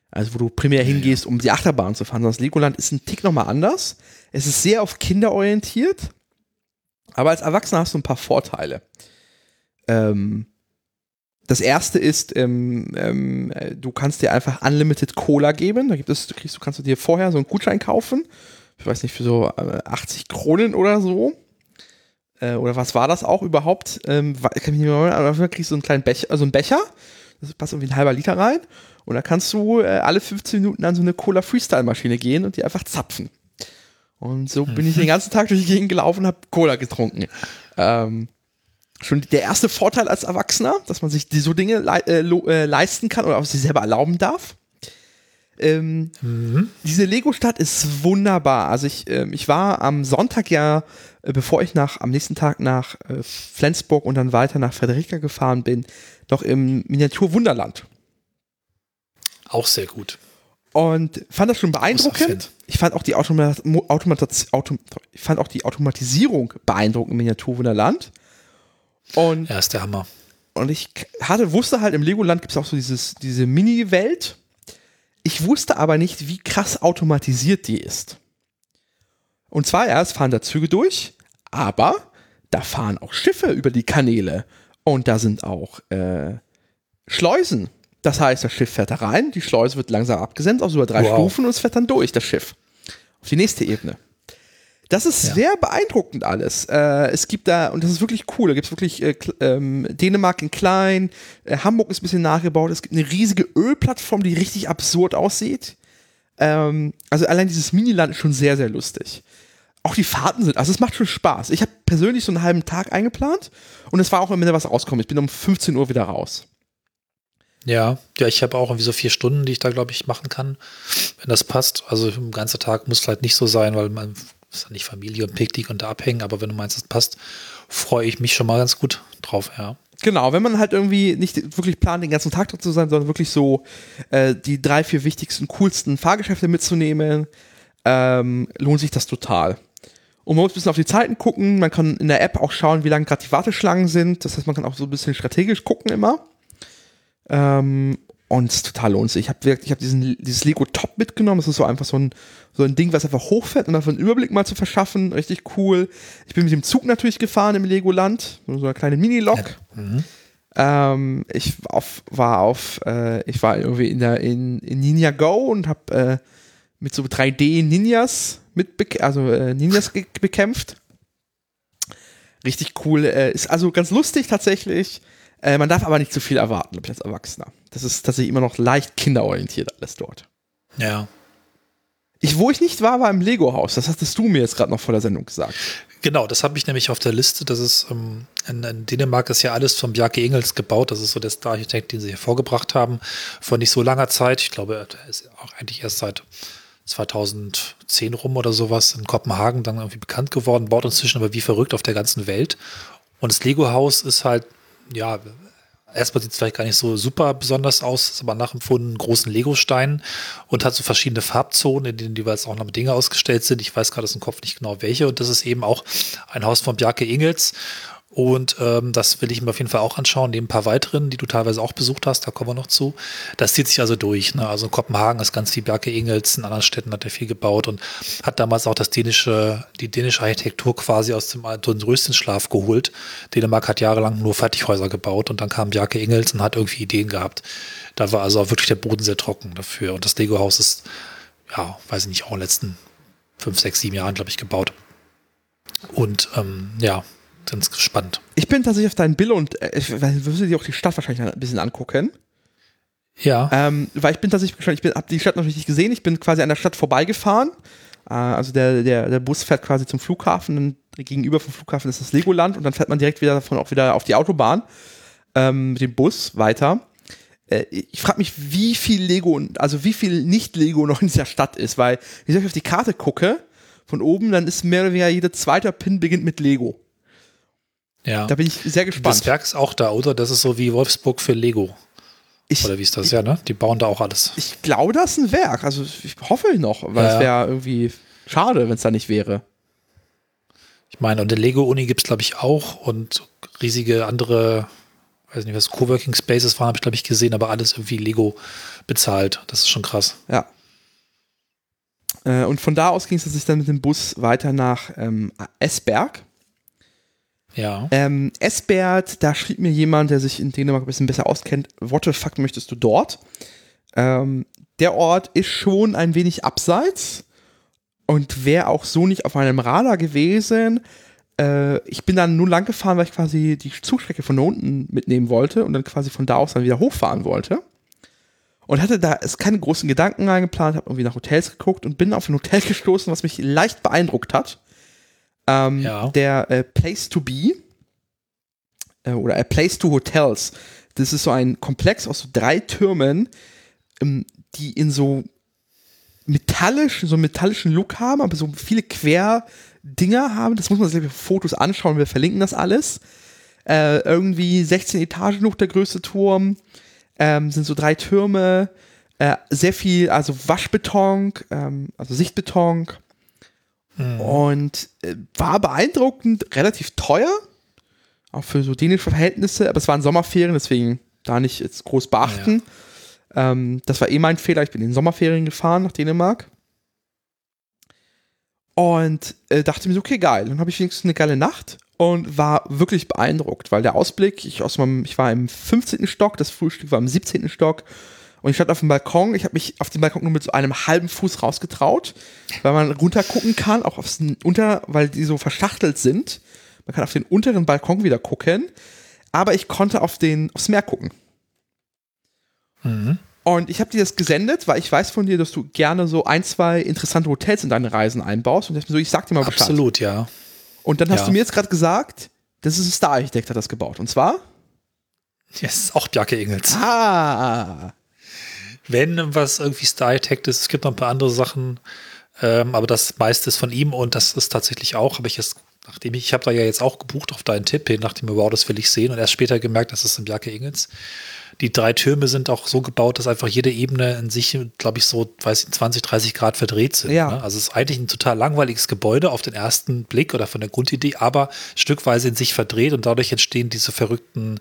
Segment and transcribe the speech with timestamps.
[0.09, 2.23] Also wo du primär hingehst, um die Achterbahn zu fahren.
[2.23, 3.97] Das Legoland ist ein Tick nochmal anders.
[4.31, 6.09] Es ist sehr auf Kinder orientiert,
[7.13, 8.81] aber als Erwachsener hast du ein paar Vorteile.
[9.87, 10.47] Ähm,
[11.45, 15.89] das erste ist, ähm, ähm, du kannst dir einfach Unlimited Cola geben.
[15.89, 18.25] Da gibt es, du kriegst, du kannst du dir vorher so einen Gutschein kaufen.
[18.83, 21.31] Ich weiß nicht, für so 80 äh, Kronen oder so
[22.41, 24.01] äh, oder was war das auch überhaupt?
[24.07, 26.43] Ähm, kann ich nicht mehr erinnern, aber dafür kriegst du so einen kleinen Becher, also
[26.43, 26.79] einen Becher,
[27.39, 28.59] das passt irgendwie ein halber Liter rein
[29.05, 32.43] und da kannst du äh, alle 15 Minuten an so eine Cola Freestyle Maschine gehen
[32.43, 33.29] und die einfach zapfen.
[34.19, 37.27] Und so bin ich den ganzen Tag durch die Gegend gelaufen und habe Cola getrunken.
[37.77, 38.27] Ähm,
[39.01, 43.07] schon der erste Vorteil als Erwachsener, dass man sich so Dinge le äh, äh, leisten
[43.07, 44.57] kann oder auch sich selber erlauben darf.
[45.59, 46.69] Ähm, mhm.
[46.83, 48.69] Diese Lego-Stadt ist wunderbar.
[48.69, 50.83] Also ich, äh, ich war am Sonntag ja,
[51.21, 55.17] äh, bevor ich nach, am nächsten Tag nach äh, Flensburg und dann weiter nach Frederika
[55.17, 55.85] gefahren bin,
[56.29, 57.85] noch im Miniatur-Wunderland.
[59.49, 60.17] Auch sehr gut.
[60.73, 62.49] Und fand das schon beeindruckend.
[62.65, 64.77] Ich fand auch die, Automat Automat Auto
[65.11, 68.11] ich fand auch die Automatisierung beeindruckend im Miniaturwunderland.
[69.13, 70.07] Und, ja, ist der Hammer.
[70.53, 70.89] Und ich
[71.21, 74.37] hatte, wusste halt, im Legoland gibt es auch so dieses, diese Mini-Welt.
[75.23, 78.17] Ich wusste aber nicht, wie krass automatisiert die ist.
[79.49, 81.13] Und zwar erst fahren da Züge durch,
[81.51, 81.95] aber
[82.51, 84.45] da fahren auch Schiffe über die Kanäle.
[84.83, 86.35] Und da sind auch äh,
[87.07, 87.69] Schleusen
[88.03, 91.03] das heißt, das Schiff fährt da rein, die Schleuse wird langsam abgesendet auf so drei
[91.03, 91.13] wow.
[91.13, 92.53] Stufen und es fährt dann durch, das Schiff.
[93.21, 93.95] Auf die nächste Ebene.
[94.93, 95.33] Das ist ja.
[95.33, 96.65] sehr beeindruckend alles.
[96.65, 99.87] Äh, es gibt da, und das ist wirklich cool, da gibt es wirklich äh, ähm,
[99.89, 101.09] Dänemark in klein,
[101.45, 105.77] äh, Hamburg ist ein bisschen nachgebaut, es gibt eine riesige Ölplattform, die richtig absurd aussieht.
[106.37, 109.23] Ähm, also allein dieses Miniland ist schon sehr, sehr lustig.
[109.81, 111.49] Auch die Fahrten sind, also es macht schon Spaß.
[111.49, 113.49] Ich habe persönlich so einen halben Tag eingeplant
[113.89, 115.01] und es war auch am Ende was rauskommen.
[115.01, 116.45] Ich bin um 15 Uhr wieder raus.
[117.65, 120.29] Ja, ja, ich habe auch irgendwie so vier Stunden, die ich da, glaube ich, machen
[120.29, 120.55] kann,
[121.17, 121.83] wenn das passt.
[121.87, 124.13] Also ein ganzer Tag muss vielleicht nicht so sein, weil man
[124.53, 127.17] ist ja nicht Familie und Picknick und da abhängen, aber wenn du meinst, es passt,
[127.67, 129.77] freue ich mich schon mal ganz gut drauf, ja.
[130.01, 133.07] Genau, wenn man halt irgendwie nicht wirklich plant, den ganzen Tag dort zu sein, sondern
[133.07, 133.63] wirklich so
[134.09, 137.27] äh, die drei, vier wichtigsten, coolsten Fahrgeschäfte mitzunehmen,
[137.85, 139.57] ähm, lohnt sich das total.
[140.25, 141.59] Und man muss ein bisschen auf die Zeiten gucken.
[141.59, 144.23] Man kann in der App auch schauen, wie lange gerade die Warteschlangen sind.
[144.23, 146.19] Das heißt, man kann auch so ein bisschen strategisch gucken immer.
[147.29, 147.97] Ähm,
[148.33, 149.25] und es total lohnt sich.
[149.25, 151.37] Ich habe ich hab diesen, dieses Lego Top mitgenommen.
[151.37, 152.09] Das ist so einfach so ein,
[152.51, 155.13] so ein Ding, was einfach hochfährt und einfach einen Überblick mal zu verschaffen.
[155.13, 155.87] Richtig cool.
[156.25, 158.41] Ich bin mit dem Zug natürlich gefahren im Legoland.
[158.47, 159.55] So eine kleine Mini-Lok.
[159.75, 160.03] Mhm.
[160.55, 165.35] Ähm, ich auf, war auf, äh, ich war irgendwie in der in, in Ninja Go
[165.51, 166.17] und habe äh,
[166.79, 170.77] mit so 3D Ninjas mit, also äh, Ninjas bekämpft.
[172.43, 173.05] Richtig cool.
[173.05, 175.01] Äh, ist also ganz lustig tatsächlich.
[175.43, 177.47] Äh, man darf aber nicht zu viel erwarten, glaube ich, als Erwachsener.
[177.71, 180.25] Das ist tatsächlich immer noch leicht kinderorientiert alles dort.
[180.77, 181.07] Ja.
[182.21, 183.75] Ich, wo ich nicht war, war im Lego-Haus.
[183.75, 185.53] Das hattest du mir jetzt gerade noch vor der Sendung gesagt.
[186.01, 187.43] Genau, das habe ich nämlich auf der Liste.
[187.43, 190.91] Das ist ähm, in, in, Dänemark ist ja alles von Bjarke Ingels gebaut.
[190.91, 193.01] Das ist so der Star-Architekt, den sie hervorgebracht haben.
[193.41, 194.39] Vor nicht so langer Zeit.
[194.41, 196.23] Ich glaube, er ist auch eigentlich erst seit
[196.85, 200.69] 2010 rum oder sowas in Kopenhagen dann irgendwie bekannt geworden.
[200.69, 202.57] Baut inzwischen aber wie verrückt auf der ganzen Welt.
[203.19, 204.45] Und das Lego-Haus ist halt
[204.93, 205.19] ja,
[205.93, 210.03] erstmal sieht es vielleicht gar nicht so super besonders aus, ist aber nachempfunden großen Lego-Steinen
[210.47, 213.61] und hat so verschiedene Farbzonen, in denen jeweils auch noch Dinge ausgestellt sind.
[213.61, 215.07] Ich weiß gerade aus dem Kopf nicht genau welche.
[215.07, 215.83] Und das ist eben auch
[216.29, 217.53] ein Haus von Bjarke Ingels.
[218.15, 221.09] Und ähm, das will ich mir auf jeden Fall auch anschauen, neben ein paar weiteren,
[221.09, 222.93] die du teilweise auch besucht hast, da kommen wir noch zu.
[223.37, 224.35] Das zieht sich also durch.
[224.35, 224.47] Ne?
[224.47, 227.81] Also Kopenhagen ist ganz viel Bjarke Ingels, in anderen Städten hat er viel gebaut und
[228.21, 232.91] hat damals auch das dänische, die dänische Architektur quasi aus dem, dem Röstenschlaf geholt.
[233.33, 237.09] Dänemark hat jahrelang nur Fertighäuser gebaut und dann kam Bjarke Ingels und hat irgendwie Ideen
[237.09, 237.41] gehabt.
[237.95, 239.95] Da war also auch wirklich der Boden sehr trocken dafür.
[239.95, 240.83] Und das Lego-Haus ist,
[241.57, 242.77] ja, weiß ich nicht, auch in den letzten
[243.39, 244.71] fünf, sechs, sieben Jahren, glaube ich, gebaut.
[245.93, 247.03] Und ähm, ja,
[247.45, 248.21] ganz gespannt.
[248.35, 251.21] Ich bin tatsächlich auf dein Bild und äh, ich würde dir auch die Stadt wahrscheinlich
[251.21, 252.11] ein bisschen angucken.
[253.19, 253.49] Ja.
[253.51, 256.19] Ähm, weil ich bin tatsächlich gespannt, ich habe die Stadt natürlich nicht gesehen, ich bin
[256.19, 257.51] quasi an der Stadt vorbeigefahren.
[258.09, 262.01] Äh, also der, der, der Bus fährt quasi zum Flughafen, und gegenüber vom Flughafen ist
[262.01, 264.63] das Legoland und dann fährt man direkt wieder davon auch wieder auf die Autobahn
[265.35, 266.87] ähm, mit dem Bus weiter.
[267.47, 271.55] Äh, ich frage mich, wie viel Lego, also wie viel Nicht-Lego noch in dieser Stadt
[271.55, 273.39] ist, weil, wenn ich auf die Karte gucke,
[273.85, 276.79] von oben, dann ist mehr oder weniger jeder zweite Pin beginnt mit Lego.
[278.05, 278.27] Ja.
[278.27, 279.07] Da bin ich sehr gespannt.
[279.07, 280.13] Das Werk ist auch da, oder?
[280.13, 281.75] Das ist so wie Wolfsburg für Lego.
[282.49, 283.11] Ich, oder wie ist das?
[283.11, 283.39] ja, ne?
[283.47, 284.33] Die bauen da auch alles.
[284.35, 285.63] Ich glaube, das ist ein Werk.
[285.63, 287.91] Also ich hoffe noch, weil ja, es wäre irgendwie
[288.27, 289.41] schade, wenn es da nicht wäre.
[290.89, 293.23] Ich meine, und der Lego-Uni gibt es, glaube ich, auch und
[293.61, 294.67] riesige andere,
[295.33, 298.35] weiß nicht, was Coworking Spaces waren, habe ich, glaube ich, gesehen, aber alles irgendwie Lego
[298.85, 299.41] bezahlt.
[299.47, 300.17] Das ist schon krass.
[300.27, 300.45] Ja.
[302.25, 305.31] Äh, und von da aus ging es sich dann mit dem Bus weiter nach ähm,
[305.59, 306.23] Esberg.
[307.55, 307.87] Ja.
[307.91, 312.05] Ähm, Esbert, da schrieb mir jemand, der sich in Dänemark ein bisschen besser auskennt, what
[312.05, 313.19] the fuck möchtest du dort?
[313.95, 314.45] Ähm,
[314.79, 317.25] der Ort ist schon ein wenig abseits
[318.05, 320.81] und wäre auch so nicht auf meinem Radar gewesen.
[321.39, 325.29] Äh, ich bin dann nur lang gefahren, weil ich quasi die Zugstrecke von unten mitnehmen
[325.29, 327.61] wollte und dann quasi von da aus dann wieder hochfahren wollte.
[328.65, 332.13] Und hatte da ist keine großen Gedanken eingeplant, habe irgendwie nach Hotels geguckt und bin
[332.13, 334.59] auf ein Hotel gestoßen, was mich leicht beeindruckt hat.
[335.47, 336.09] Ähm, ja.
[336.09, 337.53] Der äh, Place to Be
[339.03, 340.53] äh, oder A Place to Hotels.
[340.95, 343.29] Das ist so ein Komplex aus so drei Türmen,
[344.01, 344.25] ähm,
[344.55, 345.23] die in so
[346.25, 350.55] metallisch, so einen metallischen Look haben, aber so viele Querdinger haben.
[350.55, 352.99] Das muss man sich auf Fotos anschauen, wir verlinken das alles.
[353.67, 356.57] Äh, irgendwie 16 Etagen hoch der größte Turm,
[357.17, 358.69] ähm, sind so drei Türme,
[359.19, 362.87] äh, sehr viel, also Waschbeton, ähm, also Sichtbeton.
[363.97, 364.21] Mhm.
[364.21, 367.31] Und äh, war beeindruckend, relativ teuer,
[368.31, 372.63] auch für so dänische Verhältnisse, aber es waren Sommerferien, deswegen da nicht jetzt groß beachten.
[373.35, 373.51] Ja.
[373.51, 376.49] Ähm, das war eh mein Fehler, ich bin in den Sommerferien gefahren nach Dänemark.
[378.75, 380.45] Und äh, dachte mir so, okay, geil.
[380.45, 384.63] Dann habe ich wenigstens eine geile Nacht und war wirklich beeindruckt, weil der Ausblick, ich,
[384.63, 386.07] aus meinem, ich war im 15.
[386.07, 387.49] Stock, das Frühstück war im 17.
[387.49, 387.83] Stock
[388.43, 389.35] und ich stand auf dem Balkon.
[389.35, 392.13] Ich habe mich auf dem Balkon nur mit so einem halben Fuß rausgetraut,
[392.61, 396.41] weil man runter gucken kann, auch aufs unter, weil die so verschachtelt sind.
[396.85, 398.69] Man kann auf den unteren Balkon wieder gucken,
[399.31, 401.11] aber ich konnte auf den aufs Meer gucken.
[402.83, 403.17] Mhm.
[403.43, 406.25] Und ich habe dir das gesendet, weil ich weiß von dir, dass du gerne so
[406.25, 408.69] ein, zwei interessante Hotels in deine Reisen einbaust.
[408.69, 409.61] Und ich, so, ich sag dir mal Bescheid.
[409.61, 410.27] Absolut, ja.
[410.83, 411.25] Und dann hast ja.
[411.27, 412.29] du mir jetzt gerade gesagt,
[412.59, 414.01] das ist ein Star-Architekt, hat das gebaut.
[414.01, 414.39] Und zwar?
[415.61, 416.75] Yes, auch Bjarke Ingels.
[416.75, 417.93] Ah
[418.87, 420.61] wenn was irgendwie Star-Tech ist.
[420.61, 421.79] Es gibt noch ein paar andere Sachen,
[422.41, 425.57] ähm, aber das meiste ist von ihm und das ist tatsächlich auch, habe ich jetzt,
[425.87, 428.49] nachdem ich, ich habe da ja jetzt auch gebucht auf deinen Tipp hin, nachdem wow,
[428.49, 430.89] das will ich sehen und erst später gemerkt, das ist ein Bjarke Ingels.
[431.61, 435.05] Die drei Türme sind auch so gebaut, dass einfach jede Ebene in sich, glaube ich,
[435.05, 437.11] so weiß ich, 20, 30 Grad verdreht sind.
[437.11, 437.29] Ja.
[437.29, 437.43] Ne?
[437.43, 440.71] Also es ist eigentlich ein total langweiliges Gebäude auf den ersten Blick oder von der
[440.71, 444.59] Grundidee, aber stückweise in sich verdreht und dadurch entstehen diese verrückten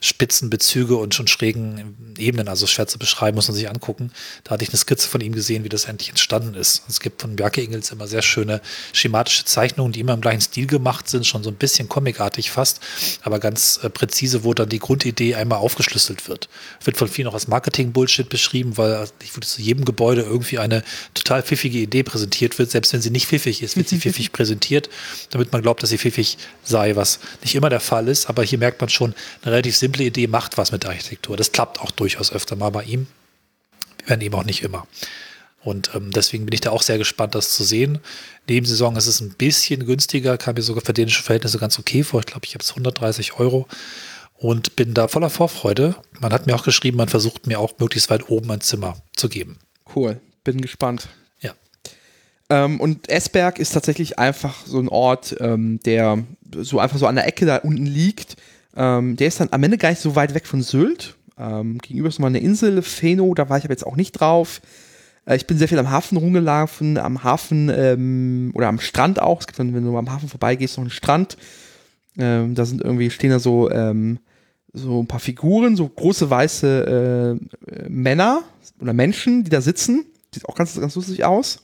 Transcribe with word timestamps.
spitzen 0.00 0.50
Bezüge 0.50 0.96
und 0.96 1.14
schon 1.14 1.26
schrägen 1.26 2.14
Ebenen, 2.18 2.48
also 2.48 2.66
schwer 2.66 2.86
zu 2.86 2.98
beschreiben, 2.98 3.34
muss 3.36 3.48
man 3.48 3.54
sich 3.54 3.68
angucken. 3.68 4.12
Da 4.44 4.52
hatte 4.52 4.64
ich 4.64 4.70
eine 4.70 4.78
Skizze 4.78 5.08
von 5.08 5.20
ihm 5.20 5.32
gesehen, 5.32 5.64
wie 5.64 5.68
das 5.68 5.84
endlich 5.84 6.08
entstanden 6.08 6.54
ist. 6.54 6.82
Es 6.88 7.00
gibt 7.00 7.22
von 7.22 7.36
Bjarke 7.36 7.62
Ingels 7.62 7.90
immer 7.90 8.06
sehr 8.06 8.22
schöne 8.22 8.60
schematische 8.92 9.44
Zeichnungen, 9.44 9.92
die 9.92 10.00
immer 10.00 10.14
im 10.14 10.20
gleichen 10.20 10.40
Stil 10.40 10.66
gemacht 10.66 11.08
sind, 11.08 11.26
schon 11.26 11.42
so 11.42 11.50
ein 11.50 11.56
bisschen 11.56 11.88
comicartig 11.88 12.50
fast, 12.50 12.80
aber 13.22 13.38
ganz 13.38 13.80
äh, 13.82 13.90
präzise, 13.90 14.44
wo 14.44 14.54
dann 14.54 14.68
die 14.68 14.78
Grundidee 14.78 15.34
einmal 15.34 15.58
aufgeschlüsselt 15.58 16.28
wird. 16.28 16.48
Wird 16.84 16.96
von 16.96 17.08
vielen 17.08 17.28
auch 17.28 17.34
als 17.34 17.48
Marketing-Bullshit 17.48 18.28
beschrieben, 18.28 18.76
weil 18.76 19.06
ich 19.22 19.36
würde 19.36 19.46
zu 19.46 19.60
jedem 19.60 19.84
Gebäude 19.84 20.22
irgendwie 20.22 20.58
eine 20.58 20.82
total 21.14 21.42
pfiffige 21.42 21.78
Idee 21.78 22.02
präsentiert 22.02 22.58
wird, 22.58 22.70
selbst 22.70 22.92
wenn 22.92 23.02
sie 23.02 23.10
nicht 23.10 23.26
pfiffig 23.26 23.62
ist, 23.62 23.76
wird 23.76 23.88
sie 23.88 23.98
pfiffig 24.00 24.32
präsentiert, 24.32 24.88
damit 25.30 25.52
man 25.52 25.62
glaubt, 25.62 25.82
dass 25.82 25.90
sie 25.90 25.98
pfiffig 25.98 26.38
sei, 26.64 26.96
was 26.96 27.20
nicht 27.42 27.54
immer 27.54 27.70
der 27.70 27.80
Fall 27.80 28.08
ist, 28.08 28.28
aber 28.28 28.42
hier 28.42 28.58
merkt 28.58 28.80
man 28.80 28.88
schon 28.88 29.14
eine 29.42 29.52
relativ 29.52 29.76
simple 29.76 29.89
simple 29.90 30.04
Idee 30.04 30.28
macht 30.28 30.56
was 30.56 30.70
mit 30.70 30.84
der 30.84 30.90
Architektur. 30.90 31.36
Das 31.36 31.50
klappt 31.50 31.80
auch 31.80 31.90
durchaus 31.90 32.32
öfter 32.32 32.54
mal 32.54 32.70
bei 32.70 32.84
ihm, 32.84 33.08
wenn 34.06 34.20
eben 34.20 34.34
auch 34.34 34.44
nicht 34.44 34.62
immer. 34.62 34.86
Und 35.62 35.90
ähm, 35.94 36.10
deswegen 36.12 36.46
bin 36.46 36.54
ich 36.54 36.60
da 36.60 36.70
auch 36.70 36.82
sehr 36.82 36.96
gespannt, 36.96 37.34
das 37.34 37.52
zu 37.52 37.64
sehen. 37.64 37.98
Nebensaison 38.48 38.96
ist 38.96 39.08
es 39.08 39.20
ein 39.20 39.34
bisschen 39.34 39.84
günstiger, 39.84 40.38
kam 40.38 40.54
mir 40.54 40.62
sogar 40.62 40.84
für 40.84 40.94
dänische 40.94 41.22
Verhältnisse 41.22 41.58
ganz 41.58 41.78
okay 41.78 42.02
vor. 42.02 42.20
Ich 42.20 42.26
glaube, 42.26 42.46
ich 42.46 42.54
habe 42.54 42.62
es 42.62 42.70
130 42.70 43.38
Euro 43.38 43.66
und 44.38 44.76
bin 44.76 44.94
da 44.94 45.08
voller 45.08 45.28
Vorfreude. 45.28 45.96
Man 46.20 46.32
hat 46.32 46.46
mir 46.46 46.54
auch 46.54 46.64
geschrieben, 46.64 46.96
man 46.96 47.08
versucht 47.08 47.46
mir 47.46 47.58
auch 47.58 47.72
möglichst 47.78 48.08
weit 48.10 48.30
oben 48.30 48.50
ein 48.52 48.62
Zimmer 48.62 48.96
zu 49.16 49.28
geben. 49.28 49.58
Cool, 49.94 50.20
bin 50.44 50.62
gespannt. 50.62 51.08
Ja. 51.40 51.52
Ähm, 52.48 52.80
und 52.80 53.10
Esberg 53.10 53.58
ist 53.58 53.72
tatsächlich 53.72 54.18
einfach 54.18 54.64
so 54.64 54.78
ein 54.78 54.88
Ort, 54.88 55.36
ähm, 55.40 55.80
der 55.84 56.24
so 56.56 56.78
einfach 56.78 56.98
so 56.98 57.06
an 57.06 57.16
der 57.16 57.26
Ecke 57.26 57.44
da 57.44 57.56
unten 57.56 57.86
liegt 57.86 58.36
ähm, 58.76 59.16
der 59.16 59.28
ist 59.28 59.40
dann 59.40 59.48
am 59.50 59.62
Ende 59.62 59.78
gar 59.78 59.90
nicht 59.90 60.00
so 60.00 60.14
weit 60.14 60.34
weg 60.34 60.46
von 60.46 60.62
Sylt. 60.62 61.16
Ähm, 61.38 61.78
gegenüber 61.78 62.08
ist 62.08 62.18
nochmal 62.18 62.30
eine 62.30 62.40
Insel, 62.40 62.82
Feno, 62.82 63.32
da 63.34 63.48
war 63.48 63.58
ich 63.58 63.64
aber 63.64 63.72
jetzt 63.72 63.86
auch 63.86 63.96
nicht 63.96 64.12
drauf. 64.12 64.60
Äh, 65.26 65.36
ich 65.36 65.46
bin 65.46 65.58
sehr 65.58 65.68
viel 65.68 65.78
am 65.78 65.90
Hafen 65.90 66.18
rumgelaufen, 66.18 66.98
am 66.98 67.24
Hafen 67.24 67.70
ähm, 67.70 68.50
oder 68.54 68.68
am 68.68 68.80
Strand 68.80 69.20
auch. 69.20 69.40
Es 69.40 69.46
gibt 69.46 69.58
dann, 69.58 69.74
wenn 69.74 69.84
du 69.84 69.96
am 69.96 70.10
Hafen 70.10 70.28
vorbeigehst, 70.28 70.76
noch 70.76 70.84
einen 70.84 70.90
Strand. 70.90 71.36
Ähm, 72.18 72.54
da 72.54 72.64
sind 72.64 72.82
irgendwie, 72.82 73.10
stehen 73.10 73.30
da 73.30 73.38
so, 73.38 73.70
ähm, 73.70 74.18
so 74.72 75.00
ein 75.02 75.06
paar 75.06 75.20
Figuren, 75.20 75.76
so 75.76 75.88
große 75.88 76.28
weiße 76.28 77.38
äh, 77.70 77.88
Männer 77.88 78.42
oder 78.80 78.92
Menschen, 78.92 79.44
die 79.44 79.50
da 79.50 79.60
sitzen. 79.60 80.04
Sieht 80.32 80.48
auch 80.48 80.54
ganz, 80.54 80.78
ganz 80.78 80.94
lustig 80.94 81.24
aus. 81.24 81.62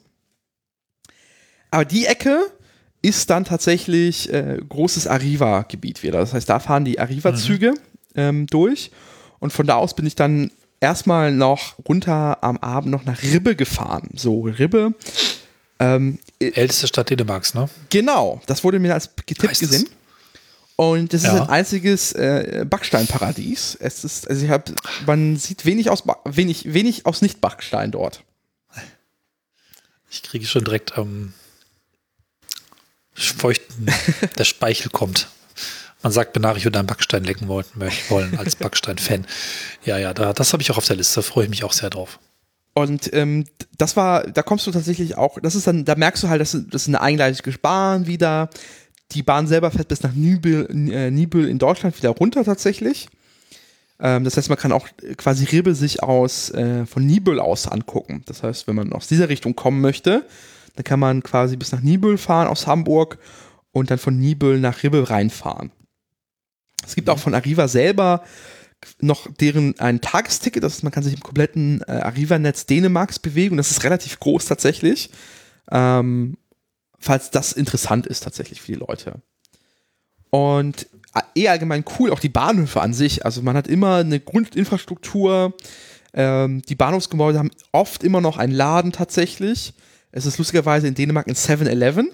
Aber 1.71 1.85
die 1.85 2.07
Ecke 2.07 2.47
ist 3.07 3.31
dann 3.31 3.45
tatsächlich 3.45 4.33
äh, 4.33 4.59
großes 4.69 5.07
Arriva-Gebiet 5.07 6.03
wieder. 6.03 6.19
Das 6.19 6.35
heißt, 6.35 6.49
da 6.49 6.59
fahren 6.59 6.85
die 6.85 6.99
Arriva-Züge 6.99 7.71
mhm. 7.71 7.77
ähm, 8.17 8.47
durch. 8.49 8.91
Und 9.39 9.53
von 9.53 9.65
da 9.65 9.77
aus 9.77 9.95
bin 9.95 10.07
ich 10.07 10.17
dann 10.17 10.51
erstmal 10.81 11.31
noch 11.31 11.77
runter 11.89 12.43
am 12.43 12.57
Abend 12.57 12.91
noch 12.91 13.05
nach 13.05 13.23
Ribbe 13.23 13.55
gefahren. 13.55 14.11
So, 14.15 14.41
Ribbe. 14.41 14.93
Ähm, 15.79 16.19
Älteste 16.41 16.89
Stadt 16.89 17.11
Dänemarks, 17.11 17.55
ne? 17.55 17.69
Genau, 17.91 18.43
das 18.47 18.65
wurde 18.65 18.81
mir 18.81 18.95
als 18.95 19.11
getippt 19.25 19.61
gesehen. 19.61 19.89
Und 20.75 21.13
das 21.13 21.23
ja. 21.23 21.35
ist 21.35 21.41
ein 21.43 21.49
einziges 21.49 22.13
äh, 22.13 22.67
Backsteinparadies. 22.69 23.79
Es 23.79 24.03
ist, 24.03 24.29
also 24.29 24.45
ich 24.45 24.51
habe, 24.51 24.75
man 25.07 25.37
sieht 25.37 25.65
wenig 25.65 25.91
aus, 25.91 26.03
wenig, 26.25 26.73
wenig 26.75 27.07
aus 27.07 27.23
Nicht-Backstein 27.23 27.93
dort. 27.93 28.25
Ich 30.11 30.23
kriege 30.23 30.45
schon 30.45 30.65
direkt 30.65 30.95
ähm, 30.97 31.35
feuchten, 33.17 33.87
der 34.39 34.45
Speichel 34.45 34.91
kommt. 34.91 35.29
Man 36.03 36.13
sagt, 36.13 36.37
ich 36.37 36.65
würde 36.65 36.79
einen 36.79 36.87
Backstein 36.87 37.25
lecken 37.25 37.49
wollen, 37.49 37.67
wollen 38.09 38.39
als 38.39 38.55
Backstein-Fan. 38.57 39.27
Ja, 39.85 39.99
ja, 39.99 40.15
da, 40.15 40.33
das 40.33 40.53
habe 40.53 40.63
ich 40.63 40.71
auch 40.71 40.79
auf 40.79 40.87
der 40.87 40.97
Liste, 40.97 41.17
da 41.17 41.23
freue 41.23 41.45
ich 41.45 41.51
mich 41.51 41.65
auch 41.65 41.73
sehr 41.73 41.91
drauf. 41.91 42.21
Und 42.75 43.13
ähm, 43.15 43.47
das 43.79 43.97
war, 43.97 44.25
da 44.25 44.43
kommst 44.43 44.67
du 44.67 44.71
tatsächlich 44.71 45.17
auch, 45.17 45.41
das 45.41 45.55
ist 45.55 45.67
dann, 45.67 45.87
da 45.87 45.95
merkst 45.95 46.23
du 46.23 46.29
halt, 46.29 46.43
das 46.43 46.55
ist, 46.55 46.67
das 46.73 46.83
ist 46.83 46.89
eine 46.89 47.01
eingleisige 47.01 47.51
Bahn 47.53 48.07
wieder. 48.07 48.51
Die 49.13 49.23
Bahn 49.23 49.47
selber 49.47 49.71
fährt 49.71 49.89
bis 49.89 50.03
nach 50.03 50.13
Nibel, 50.13 50.69
äh, 50.93 51.11
Nibel 51.11 51.49
in 51.49 51.59
Deutschland 51.59 51.97
wieder 51.97 52.11
runter 52.11 52.45
tatsächlich. 52.45 53.09
Ähm, 53.99 54.25
das 54.25 54.37
heißt, 54.37 54.51
man 54.51 54.59
kann 54.59 54.73
auch 54.73 54.89
quasi 55.17 55.45
Ribbe 55.45 55.75
sich 55.75 56.03
aus 56.03 56.51
äh, 56.51 56.85
von 56.87 57.07
Nibel 57.07 57.41
aus 57.41 57.67
angucken. 57.67 58.23
Das 58.27 58.43
heißt, 58.43 58.69
wenn 58.69 58.77
man 58.77 58.93
aus 58.93 59.09
dieser 59.09 59.29
Richtung 59.29 59.57
kommen 59.57 59.81
möchte, 59.81 60.27
da 60.77 60.83
kann 60.83 61.01
man 61.01 61.23
quasi 61.23 61.57
bis 61.57 61.73
nach 61.73 61.81
Nibel 61.81 62.19
fahren 62.19 62.49
aus 62.49 62.67
Hamburg 62.67 63.19
und 63.73 63.91
dann 63.91 63.99
von 63.99 64.19
Nibel 64.19 64.61
nach 64.61 64.83
Ribbe 64.83 65.11
reinfahren. 65.11 65.73
Es 66.87 66.95
gibt 66.95 67.11
auch 67.11 67.19
von 67.19 67.35
Arriva 67.35 67.69
selber 67.69 68.23
noch 69.01 69.27
deren 69.41 69.79
ein 69.81 70.01
Tagesticket, 70.01 70.63
das 70.63 70.75
heißt, 70.75 70.83
man 70.85 70.93
kann 70.93 71.03
sich 71.03 71.15
im 71.15 71.23
kompletten 71.23 71.83
äh, 71.89 71.93
Arriva-Netz 71.93 72.67
Dänemarks 72.67 73.19
bewegen 73.19 73.57
das 73.57 73.71
ist 73.71 73.85
relativ 73.85 74.21
groß 74.21 74.45
tatsächlich. 74.47 75.11
Ähm, 75.71 76.37
falls 76.99 77.31
das 77.31 77.53
interessant 77.53 78.07
ist 78.07 78.23
tatsächlich 78.23 78.61
für 78.61 78.73
die 78.73 78.79
Leute. 78.79 79.23
Und 80.31 80.87
äh, 81.15 81.43
eh 81.43 81.49
allgemein 81.49 81.85
cool, 81.99 82.11
auch 82.11 82.21
die 82.21 82.29
Bahnhöfe 82.29 82.81
an 82.81 82.93
sich. 82.93 83.25
Also 83.25 83.43
man 83.43 83.57
hat 83.57 83.67
immer 83.67 83.97
eine 83.97 84.21
Grundinfrastruktur. 84.21 85.55
Ähm, 86.13 86.63
die 86.63 86.75
Bahnhofsgebäude 86.75 87.39
haben 87.39 87.51
oft 87.73 88.05
immer 88.05 88.21
noch 88.21 88.37
einen 88.37 88.53
Laden 88.53 88.93
tatsächlich. 88.93 89.75
Es 90.17 90.25
ist 90.25 90.39
lustigerweise 90.39 90.89
in 90.89 90.95
Dänemark 90.95 91.29
ein 91.29 91.35
7-Eleven. 91.35 92.11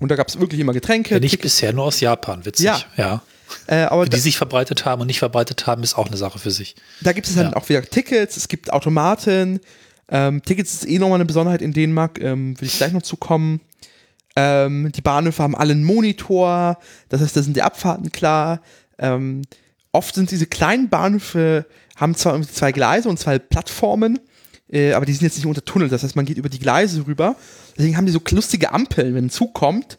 Und 0.00 0.10
da 0.10 0.16
gab 0.16 0.28
es 0.28 0.38
wirklich 0.38 0.60
immer 0.60 0.74
Getränke. 0.74 1.18
Nicht 1.18 1.40
bisher 1.40 1.72
nur 1.72 1.84
aus 1.84 2.00
Japan, 2.00 2.44
witzig. 2.44 2.66
Ja. 2.66 2.82
ja. 2.98 3.22
Äh, 3.66 3.84
aber 3.84 4.04
die 4.04 4.18
sich 4.18 4.36
verbreitet 4.36 4.84
haben 4.84 5.00
und 5.00 5.06
nicht 5.06 5.18
verbreitet 5.18 5.66
haben, 5.66 5.82
ist 5.82 5.96
auch 5.96 6.08
eine 6.08 6.18
Sache 6.18 6.38
für 6.38 6.50
sich. 6.50 6.76
Da 7.00 7.12
gibt 7.12 7.26
es 7.26 7.36
dann 7.36 7.52
ja. 7.52 7.56
auch 7.56 7.70
wieder 7.70 7.80
Tickets, 7.80 8.36
es 8.36 8.48
gibt 8.48 8.70
Automaten. 8.70 9.60
Ähm, 10.10 10.42
Tickets 10.42 10.74
ist 10.74 10.88
eh 10.88 10.98
nochmal 10.98 11.16
eine 11.16 11.24
Besonderheit 11.24 11.62
in 11.62 11.72
Dänemark, 11.72 12.20
ähm, 12.20 12.60
will 12.60 12.68
ich 12.68 12.76
gleich 12.76 12.92
noch 12.92 13.02
zukommen. 13.02 13.62
Ähm, 14.36 14.92
die 14.92 15.00
Bahnhöfe 15.00 15.42
haben 15.42 15.56
alle 15.56 15.72
einen 15.72 15.84
Monitor, 15.84 16.78
das 17.08 17.22
heißt, 17.22 17.34
da 17.34 17.42
sind 17.42 17.56
die 17.56 17.62
Abfahrten 17.62 18.12
klar. 18.12 18.60
Ähm, 18.98 19.42
oft 19.90 20.14
sind 20.14 20.30
diese 20.30 20.46
kleinen 20.46 20.90
Bahnhöfe, 20.90 21.64
haben 21.96 22.14
zwar 22.14 22.42
zwei 22.42 22.72
Gleise 22.72 23.08
und 23.08 23.18
zwei 23.18 23.38
Plattformen, 23.38 24.20
äh, 24.72 24.94
aber 24.94 25.06
die 25.06 25.12
sind 25.12 25.22
jetzt 25.22 25.36
nicht 25.36 25.46
unter 25.46 25.64
Tunnel, 25.64 25.88
das 25.88 26.02
heißt, 26.02 26.16
man 26.16 26.24
geht 26.24 26.38
über 26.38 26.48
die 26.48 26.58
Gleise 26.58 27.06
rüber. 27.06 27.36
Deswegen 27.76 27.96
haben 27.96 28.06
die 28.06 28.12
so 28.12 28.20
lustige 28.30 28.72
Ampeln, 28.72 29.14
wenn 29.14 29.26
ein 29.26 29.30
Zug 29.30 29.54
kommt. 29.54 29.98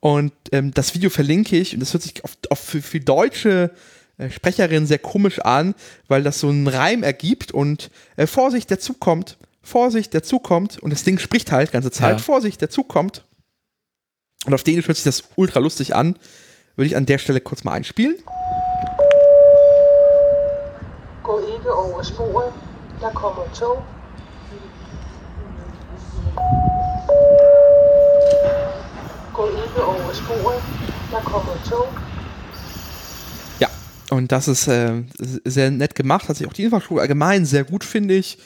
Und 0.00 0.32
ähm, 0.52 0.72
das 0.72 0.94
Video 0.94 1.08
verlinke 1.08 1.56
ich 1.56 1.72
und 1.72 1.80
das 1.80 1.92
hört 1.92 2.02
sich 2.02 2.24
auf, 2.24 2.36
auf 2.50 2.58
für, 2.58 2.82
für 2.82 3.00
deutsche 3.00 3.70
äh, 4.18 4.30
Sprecherin 4.30 4.86
sehr 4.86 4.98
komisch 4.98 5.38
an, 5.40 5.74
weil 6.08 6.22
das 6.22 6.40
so 6.40 6.48
einen 6.48 6.68
Reim 6.68 7.02
ergibt 7.02 7.52
und 7.52 7.90
äh, 8.16 8.26
Vorsicht, 8.26 8.70
der 8.70 8.78
Zug 8.78 9.00
kommt, 9.00 9.38
Vorsicht, 9.62 10.12
der 10.12 10.22
Zug 10.22 10.44
kommt 10.44 10.78
und 10.78 10.90
das 10.90 11.04
Ding 11.04 11.18
spricht 11.18 11.52
halt 11.52 11.72
ganze 11.72 11.90
Zeit, 11.90 12.18
ja. 12.18 12.18
Vorsicht, 12.18 12.60
der 12.60 12.70
Zug 12.70 12.88
kommt. 12.88 13.24
Und 14.44 14.52
auf 14.52 14.62
Dänisch 14.62 14.88
hört 14.88 14.96
sich 14.96 15.04
das 15.04 15.24
ultra 15.36 15.58
lustig 15.58 15.94
an. 15.94 16.18
Würde 16.76 16.86
ich 16.86 16.96
an 16.96 17.06
der 17.06 17.18
Stelle 17.18 17.40
kurz 17.40 17.64
mal 17.64 17.72
einspielen. 17.72 18.16
Gå 21.22 21.38
ikke 21.38 21.74
over 21.74 22.04
sporet, 22.04 22.52
der 23.00 23.10
kommer 23.10 23.46
tog. 23.58 23.78
Tog. 31.68 31.88
Und 34.10 34.32
das 34.32 34.48
ist 34.48 34.68
äh, 34.68 35.02
sehr 35.44 35.70
nett 35.70 35.94
gemacht, 35.94 36.28
hat 36.28 36.36
sich 36.36 36.46
auch 36.46 36.52
die 36.52 36.64
Infrastruktur 36.64 37.00
allgemein 37.00 37.44
sehr 37.44 37.64
gut, 37.64 37.84
finde 37.84 38.14
ich. 38.14 38.38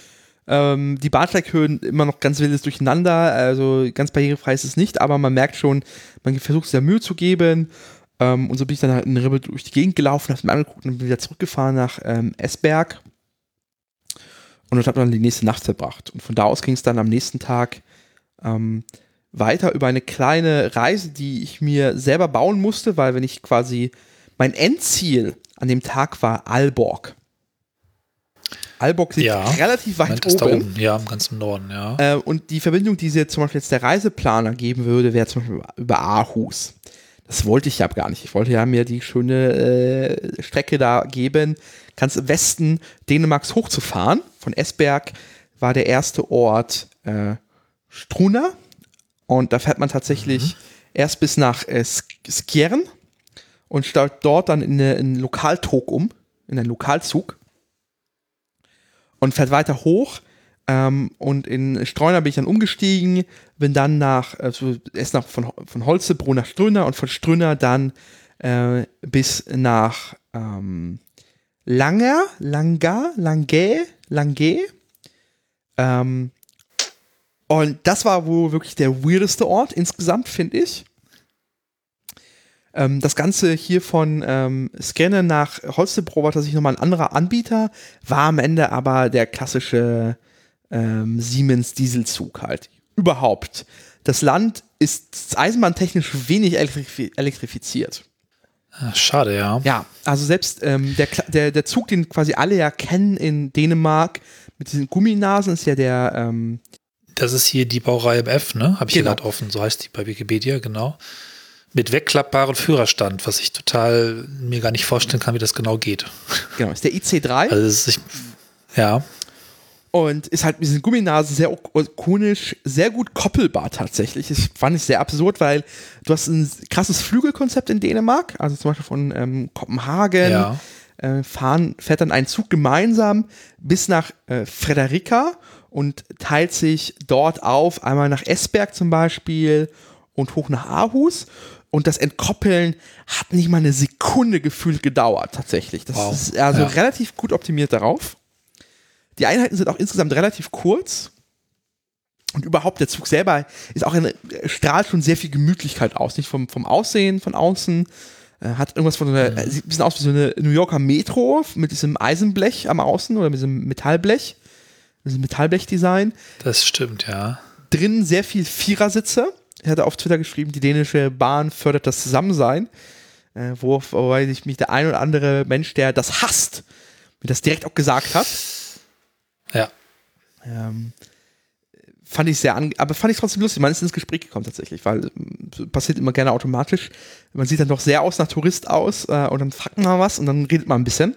Ähm, 0.47 0.99
die 1.03 1.11
Bahnsteighöhen 1.11 1.81
immer 1.81 2.07
noch 2.07 2.21
ganz 2.21 2.41
wildes 2.41 2.63
Durcheinander, 2.63 3.13
also 3.13 3.87
ganz 3.93 4.11
barrierefrei 4.11 4.55
ist 4.55 4.65
es 4.65 4.79
nicht, 4.79 5.01
aber 5.01 5.19
man 5.19 5.35
merkt 5.35 5.57
schon, 5.57 5.85
man 6.25 6.39
versucht 6.39 6.69
sehr 6.69 6.81
Mühe 6.81 7.01
zu 7.01 7.15
geben. 7.15 7.71
Ähm, 8.19 8.51
und 8.51 8.57
so 8.57 8.65
bin 8.65 8.75
ich 8.75 8.81
dann 8.81 8.93
halt 8.93 9.05
in 9.05 9.17
Ribbel 9.17 9.41
durch 9.41 9.65
die 9.65 9.73
Gegend 9.73 9.95
gelaufen, 9.95 10.35
habe 10.35 10.47
mir 10.47 10.53
angeguckt 10.55 10.87
und 10.87 10.99
bin 10.99 11.07
wieder 11.07 11.19
zurückgefahren 11.19 11.77
nach 11.77 11.99
ähm, 12.05 12.33
Esberg. 12.39 13.01
Und 14.71 14.77
dort 14.77 14.87
habe 14.87 15.01
dann 15.01 15.11
die 15.11 15.19
nächste 15.19 15.47
Nacht 15.47 15.65
verbracht. 15.65 16.11
Und 16.11 16.23
von 16.23 16.35
da 16.35 16.45
aus 16.45 16.63
ging 16.63 16.75
es 16.75 16.83
dann 16.83 16.99
am 16.99 17.09
nächsten 17.09 17.39
Tag 17.39 17.83
ähm, 18.43 18.85
weiter 19.33 19.75
über 19.75 19.87
eine 19.87 20.01
kleine 20.01 20.75
Reise, 20.77 21.11
die 21.11 21.43
ich 21.43 21.61
mir 21.61 21.99
selber 21.99 22.29
bauen 22.29 22.61
musste, 22.61 22.97
weil 22.97 23.15
wenn 23.15 23.23
ich 23.23 23.43
quasi 23.43 23.91
mein 24.37 24.55
Endziel 24.55 25.37
an 25.57 25.69
dem 25.69 25.83
Tag 25.83 26.23
war 26.23 26.47
Alborg. 26.47 27.15
Alborg 28.79 29.17
liegt 29.17 29.27
ja, 29.27 29.43
relativ 29.43 29.99
weit 29.99 30.25
oben. 30.43 30.63
oben. 30.63 30.75
Ja, 30.79 30.97
im 30.97 31.05
ganzen 31.05 31.39
Norden, 31.39 31.71
ja. 31.71 31.97
Äh, 31.99 32.17
und 32.17 32.51
die 32.51 32.61
Verbindung, 32.61 32.97
die 32.97 33.11
sie 33.11 33.19
jetzt 33.19 33.35
zum 33.35 33.43
Beispiel 33.43 33.61
jetzt 33.61 33.73
der 33.73 33.83
Reiseplaner 33.83 34.55
geben 34.55 34.85
würde, 34.85 35.13
wäre 35.13 35.27
zum 35.27 35.43
Beispiel 35.43 35.63
über 35.77 35.99
Aarhus. 35.99 36.75
Das 37.27 37.45
wollte 37.45 37.69
ich 37.69 37.81
ja 37.81 37.89
gar 37.89 38.09
nicht. 38.09 38.25
Ich 38.25 38.35
wollte 38.35 38.53
ja 38.53 38.65
mir 38.65 38.85
die 38.85 39.01
schöne 39.01 39.53
äh, 39.53 40.43
Strecke 40.43 40.79
da 40.79 41.05
geben, 41.11 41.57
ganz 41.99 42.17
im 42.17 42.29
Westen 42.29 42.81
Dänemarks 43.11 43.55
hochzufahren. 43.55 44.23
Von 44.39 44.53
Esberg 44.53 45.13
war 45.59 45.75
der 45.75 45.87
erste 45.87 46.31
Ort 46.31 46.89
äh, 47.03 47.35
Struna. 47.89 48.53
Und 49.27 49.53
da 49.53 49.59
fährt 49.59 49.79
man 49.79 49.89
tatsächlich 49.89 50.55
mhm. 50.55 50.61
erst 50.95 51.21
bis 51.21 51.37
nach 51.37 51.67
äh, 51.67 51.85
Skjern 51.85 52.83
und 53.67 53.85
steigt 53.85 54.25
dort 54.25 54.49
dann 54.49 54.63
in, 54.63 54.73
eine, 54.75 54.95
in 54.95 55.07
einen 55.07 55.17
Lokaltog 55.17 55.91
um, 55.91 56.11
in 56.47 56.59
einen 56.59 56.69
Lokalzug 56.69 57.39
und 59.19 59.35
fährt 59.35 59.51
weiter 59.51 59.85
hoch. 59.85 60.21
Ähm, 60.69 61.11
und 61.19 61.49
in 61.49 61.85
Streuner 61.85 62.21
bin 62.21 62.31
ich 62.31 62.37
dann 62.37 62.47
umgestiegen, 62.47 63.25
bin 63.59 63.75
dann 63.75 63.99
nach, 63.99 64.39
also 64.39 64.77
erst 64.95 65.15
nach 65.15 65.27
von, 65.27 65.51
von 65.67 65.85
Holzebro 65.85 66.33
nach 66.33 66.47
Ströner 66.47 66.87
und 66.87 66.95
von 66.95 67.09
Ströner 67.09 67.57
dann 67.57 67.93
äh, 68.39 68.87
bis 69.01 69.45
nach 69.49 70.15
ähm, 70.33 71.01
Langer, 71.71 72.25
Langa, 72.39 73.13
Lange, 73.17 73.85
Lange. 74.09 74.61
Ähm, 75.77 76.31
und 77.47 77.79
das 77.83 78.07
war 78.07 78.25
wohl 78.25 78.53
wirklich 78.53 78.75
der 78.75 79.05
weirdeste 79.05 79.47
Ort 79.47 79.75
insgesamt, 79.75 80.31
finde 80.31 80.61
ich. 80.61 80.87
Ähm, 82.73 83.01
das 83.01 83.15
Ganze 83.17 83.53
hier 83.53 83.83
von 83.83 84.25
ähm, 84.27 84.71
Scanner 84.81 85.23
nach 85.23 85.63
Holstebro 85.63 86.23
war 86.23 86.33
tatsächlich 86.33 86.55
nochmal 86.55 86.75
ein 86.75 86.83
anderer 86.83 87.13
Anbieter, 87.15 87.71
war 88.03 88.29
am 88.29 88.39
Ende 88.39 88.73
aber 88.73 89.11
der 89.11 89.27
klassische 89.27 90.17
ähm, 90.71 91.21
Siemens 91.21 91.75
Dieselzug 91.75 92.41
halt. 92.41 92.71
Überhaupt. 92.97 93.67
Das 94.05 94.23
Land 94.23 94.65
ist 94.79 95.37
eisenbahntechnisch 95.37 96.29
wenig 96.29 96.57
elektrif 96.57 97.11
elektrifiziert. 97.17 98.09
Ach, 98.81 98.97
schade, 98.97 99.35
ja. 99.35 99.61
Ja, 99.65 99.87
also 100.05 100.25
selbst 100.25 100.61
ähm, 100.63 100.95
der, 100.97 101.09
der, 101.29 101.51
der 101.51 101.65
Zug, 101.65 101.89
den 101.89 102.09
quasi 102.09 102.35
alle 102.35 102.57
ja 102.57 102.71
kennen 102.71 103.17
in 103.17 103.53
Dänemark, 103.53 104.21
mit 104.59 104.73
diesen 104.73 104.89
Gumminasen, 104.89 105.53
ist 105.53 105.67
ja 105.67 105.75
der. 105.75 106.13
Ähm 106.15 106.61
das 107.15 107.33
ist 107.33 107.47
hier 107.47 107.67
die 107.67 107.81
Baureihe 107.81 108.23
MF, 108.23 108.55
ne? 108.55 108.79
Habe 108.79 108.91
ich 108.91 108.95
genau. 108.95 109.11
hier 109.11 109.17
gerade 109.17 109.25
offen, 109.25 109.51
so 109.51 109.61
heißt 109.61 109.85
die 109.85 109.89
bei 109.89 110.07
Wikipedia, 110.07 110.59
genau 110.61 110.97
mit 111.73 111.93
wegklappbarem 111.93 112.55
Führerstand, 112.55 113.27
was 113.27 113.41
ich 113.41 113.53
total 113.53 114.27
mir 114.41 114.61
gar 114.61 114.71
nicht 114.71 114.85
vorstellen 114.85 115.21
kann, 115.21 115.35
wie 115.35 115.39
das 115.39 115.55
genau 115.55 115.79
geht. 115.79 116.07
Genau, 116.57 116.73
ist 116.73 116.85
der 116.85 116.93
IC3. 116.93 117.51
Also 117.51 117.67
ist, 117.67 117.89
ich, 117.89 117.99
ja. 118.77 119.05
Und 120.05 120.27
ist 120.29 120.45
halt 120.45 120.59
mit 120.59 120.69
diesen 120.69 120.83
Gumminasen 120.83 121.35
sehr 121.35 121.51
ikonisch, 121.75 122.57
sehr 122.65 122.91
gut 122.91 123.15
koppelbar 123.15 123.71
tatsächlich. 123.71 124.29
Das 124.29 124.51
fand 124.59 124.77
ich 124.77 124.83
sehr 124.83 125.01
absurd, 125.01 125.41
weil 125.41 125.65
du 126.05 126.13
hast 126.13 126.29
ein 126.29 126.51
krasses 126.71 127.01
Flügelkonzept 127.03 127.71
in 127.71 127.81
Dänemark, 127.81 128.35
also 128.39 128.57
zum 128.57 128.71
Beispiel 128.71 128.85
von 128.85 129.15
ähm, 129.17 129.51
Kopenhagen. 129.55 130.31
Ja. 130.31 130.61
Äh, 131.01 131.23
fahren, 131.23 131.77
fährt 131.79 132.01
dann 132.01 132.11
ein 132.11 132.27
Zug 132.27 132.51
gemeinsam 132.51 133.27
bis 133.59 133.87
nach 133.87 134.11
äh, 134.27 134.45
Frederika 134.47 135.35
und 135.71 136.05
teilt 136.19 136.53
sich 136.53 136.97
dort 137.07 137.45
auf, 137.45 137.85
einmal 137.85 138.09
nach 138.09 138.27
Esberg 138.27 138.75
zum 138.75 138.91
Beispiel 138.91 139.71
und 140.15 140.35
hoch 140.35 140.49
nach 140.49 140.67
Aarhus. 140.67 141.27
Und 141.71 141.87
das 141.87 141.99
Entkoppeln 141.99 142.75
hat 143.07 143.33
nicht 143.33 143.49
mal 143.49 143.59
eine 143.59 143.73
Sekunde 143.73 144.41
gefühlt 144.41 144.83
gedauert, 144.83 145.35
tatsächlich. 145.35 145.85
Das 145.85 145.97
wow. 145.97 146.13
ist 146.13 146.37
also 146.37 146.63
ja. 146.63 146.67
relativ 146.67 147.17
gut 147.17 147.33
optimiert 147.33 147.73
darauf. 147.73 148.17
Die 149.19 149.27
Einheiten 149.27 149.57
sind 149.57 149.69
auch 149.69 149.79
insgesamt 149.79 150.13
relativ 150.13 150.51
kurz. 150.51 151.13
Und 152.35 152.45
überhaupt, 152.45 152.81
der 152.81 152.89
Zug 152.89 153.07
selber 153.07 153.47
ist 153.75 153.85
auch 153.85 153.95
eine, 153.95 154.15
strahlt 154.45 154.89
schon 154.89 155.01
sehr 155.01 155.17
viel 155.17 155.31
Gemütlichkeit 155.31 155.97
aus. 155.97 156.17
Nicht 156.17 156.29
vom, 156.29 156.49
vom 156.49 156.67
Aussehen 156.67 157.21
von 157.21 157.35
außen. 157.35 157.87
Äh, 158.41 158.49
hat 158.51 158.77
irgendwas 158.77 158.97
von 158.97 159.09
so 159.09 159.15
einer, 159.15 159.31
mhm. 159.31 159.51
sieht 159.51 159.65
ein 159.65 159.69
bisschen 159.69 159.85
aus 159.85 159.99
wie 159.99 160.05
so 160.05 160.11
eine 160.11 160.35
New 160.39 160.51
Yorker 160.51 160.79
Metro 160.79 161.45
mit 161.55 161.71
diesem 161.71 161.97
Eisenblech 162.01 162.69
am 162.69 162.81
Außen 162.81 163.17
oder 163.17 163.31
mit 163.31 163.39
diesem 163.39 163.65
Metallblech. 163.65 164.37
Mit 165.05 165.13
diesem 165.13 165.23
Metallblech-Design. 165.23 166.13
Das 166.45 166.67
stimmt, 166.67 167.07
ja. 167.09 167.41
Drinnen 167.71 168.05
sehr 168.05 168.25
viel 168.25 168.45
Vierersitze 168.45 169.33
er 169.63 169.73
hatte 169.73 169.87
auf 169.87 169.97
Twitter 169.97 170.19
geschrieben, 170.19 170.53
die 170.53 170.61
dänische 170.61 171.11
Bahn 171.11 171.51
fördert 171.51 171.87
das 171.87 172.03
Zusammensein. 172.03 172.69
Äh, 173.35 173.53
wobei 173.61 174.27
sich 174.27 174.47
mich 174.47 174.57
der 174.57 174.71
ein 174.71 174.87
oder 174.87 175.01
andere 175.01 175.45
Mensch, 175.47 175.75
der 175.75 175.93
das 175.93 176.23
hasst, 176.23 176.65
mir 177.21 177.29
das 177.29 177.41
direkt 177.41 177.67
auch 177.67 177.75
gesagt 177.75 178.15
hat. 178.15 178.27
Ähm, 180.45 180.93
fand 182.05 182.29
ich 182.29 182.39
sehr, 182.39 182.57
aber 182.57 182.95
fand 182.95 183.13
ich 183.13 183.19
trotzdem 183.19 183.43
lustig. 183.43 183.61
Man 183.61 183.71
ist 183.71 183.83
ins 183.83 183.93
Gespräch 183.93 184.21
gekommen 184.21 184.45
tatsächlich, 184.45 184.85
weil 184.85 185.07
äh, 185.07 185.67
passiert 185.67 185.99
immer 185.99 186.13
gerne 186.13 186.33
automatisch. 186.33 186.91
Man 187.33 187.47
sieht 187.47 187.61
dann 187.61 187.69
doch 187.69 187.81
sehr 187.81 188.03
aus 188.03 188.19
nach 188.19 188.29
Tourist 188.29 188.69
aus 188.69 189.05
äh, 189.09 189.29
und 189.29 189.41
dann 189.41 189.53
fragt 189.53 189.79
man 189.79 189.99
was 189.99 190.19
und 190.19 190.27
dann 190.27 190.47
redet 190.47 190.69
man 190.69 190.81
ein 190.81 190.85
bisschen. 190.85 191.17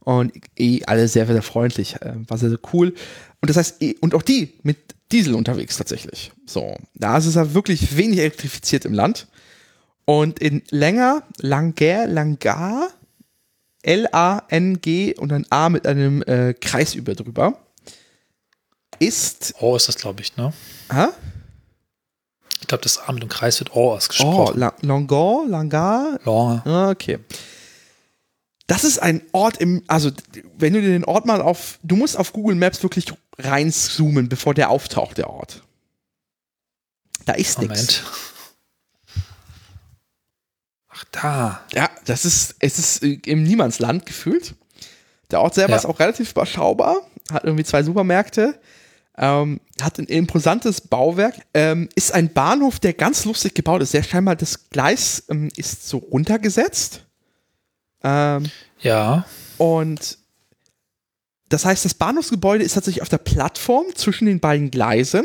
Und 0.00 0.32
eh 0.58 0.82
alle 0.84 1.08
sehr, 1.08 1.26
sehr 1.26 1.42
freundlich, 1.42 1.96
äh, 2.02 2.12
war 2.28 2.36
sehr, 2.36 2.50
sehr 2.50 2.58
cool. 2.74 2.94
Und 3.40 3.48
das 3.48 3.56
heißt, 3.56 3.82
eh, 3.82 3.96
und 4.00 4.14
auch 4.14 4.22
die 4.22 4.52
mit 4.62 4.76
Diesel 5.10 5.34
unterwegs 5.34 5.76
tatsächlich. 5.78 6.32
So, 6.46 6.76
da 6.94 7.16
ist 7.16 7.26
es 7.26 7.36
ja 7.36 7.54
wirklich 7.54 7.96
wenig 7.96 8.18
elektrifiziert 8.18 8.84
im 8.84 8.92
Land. 8.92 9.28
Und 10.04 10.38
in 10.38 10.62
Länger, 10.70 11.22
Langer, 11.38 12.06
Langar, 12.06 12.90
L-A-N-G 13.82 15.14
und 15.14 15.32
ein 15.32 15.46
A 15.50 15.68
mit 15.70 15.86
einem 15.86 16.22
äh, 16.22 16.54
Kreis 16.54 16.94
über 16.94 17.14
drüber, 17.14 17.58
ist. 19.06 19.54
Oh, 19.60 19.76
ist 19.76 19.88
das, 19.88 19.96
glaube 19.96 20.22
ich, 20.22 20.36
ne? 20.36 20.52
Hä? 20.90 21.06
Ich 22.60 22.68
glaube, 22.68 22.82
das 22.82 22.98
A 22.98 23.12
mit 23.12 23.22
dem 23.22 23.28
Kreis 23.28 23.60
wird 23.60 23.74
O 23.74 23.92
ausgesprochen. 23.92 24.54
Oh, 24.54 24.58
La 24.58 24.74
Langor, 24.80 25.46
Langar? 25.46 26.18
Lange. 26.24 26.62
Ah, 26.64 26.90
okay. 26.90 27.18
Das 28.66 28.84
ist 28.84 28.98
ein 28.98 29.20
Ort 29.32 29.58
im, 29.58 29.82
also 29.86 30.10
wenn 30.56 30.72
du 30.72 30.80
dir 30.80 30.88
den 30.88 31.04
Ort 31.04 31.26
mal 31.26 31.42
auf, 31.42 31.78
du 31.82 31.96
musst 31.96 32.16
auf 32.16 32.32
Google 32.32 32.56
Maps 32.56 32.82
wirklich 32.82 33.06
reinzoomen, 33.38 34.28
bevor 34.28 34.54
der 34.54 34.70
auftaucht, 34.70 35.18
der 35.18 35.28
Ort. 35.28 35.62
Da 37.26 37.34
ist 37.34 37.58
nichts. 37.58 38.02
Ach 40.88 41.04
da. 41.10 41.60
Ja, 41.72 41.90
das 42.06 42.24
ist, 42.24 42.54
es 42.60 42.78
ist 42.78 43.02
im 43.02 43.42
Niemandsland 43.42 44.06
gefühlt. 44.06 44.54
Der 45.30 45.40
Ort 45.40 45.54
selber 45.54 45.72
ja. 45.72 45.76
ist 45.76 45.86
auch 45.86 45.98
relativ 45.98 46.30
überschaubar, 46.30 46.96
hat 47.30 47.44
irgendwie 47.44 47.64
zwei 47.64 47.82
Supermärkte, 47.82 48.58
ähm, 49.16 49.60
hat 49.80 49.98
ein 49.98 50.06
imposantes 50.06 50.80
Bauwerk, 50.80 51.34
ähm, 51.54 51.88
ist 51.94 52.12
ein 52.12 52.32
Bahnhof, 52.32 52.80
der 52.80 52.92
ganz 52.92 53.24
lustig 53.24 53.54
gebaut 53.54 53.82
ist. 53.82 53.92
Sehr 53.92 54.02
scheinbar, 54.02 54.36
das 54.36 54.70
Gleis 54.70 55.24
ähm, 55.28 55.50
ist 55.56 55.88
so 55.88 55.98
runtergesetzt. 55.98 57.04
Ähm, 58.02 58.50
ja. 58.80 59.24
Und 59.58 60.18
das 61.48 61.64
heißt, 61.64 61.84
das 61.84 61.94
Bahnhofsgebäude 61.94 62.64
ist 62.64 62.74
tatsächlich 62.74 63.02
auf 63.02 63.08
der 63.08 63.18
Plattform 63.18 63.86
zwischen 63.94 64.26
den 64.26 64.40
beiden 64.40 64.70
Gleisen 64.70 65.24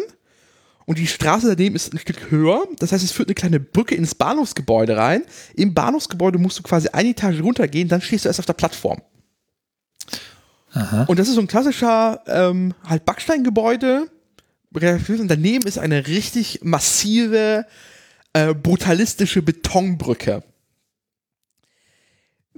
und 0.90 0.98
die 0.98 1.06
Straße 1.06 1.48
daneben 1.48 1.76
ist 1.76 1.94
ein 1.94 2.00
Stück 2.00 2.32
höher. 2.32 2.68
Das 2.80 2.92
heißt, 2.92 3.04
es 3.04 3.12
führt 3.12 3.28
eine 3.28 3.36
kleine 3.36 3.60
Brücke 3.60 3.94
ins 3.94 4.16
Bahnhofsgebäude 4.16 4.98
rein. 4.98 5.24
Im 5.54 5.76
Bahnhofsgebäude 5.76 6.40
musst 6.40 6.58
du 6.58 6.64
quasi 6.64 6.88
eine 6.90 7.10
Etage 7.10 7.42
runtergehen, 7.42 7.88
dann 7.88 8.02
stehst 8.02 8.26
du 8.26 8.30
erst 8.30 8.40
auf 8.40 8.48
der 8.48 8.54
Plattform. 8.54 9.00
Aha. 10.80 11.06
Und 11.08 11.20
das 11.20 11.28
ist 11.28 11.36
so 11.36 11.42
ein 11.42 11.48
klassischer 11.48 12.22
ähm, 12.28 12.74
halt 12.88 13.06
Backsteingebäude. 13.06 14.10
Und 14.72 15.28
daneben 15.28 15.68
ist 15.68 15.80
eine 15.80 16.08
richtig 16.08 16.60
massive, 16.64 17.66
äh, 18.34 18.54
brutalistische 18.54 19.42
Betonbrücke 19.42 20.44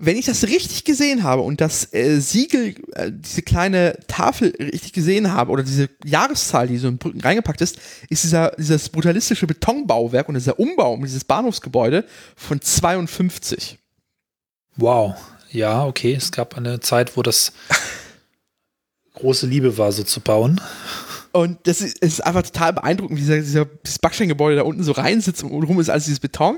wenn 0.04 0.18
ich 0.18 0.26
das 0.26 0.44
richtig 0.48 0.84
gesehen 0.84 1.22
habe 1.22 1.44
und 1.44 1.62
das 1.62 1.94
äh, 1.94 2.20
Siegel, 2.20 2.76
äh, 2.94 3.12
diese 3.12 3.44
kleine 3.44 3.98
Tafel 4.08 4.54
richtig 4.60 4.94
gesehen 4.94 5.32
habe 5.32 5.52
oder 5.52 5.62
diese 5.62 5.90
Jahreszahl, 6.04 6.68
die 6.68 6.78
so 6.78 6.88
in 6.88 6.98
Brücken 6.98 7.22
reingepackt 7.22 7.62
ist, 7.62 7.78
ist 8.10 8.24
dieser, 8.24 8.52
dieses 8.58 8.90
brutalistische 8.90 9.46
Betonbauwerk 9.46 10.28
und 10.28 10.36
dieser 10.36 10.60
Umbau 10.60 10.94
um 10.94 11.04
dieses 11.04 11.24
Bahnhofsgebäude 11.24 12.06
von 12.36 12.60
52. 12.60 13.78
Wow. 14.76 15.16
Ja, 15.52 15.86
okay. 15.86 16.14
Es 16.14 16.32
gab 16.32 16.58
eine 16.58 16.80
Zeit, 16.80 17.16
wo 17.16 17.22
das 17.22 17.54
große 19.22 19.48
Liebe 19.48 19.78
war, 19.78 19.92
so 19.92 20.04
zu 20.04 20.20
bauen. 20.20 20.60
Und 21.32 21.60
das 21.64 21.82
ist, 21.82 22.26
einfach 22.26 22.44
total 22.44 22.74
beeindruckend, 22.74 23.18
wie 23.18 23.22
dieser, 23.22 23.38
dieser 23.38 23.66
dieses 23.66 24.00
Backsteingebäude 24.00 24.58
da 24.58 24.64
unten 24.64 24.84
so 24.84 24.92
reinsitzt 24.92 25.44
und 25.44 25.64
rum 25.64 25.80
ist 25.80 25.90
alles 25.90 26.06
dieses 26.06 26.20
Beton. 26.20 26.58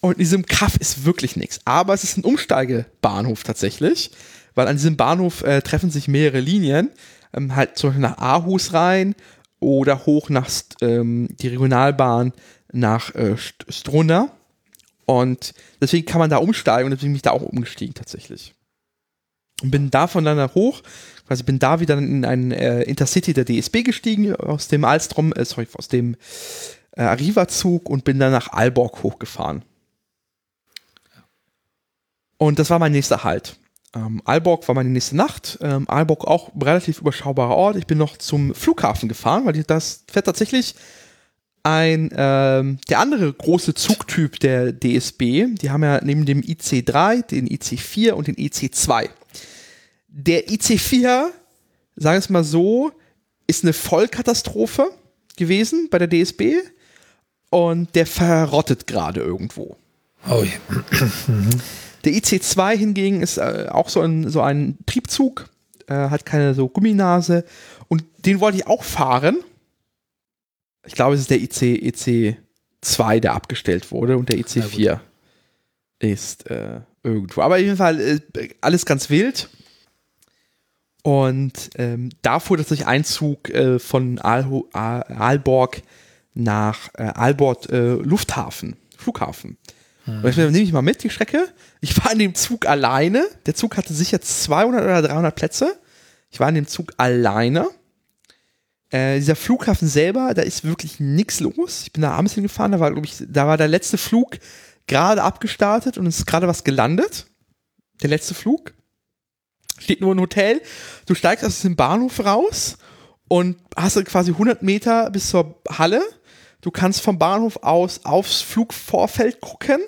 Und 0.00 0.12
in 0.12 0.18
diesem 0.18 0.46
Kaff 0.46 0.76
ist 0.76 1.04
wirklich 1.04 1.36
nichts. 1.36 1.60
Aber 1.64 1.92
es 1.92 2.04
ist 2.04 2.16
ein 2.16 2.24
Umsteigebahnhof 2.24 3.42
tatsächlich, 3.44 4.10
weil 4.54 4.68
an 4.68 4.76
diesem 4.76 4.96
Bahnhof 4.96 5.42
äh, 5.42 5.60
treffen 5.62 5.90
sich 5.90 6.08
mehrere 6.08 6.40
Linien. 6.40 6.90
Ähm, 7.34 7.56
halt 7.56 7.76
zum 7.76 7.90
Beispiel 7.90 8.02
nach 8.02 8.18
Aarhus 8.18 8.72
rein 8.72 9.14
oder 9.60 10.06
hoch 10.06 10.30
nach 10.30 10.48
ähm, 10.80 11.28
die 11.40 11.48
Regionalbahn 11.48 12.32
nach 12.72 13.14
äh, 13.14 13.36
Strunna. 13.36 14.30
Und 15.06 15.54
deswegen 15.80 16.06
kann 16.06 16.18
man 16.18 16.30
da 16.30 16.38
umsteigen 16.38 16.86
und 16.86 16.90
deswegen 16.92 17.12
bin 17.12 17.16
ich 17.16 17.22
da 17.22 17.30
auch 17.30 17.42
umgestiegen 17.42 17.94
tatsächlich. 17.94 18.54
Und 19.62 19.70
bin 19.70 19.90
davon 19.90 20.24
dann 20.24 20.54
hoch, 20.54 20.82
quasi 21.26 21.42
bin 21.42 21.58
da 21.58 21.80
wieder 21.80 21.98
in 21.98 22.24
einen 22.24 22.52
äh, 22.52 22.82
Intercity 22.82 23.32
der 23.32 23.44
DSB 23.44 23.82
gestiegen, 23.82 24.34
aus 24.34 24.68
dem 24.68 24.84
Alstrom, 24.84 25.32
äh, 25.32 25.44
sorry, 25.44 25.66
aus 25.74 25.88
dem 25.88 26.16
äh, 26.92 27.02
Arriva-Zug 27.02 27.88
und 27.88 28.04
bin 28.04 28.18
dann 28.18 28.32
nach 28.32 28.52
Aalborg 28.52 29.02
hochgefahren. 29.02 29.62
Und 32.38 32.58
das 32.58 32.70
war 32.70 32.78
mein 32.78 32.92
nächster 32.92 33.24
Halt. 33.24 33.56
Ähm, 33.94 34.20
Aalborg 34.24 34.66
war 34.68 34.74
meine 34.74 34.90
nächste 34.90 35.16
Nacht. 35.16 35.58
Ähm, 35.62 35.88
Aalborg 35.88 36.26
auch 36.26 36.54
ein 36.54 36.62
relativ 36.62 37.00
überschaubarer 37.00 37.54
Ort. 37.54 37.76
Ich 37.76 37.86
bin 37.86 37.98
noch 37.98 38.16
zum 38.18 38.54
Flughafen 38.54 39.08
gefahren, 39.08 39.46
weil 39.46 39.62
das 39.62 40.04
fährt 40.10 40.26
tatsächlich 40.26 40.74
ein 41.62 42.10
ähm, 42.16 42.78
der 42.88 43.00
andere 43.00 43.32
große 43.32 43.74
Zugtyp 43.74 44.38
der 44.38 44.72
DSB. 44.72 45.46
Die 45.60 45.70
haben 45.70 45.82
ja 45.82 46.00
neben 46.04 46.24
dem 46.24 46.40
IC3 46.40 47.26
den 47.26 47.48
IC4 47.48 48.12
und 48.12 48.28
den 48.28 48.36
IC2. 48.36 49.08
Der 50.18 50.48
IC4, 50.48 51.26
sagen 51.96 52.14
wir 52.14 52.18
es 52.18 52.30
mal 52.30 52.42
so, 52.42 52.90
ist 53.46 53.64
eine 53.64 53.74
Vollkatastrophe 53.74 54.90
gewesen 55.36 55.88
bei 55.90 55.98
der 55.98 56.08
DSB 56.08 56.54
und 57.50 57.94
der 57.94 58.06
verrottet 58.06 58.86
gerade 58.86 59.20
irgendwo. 59.20 59.76
Oh 60.26 60.42
ja. 60.42 60.76
Der 62.04 62.12
IC2 62.14 62.76
hingegen 62.76 63.20
ist 63.20 63.36
äh, 63.36 63.66
auch 63.68 63.88
so 63.88 64.00
ein, 64.00 64.30
so 64.30 64.40
ein 64.40 64.78
Triebzug, 64.86 65.50
äh, 65.88 65.94
hat 65.94 66.24
keine 66.24 66.54
so 66.54 66.68
Gumminase 66.68 67.44
und 67.88 68.04
den 68.24 68.40
wollte 68.40 68.58
ich 68.58 68.66
auch 68.66 68.84
fahren. 68.84 69.38
Ich 70.86 70.94
glaube, 70.94 71.16
es 71.16 71.22
ist 71.22 71.30
der 71.30 71.40
IC, 71.40 72.36
IC2, 72.82 73.20
der 73.20 73.34
abgestellt 73.34 73.90
wurde 73.90 74.16
und 74.16 74.28
der 74.28 74.38
IC4 74.38 75.00
ist 75.98 76.48
äh, 76.48 76.80
irgendwo. 77.02 77.42
Aber 77.42 77.56
auf 77.56 77.60
jeden 77.60 77.76
Fall 77.76 78.00
äh, 78.00 78.20
alles 78.60 78.86
ganz 78.86 79.10
wild. 79.10 79.50
Und 81.06 81.70
ähm, 81.76 82.10
da 82.22 82.40
fuhr 82.40 82.56
tatsächlich 82.56 82.88
ein 82.88 83.04
Zug 83.04 83.48
äh, 83.50 83.78
von 83.78 84.18
Aal 84.18 84.64
Aalborg 84.72 85.82
nach 86.34 86.88
äh, 86.94 87.04
Aalborg 87.04 87.70
äh, 87.70 87.92
Lufthafen, 87.92 88.74
Flughafen. 88.96 89.56
Mhm. 90.04 90.24
Und 90.24 90.30
ich 90.30 90.36
nehme 90.36 90.58
ich 90.58 90.72
mal 90.72 90.82
mit, 90.82 91.04
die 91.04 91.10
Strecke. 91.10 91.46
Ich 91.80 91.96
war 92.04 92.10
in 92.10 92.18
dem 92.18 92.34
Zug 92.34 92.66
alleine. 92.66 93.24
Der 93.46 93.54
Zug 93.54 93.76
hatte 93.76 93.94
sicher 93.94 94.20
200 94.20 94.82
oder 94.82 95.00
300 95.02 95.32
Plätze. 95.32 95.78
Ich 96.28 96.40
war 96.40 96.48
in 96.48 96.56
dem 96.56 96.66
Zug 96.66 96.92
alleine. 96.96 97.68
Äh, 98.90 99.20
dieser 99.20 99.36
Flughafen 99.36 99.86
selber, 99.86 100.34
da 100.34 100.42
ist 100.42 100.64
wirklich 100.64 100.98
nichts 100.98 101.38
los. 101.38 101.82
Ich 101.84 101.92
bin 101.92 102.02
da 102.02 102.14
abends 102.14 102.34
hingefahren, 102.34 102.72
da 102.72 102.80
war, 102.80 102.90
glaube 102.90 103.06
ich, 103.06 103.22
da 103.28 103.46
war 103.46 103.56
der 103.56 103.68
letzte 103.68 103.96
Flug 103.96 104.40
gerade 104.88 105.22
abgestartet 105.22 105.98
und 105.98 106.06
es 106.08 106.18
ist 106.18 106.26
gerade 106.26 106.48
was 106.48 106.64
gelandet. 106.64 107.26
Der 108.02 108.10
letzte 108.10 108.34
Flug. 108.34 108.74
Steht 109.78 110.00
nur 110.00 110.14
ein 110.14 110.20
Hotel. 110.20 110.60
Du 111.06 111.14
steigst 111.14 111.44
aus 111.44 111.60
dem 111.62 111.76
Bahnhof 111.76 112.24
raus 112.24 112.78
und 113.28 113.56
hast 113.76 114.02
quasi 114.04 114.32
100 114.32 114.62
Meter 114.62 115.10
bis 115.10 115.30
zur 115.30 115.60
Halle. 115.68 116.02
Du 116.60 116.70
kannst 116.70 117.00
vom 117.00 117.18
Bahnhof 117.18 117.58
aus 117.62 118.04
aufs 118.04 118.40
Flugvorfeld 118.40 119.40
gucken 119.40 119.80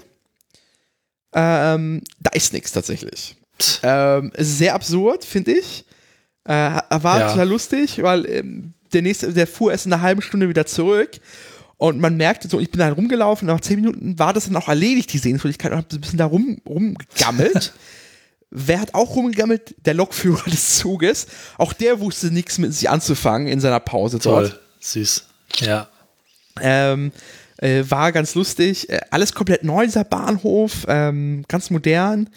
ähm, 1.33 2.03
da 2.21 2.31
ist 2.31 2.53
nichts 2.53 2.73
tatsächlich. 2.73 3.37
Ähm, 3.83 4.33
sehr 4.37 4.75
absurd, 4.75 5.25
finde 5.25 5.53
ich. 5.53 5.85
Äh, 6.45 6.53
war 6.53 7.21
ja. 7.21 7.31
total 7.31 7.49
lustig, 7.49 8.03
weil 8.03 8.27
ähm, 8.27 8.75
der 8.93 9.03
nächste, 9.03 9.33
der 9.33 9.47
fuhr 9.47 9.73
erst 9.73 9.87
in 9.87 9.93
einer 9.93 10.03
halben 10.03 10.23
Stunde 10.23 10.49
wieder 10.49 10.67
zurück. 10.67 11.11
Und 11.77 12.01
man 12.01 12.17
merkte 12.17 12.49
so, 12.49 12.59
ich 12.59 12.71
bin 12.71 12.81
dann 12.81 12.93
rumgelaufen, 12.93 13.47
nach 13.47 13.61
zehn 13.61 13.81
Minuten 13.81 14.19
war 14.19 14.33
das 14.33 14.47
dann 14.47 14.57
auch 14.57 14.69
erledigt, 14.69 15.13
die 15.13 15.19
Sehenswürdigkeit, 15.19 15.71
und 15.71 15.79
hab 15.79 15.93
ein 15.93 16.01
bisschen 16.01 16.19
da 16.19 16.27
rum, 16.27 16.61
rumgegammelt. 16.67 17.73
Wer 18.51 18.81
hat 18.81 18.95
auch 18.95 19.15
rumgegammelt? 19.15 19.75
Der 19.85 19.95
Lokführer 19.95 20.49
des 20.51 20.79
Zuges. 20.79 21.27
Auch 21.59 21.73
der 21.73 22.01
wusste 22.01 22.29
nichts 22.31 22.59
mit 22.59 22.73
sich 22.75 22.89
anzufangen 22.89 23.49
in 23.49 23.61
seiner 23.61 23.81
Pause 23.81 24.19
Toll, 24.19 24.49
dort. 24.51 24.61
süß. 24.81 25.25
Ja. 25.61 25.89
Ähm, 26.61 27.13
äh, 27.59 27.85
war 27.89 28.13
ganz 28.13 28.35
lustig. 28.35 28.89
Äh, 28.89 29.01
alles 29.11 29.35
komplett 29.35 29.65
neu, 29.65 29.85
dieser 29.85 30.05
Bahnhof, 30.05 30.87
ähm, 30.89 31.45
ganz 31.49 31.71
modern. 31.71 32.31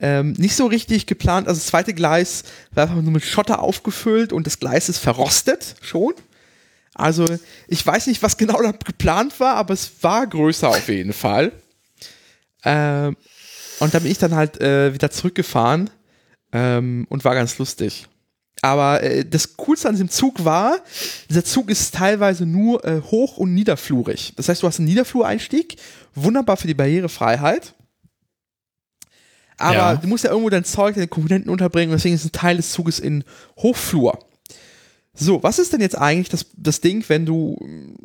Ähm, 0.00 0.32
nicht 0.32 0.56
so 0.56 0.66
richtig 0.66 1.06
geplant. 1.06 1.46
Also 1.48 1.58
das 1.60 1.66
zweite 1.66 1.94
Gleis 1.94 2.44
war 2.72 2.84
einfach 2.84 3.02
nur 3.02 3.12
mit 3.12 3.24
Schotter 3.24 3.60
aufgefüllt 3.60 4.32
und 4.32 4.46
das 4.46 4.58
Gleis 4.58 4.88
ist 4.88 4.98
verrostet 4.98 5.76
schon. 5.80 6.14
Also 6.94 7.26
ich 7.68 7.86
weiß 7.86 8.06
nicht, 8.06 8.22
was 8.22 8.36
genau 8.36 8.60
da 8.62 8.72
geplant 8.72 9.38
war, 9.38 9.56
aber 9.56 9.74
es 9.74 9.90
war 10.02 10.26
größer 10.26 10.68
auf 10.68 10.88
jeden 10.88 11.12
Fall. 11.12 11.52
Ähm, 12.64 13.16
und 13.82 13.94
da 13.94 13.98
bin 13.98 14.12
ich 14.12 14.18
dann 14.18 14.34
halt 14.34 14.60
äh, 14.60 14.94
wieder 14.94 15.10
zurückgefahren 15.10 15.90
ähm, 16.52 17.04
und 17.08 17.24
war 17.24 17.34
ganz 17.34 17.58
lustig. 17.58 18.06
Aber 18.60 19.02
äh, 19.02 19.24
das 19.24 19.56
Coolste 19.56 19.88
an 19.88 19.94
diesem 19.94 20.08
Zug 20.08 20.44
war, 20.44 20.76
dieser 21.28 21.44
Zug 21.44 21.68
ist 21.68 21.92
teilweise 21.92 22.46
nur 22.46 22.84
äh, 22.84 23.00
hoch- 23.00 23.38
und 23.38 23.54
niederflurig. 23.54 24.34
Das 24.36 24.48
heißt, 24.48 24.62
du 24.62 24.68
hast 24.68 24.78
einen 24.78 24.86
Niederflureinstieg, 24.86 25.76
wunderbar 26.14 26.56
für 26.56 26.68
die 26.68 26.74
Barrierefreiheit. 26.74 27.74
Aber 29.58 29.74
ja. 29.74 29.96
du 29.96 30.06
musst 30.06 30.22
ja 30.22 30.30
irgendwo 30.30 30.50
dein 30.50 30.64
Zeug, 30.64 30.94
deine 30.94 31.08
Komponenten 31.08 31.50
unterbringen, 31.50 31.92
deswegen 31.92 32.14
ist 32.14 32.24
ein 32.24 32.32
Teil 32.32 32.58
des 32.58 32.70
Zuges 32.70 33.00
in 33.00 33.24
Hochflur. 33.56 34.18
So, 35.12 35.42
was 35.42 35.58
ist 35.58 35.72
denn 35.72 35.80
jetzt 35.80 35.98
eigentlich 35.98 36.28
das, 36.28 36.46
das 36.56 36.80
Ding, 36.80 37.04
wenn 37.08 37.26
du, 37.26 37.56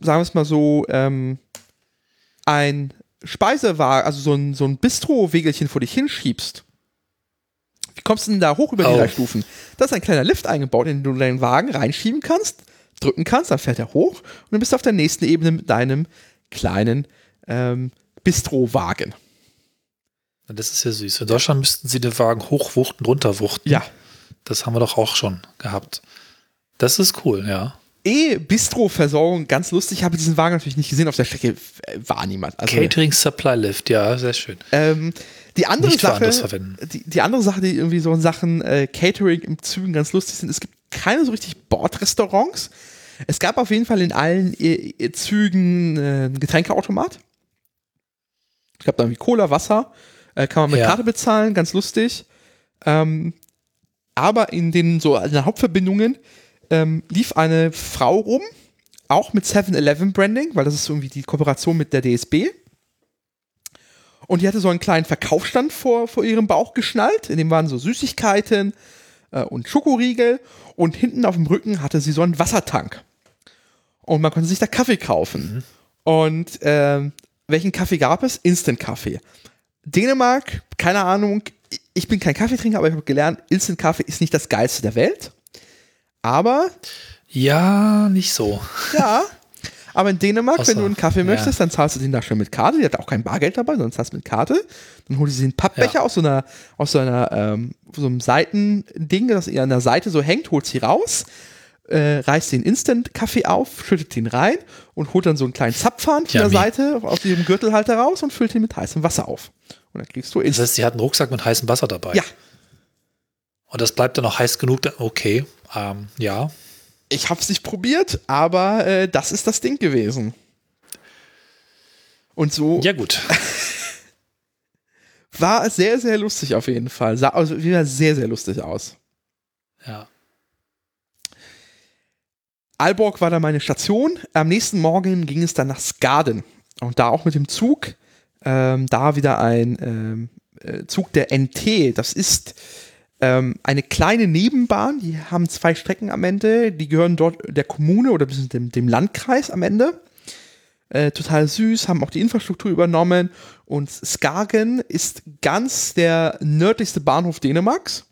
sagen 0.02 0.20
wir 0.20 0.24
es 0.24 0.34
mal 0.34 0.44
so, 0.44 0.86
ähm, 0.90 1.38
ein 2.46 2.94
Speisewagen, 3.24 4.06
also 4.06 4.20
so 4.20 4.34
ein, 4.34 4.54
so 4.54 4.66
ein 4.66 4.78
Bistro-Wegelchen 4.78 5.68
vor 5.68 5.82
dich 5.82 5.94
hinschiebst? 5.94 6.64
Wie 7.96 8.02
kommst 8.02 8.28
du 8.28 8.32
denn 8.32 8.40
da 8.40 8.56
hoch 8.58 8.74
über 8.74 8.84
die 8.84 8.94
drei 8.94 9.08
Stufen? 9.08 9.44
Da 9.78 9.86
ist 9.86 9.94
ein 9.94 10.02
kleiner 10.02 10.24
Lift 10.24 10.46
eingebaut, 10.46 10.88
in 10.88 10.98
den 10.98 11.04
du 11.04 11.20
deinen 11.20 11.42
Wagen 11.42 11.72
reinschieben 11.72 12.22
kannst, 12.22 12.64
drücken 13.00 13.24
kannst, 13.24 13.52
dann 13.52 13.60
fährt 13.60 13.80
er 13.80 13.94
hoch 13.94 14.22
und 14.22 14.52
dann 14.52 14.60
bist 14.60 14.72
du 14.72 14.76
auf 14.76 14.82
der 14.82 14.94
nächsten 14.94 15.26
Ebene 15.26 15.52
mit 15.52 15.70
deinem 15.70 16.06
kleinen 16.52 17.08
ähm, 17.48 17.92
Bistro-Wagen. 18.24 19.16
Das 20.48 20.72
ist 20.72 20.84
ja 20.84 20.92
süß. 20.92 21.22
In 21.22 21.28
Deutschland 21.28 21.60
müssten 21.60 21.88
sie 21.88 22.00
den 22.00 22.18
Wagen 22.18 22.50
hochwuchten, 22.50 23.06
runterwuchten. 23.06 23.72
Ja. 23.72 23.84
Das 24.46 24.66
haben 24.66 24.74
wir 24.76 24.80
doch 24.80 24.98
auch 24.98 25.16
schon 25.16 25.42
gehabt. 25.58 26.02
Das 26.78 27.00
ist 27.00 27.26
cool, 27.26 27.46
ja. 27.48 27.78
E-Bistro-Versorgung, 28.08 29.48
ganz 29.48 29.72
lustig. 29.72 30.00
Ich 30.00 30.04
habe 30.04 30.18
diesen 30.18 30.38
Wagen 30.38 30.56
natürlich 30.56 30.78
nicht 30.78 30.90
gesehen. 30.90 31.08
Auf 31.08 31.16
der 31.16 31.26
Strecke 31.26 31.50
äh, 31.84 32.00
war 32.06 32.26
niemand. 32.26 32.60
Also, 32.60 32.76
Catering 32.76 33.12
Supply 33.12 33.56
Lift, 33.56 33.90
ja, 33.90 34.18
sehr 34.18 34.34
schön. 34.34 34.58
Ähm, 34.72 35.14
die 35.58 35.66
andere 35.68 35.92
Nicht 35.92 36.02
Sache, 36.02 36.30
die, 36.92 37.04
die, 37.04 37.22
andere 37.22 37.42
Sache, 37.42 37.62
die 37.62 37.76
irgendwie 37.76 38.00
so 38.00 38.14
in 38.14 38.22
Sachen 38.22 38.62
äh, 38.62 38.88
Catering 38.88 39.42
im 39.42 39.62
Zügen 39.62 39.94
ganz 39.94 40.14
lustig 40.14 40.36
sind, 40.36 40.50
es 40.50 40.60
gibt 40.60 40.74
keine 40.92 41.26
so 41.26 41.32
richtig 41.32 41.58
Bordrestaurants. 41.68 42.70
Es 43.26 43.40
gab 43.40 43.58
auf 43.58 43.72
jeden 43.72 43.86
Fall 43.86 44.02
in 44.02 44.12
allen 44.12 44.54
e 44.60 44.94
e 44.98 45.12
Zügen 45.12 45.98
äh, 45.98 46.00
einen 46.00 46.40
Getränkeautomat. 46.40 47.20
Ich 48.74 48.86
glaube, 48.86 48.98
da 48.98 49.04
irgendwie 49.04 49.18
Cola, 49.18 49.50
Wasser. 49.50 49.92
Äh, 50.36 50.48
kann 50.48 50.64
man 50.64 50.72
mit 50.72 50.80
ja. 50.82 50.88
Karte 50.88 51.04
bezahlen, 51.04 51.56
ganz 51.56 51.74
lustig. 51.74 52.26
Ähm, 52.86 53.34
aber 54.14 54.54
in 54.54 54.72
den 54.72 55.00
so 55.00 55.18
in 55.18 55.32
den 55.32 55.46
Hauptverbindungen 55.46 56.18
ähm, 56.70 57.04
lief 57.10 57.34
eine 57.34 57.72
Frau 57.72 58.18
rum, 58.18 58.42
auch 59.08 59.34
mit 59.34 59.46
7-Eleven 59.46 60.14
Branding, 60.14 60.52
weil 60.54 60.66
das 60.66 60.74
ist 60.74 60.90
irgendwie 60.90 61.10
die 61.10 61.24
Kooperation 61.24 61.78
mit 61.78 61.94
der 61.94 62.02
DSB. 62.02 62.50
Und 64.28 64.42
die 64.42 64.48
hatte 64.48 64.60
so 64.60 64.70
einen 64.70 64.80
kleinen 64.80 65.06
Verkaufsstand 65.06 65.72
vor, 65.72 66.08
vor 66.08 66.24
ihrem 66.24 66.48
Bauch 66.48 66.74
geschnallt, 66.74 67.30
in 67.30 67.38
dem 67.38 67.50
waren 67.50 67.68
so 67.68 67.78
Süßigkeiten 67.78 68.74
äh, 69.32 69.44
und 69.44 69.70
Schokoriegel 69.70 70.40
und 70.76 70.96
hinten 70.96 71.26
auf 71.26 71.36
dem 71.36 71.48
Rücken 71.48 71.82
hatte 71.82 72.02
sie 72.02 72.12
so 72.12 72.22
einen 72.22 72.38
Wassertank. 72.38 73.04
Und 74.02 74.22
man 74.22 74.32
konnte 74.32 74.48
sich 74.48 74.60
da 74.60 74.68
Kaffee 74.68 74.98
kaufen. 74.98 75.56
Mhm. 75.56 75.64
Und 76.04 76.62
äh, 76.62 77.10
welchen 77.48 77.72
Kaffee 77.72 77.98
gab 77.98 78.24
es? 78.24 78.38
Instant-Kaffee. 78.38 79.20
Dänemark, 79.86 80.64
keine 80.78 81.04
Ahnung, 81.04 81.44
ich 81.94 82.08
bin 82.08 82.20
kein 82.20 82.34
Kaffeetrinker, 82.34 82.78
aber 82.78 82.88
ich 82.88 82.94
habe 82.94 83.04
gelernt, 83.04 83.42
Instant-Kaffee 83.50 84.04
ist 84.04 84.22
nicht 84.22 84.34
das 84.34 84.50
geilste 84.50 84.82
der 84.82 84.96
Welt. 84.96 85.32
Aber. 86.22 86.70
Ja, 87.28 88.10
nicht 88.10 88.34
so. 88.34 88.62
Ja. 88.94 89.24
Aber 89.98 90.12
in 90.12 90.20
Dänemark, 90.20 90.60
Außer, 90.60 90.74
wenn 90.74 90.78
du 90.78 90.86
einen 90.86 90.96
Kaffee 90.96 91.24
möchtest, 91.24 91.58
ja. 91.58 91.66
dann 91.66 91.72
zahlst 91.72 91.96
du 91.96 92.00
den 92.00 92.12
da 92.12 92.22
schon 92.22 92.38
mit 92.38 92.52
Karte. 92.52 92.78
Die 92.78 92.86
hat 92.86 93.00
auch 93.00 93.08
kein 93.08 93.24
Bargeld 93.24 93.58
dabei, 93.58 93.74
sondern 93.74 93.92
zahlst 93.92 94.14
mit 94.14 94.24
Karte. 94.24 94.64
Dann 95.08 95.18
holst 95.18 95.40
du 95.40 95.42
den 95.42 95.54
Pappbecher 95.54 95.96
ja. 95.96 96.02
aus 96.02 96.14
so 96.14 96.22
einer, 96.22 96.46
aus 96.78 96.92
so 96.92 97.00
einer, 97.00 97.32
ähm, 97.32 97.72
so 97.96 98.06
einem 98.06 98.20
Seitending, 98.20 99.28
das 99.28 99.48
ihr 99.48 99.64
an 99.64 99.70
der 99.70 99.82
Seite 99.82 100.12
so 100.12 100.22
hängt, 100.22 100.52
holt 100.52 100.68
sie 100.68 100.78
raus, 100.78 101.26
äh, 101.88 102.20
reißt 102.20 102.52
den 102.52 102.62
Instant-Kaffee 102.62 103.46
auf, 103.46 103.86
schüttet 103.88 104.16
den 104.16 104.28
rein 104.28 104.58
und 104.94 105.16
holt 105.16 105.26
dann 105.26 105.36
so 105.36 105.46
einen 105.46 105.54
kleinen 105.54 105.74
Zapfhahn 105.74 106.28
von 106.28 106.42
der 106.42 106.52
Seite 106.52 107.00
aus 107.02 107.26
ihrem 107.26 107.44
Gürtelhalter 107.46 107.98
raus 107.98 108.22
und 108.22 108.32
füllt 108.32 108.54
ihn 108.54 108.62
mit 108.62 108.76
heißem 108.76 109.02
Wasser 109.02 109.28
auf. 109.28 109.52
Und 109.94 110.02
dann 110.02 110.08
kriegst 110.08 110.36
du 110.36 110.42
Instant. 110.42 110.58
Das 110.58 110.64
heißt, 110.70 110.76
sie 110.76 110.86
hat 110.86 110.94
einen 110.94 111.00
Rucksack 111.00 111.32
mit 111.32 111.44
heißem 111.44 111.68
Wasser 111.68 111.88
dabei. 111.88 112.14
Ja. 112.14 112.24
Und 113.68 113.82
das 113.82 113.92
bleibt 113.92 114.18
dann 114.18 114.24
noch 114.24 114.40
heiß 114.40 114.60
genug. 114.60 114.82
Okay, 114.98 115.46
ähm, 115.76 116.08
ja. 116.18 116.50
Ich 117.10 117.30
habe 117.30 117.40
es 117.40 117.50
nicht 117.50 117.64
probiert, 117.64 118.20
aber 118.28 118.86
äh, 118.86 119.08
das 119.08 119.32
ist 119.32 119.48
das 119.48 119.62
Ding 119.62 119.78
gewesen. 119.78 120.34
Und 122.36 122.54
so. 122.54 122.80
Ja, 122.84 122.94
gut. 122.94 123.22
war 125.40 125.70
sehr, 125.70 126.00
sehr 126.00 126.18
lustig 126.18 126.56
auf 126.56 126.68
jeden 126.68 126.90
Fall. 126.90 127.18
Sah 127.18 127.30
also 127.30 127.62
wieder 127.62 127.86
sehr, 127.86 128.16
sehr 128.16 128.28
lustig 128.28 128.62
aus. 128.62 128.96
Ja. 129.86 130.08
Alborg 132.78 133.22
war 133.22 133.30
da 133.30 133.40
meine 133.40 133.60
Station. 133.60 134.20
Am 134.34 134.48
nächsten 134.48 134.80
Morgen 134.80 135.26
ging 135.26 135.42
es 135.42 135.54
dann 135.54 135.68
nach 135.68 135.80
Skaden. 135.80 136.44
Und 136.80 137.00
da 137.00 137.10
auch 137.10 137.26
mit 137.26 137.36
dem 137.36 137.48
Zug. 137.48 137.96
Ähm, 138.46 138.86
da 138.88 139.16
wieder 139.16 139.40
ein 139.40 139.78
ähm, 139.82 140.30
äh, 140.62 140.86
Zug 140.86 141.12
der 141.14 141.32
NT. 141.32 141.98
Das 141.98 142.14
ist 142.14 142.56
ähm, 143.20 143.56
eine 143.64 143.84
kleine 143.84 144.28
Nebenbahn, 144.28 145.00
die 145.00 145.18
haben 145.18 145.50
zwei 145.50 145.74
Strecken 145.74 146.12
am 146.12 146.24
Ende, 146.24 146.72
die 146.72 146.88
gehören 146.88 147.16
dort 147.16 147.38
der 147.48 147.64
Kommune 147.64 148.12
oder 148.12 148.26
dem, 148.26 148.72
dem 148.72 148.88
Landkreis 148.88 149.50
am 149.50 149.64
Ende. 149.64 150.02
Äh, 150.90 151.12
total 151.12 151.48
süß, 151.48 151.90
haben 151.90 152.04
auch 152.04 152.10
die 152.10 152.22
Infrastruktur 152.22 152.72
übernommen 152.72 153.30
und 153.66 153.90
Skagen 153.90 154.80
ist 154.88 155.24
ganz 155.42 155.94
der 155.94 156.38
nördlichste 156.42 157.02
Bahnhof 157.02 157.42
Dänemarks. 157.42 158.06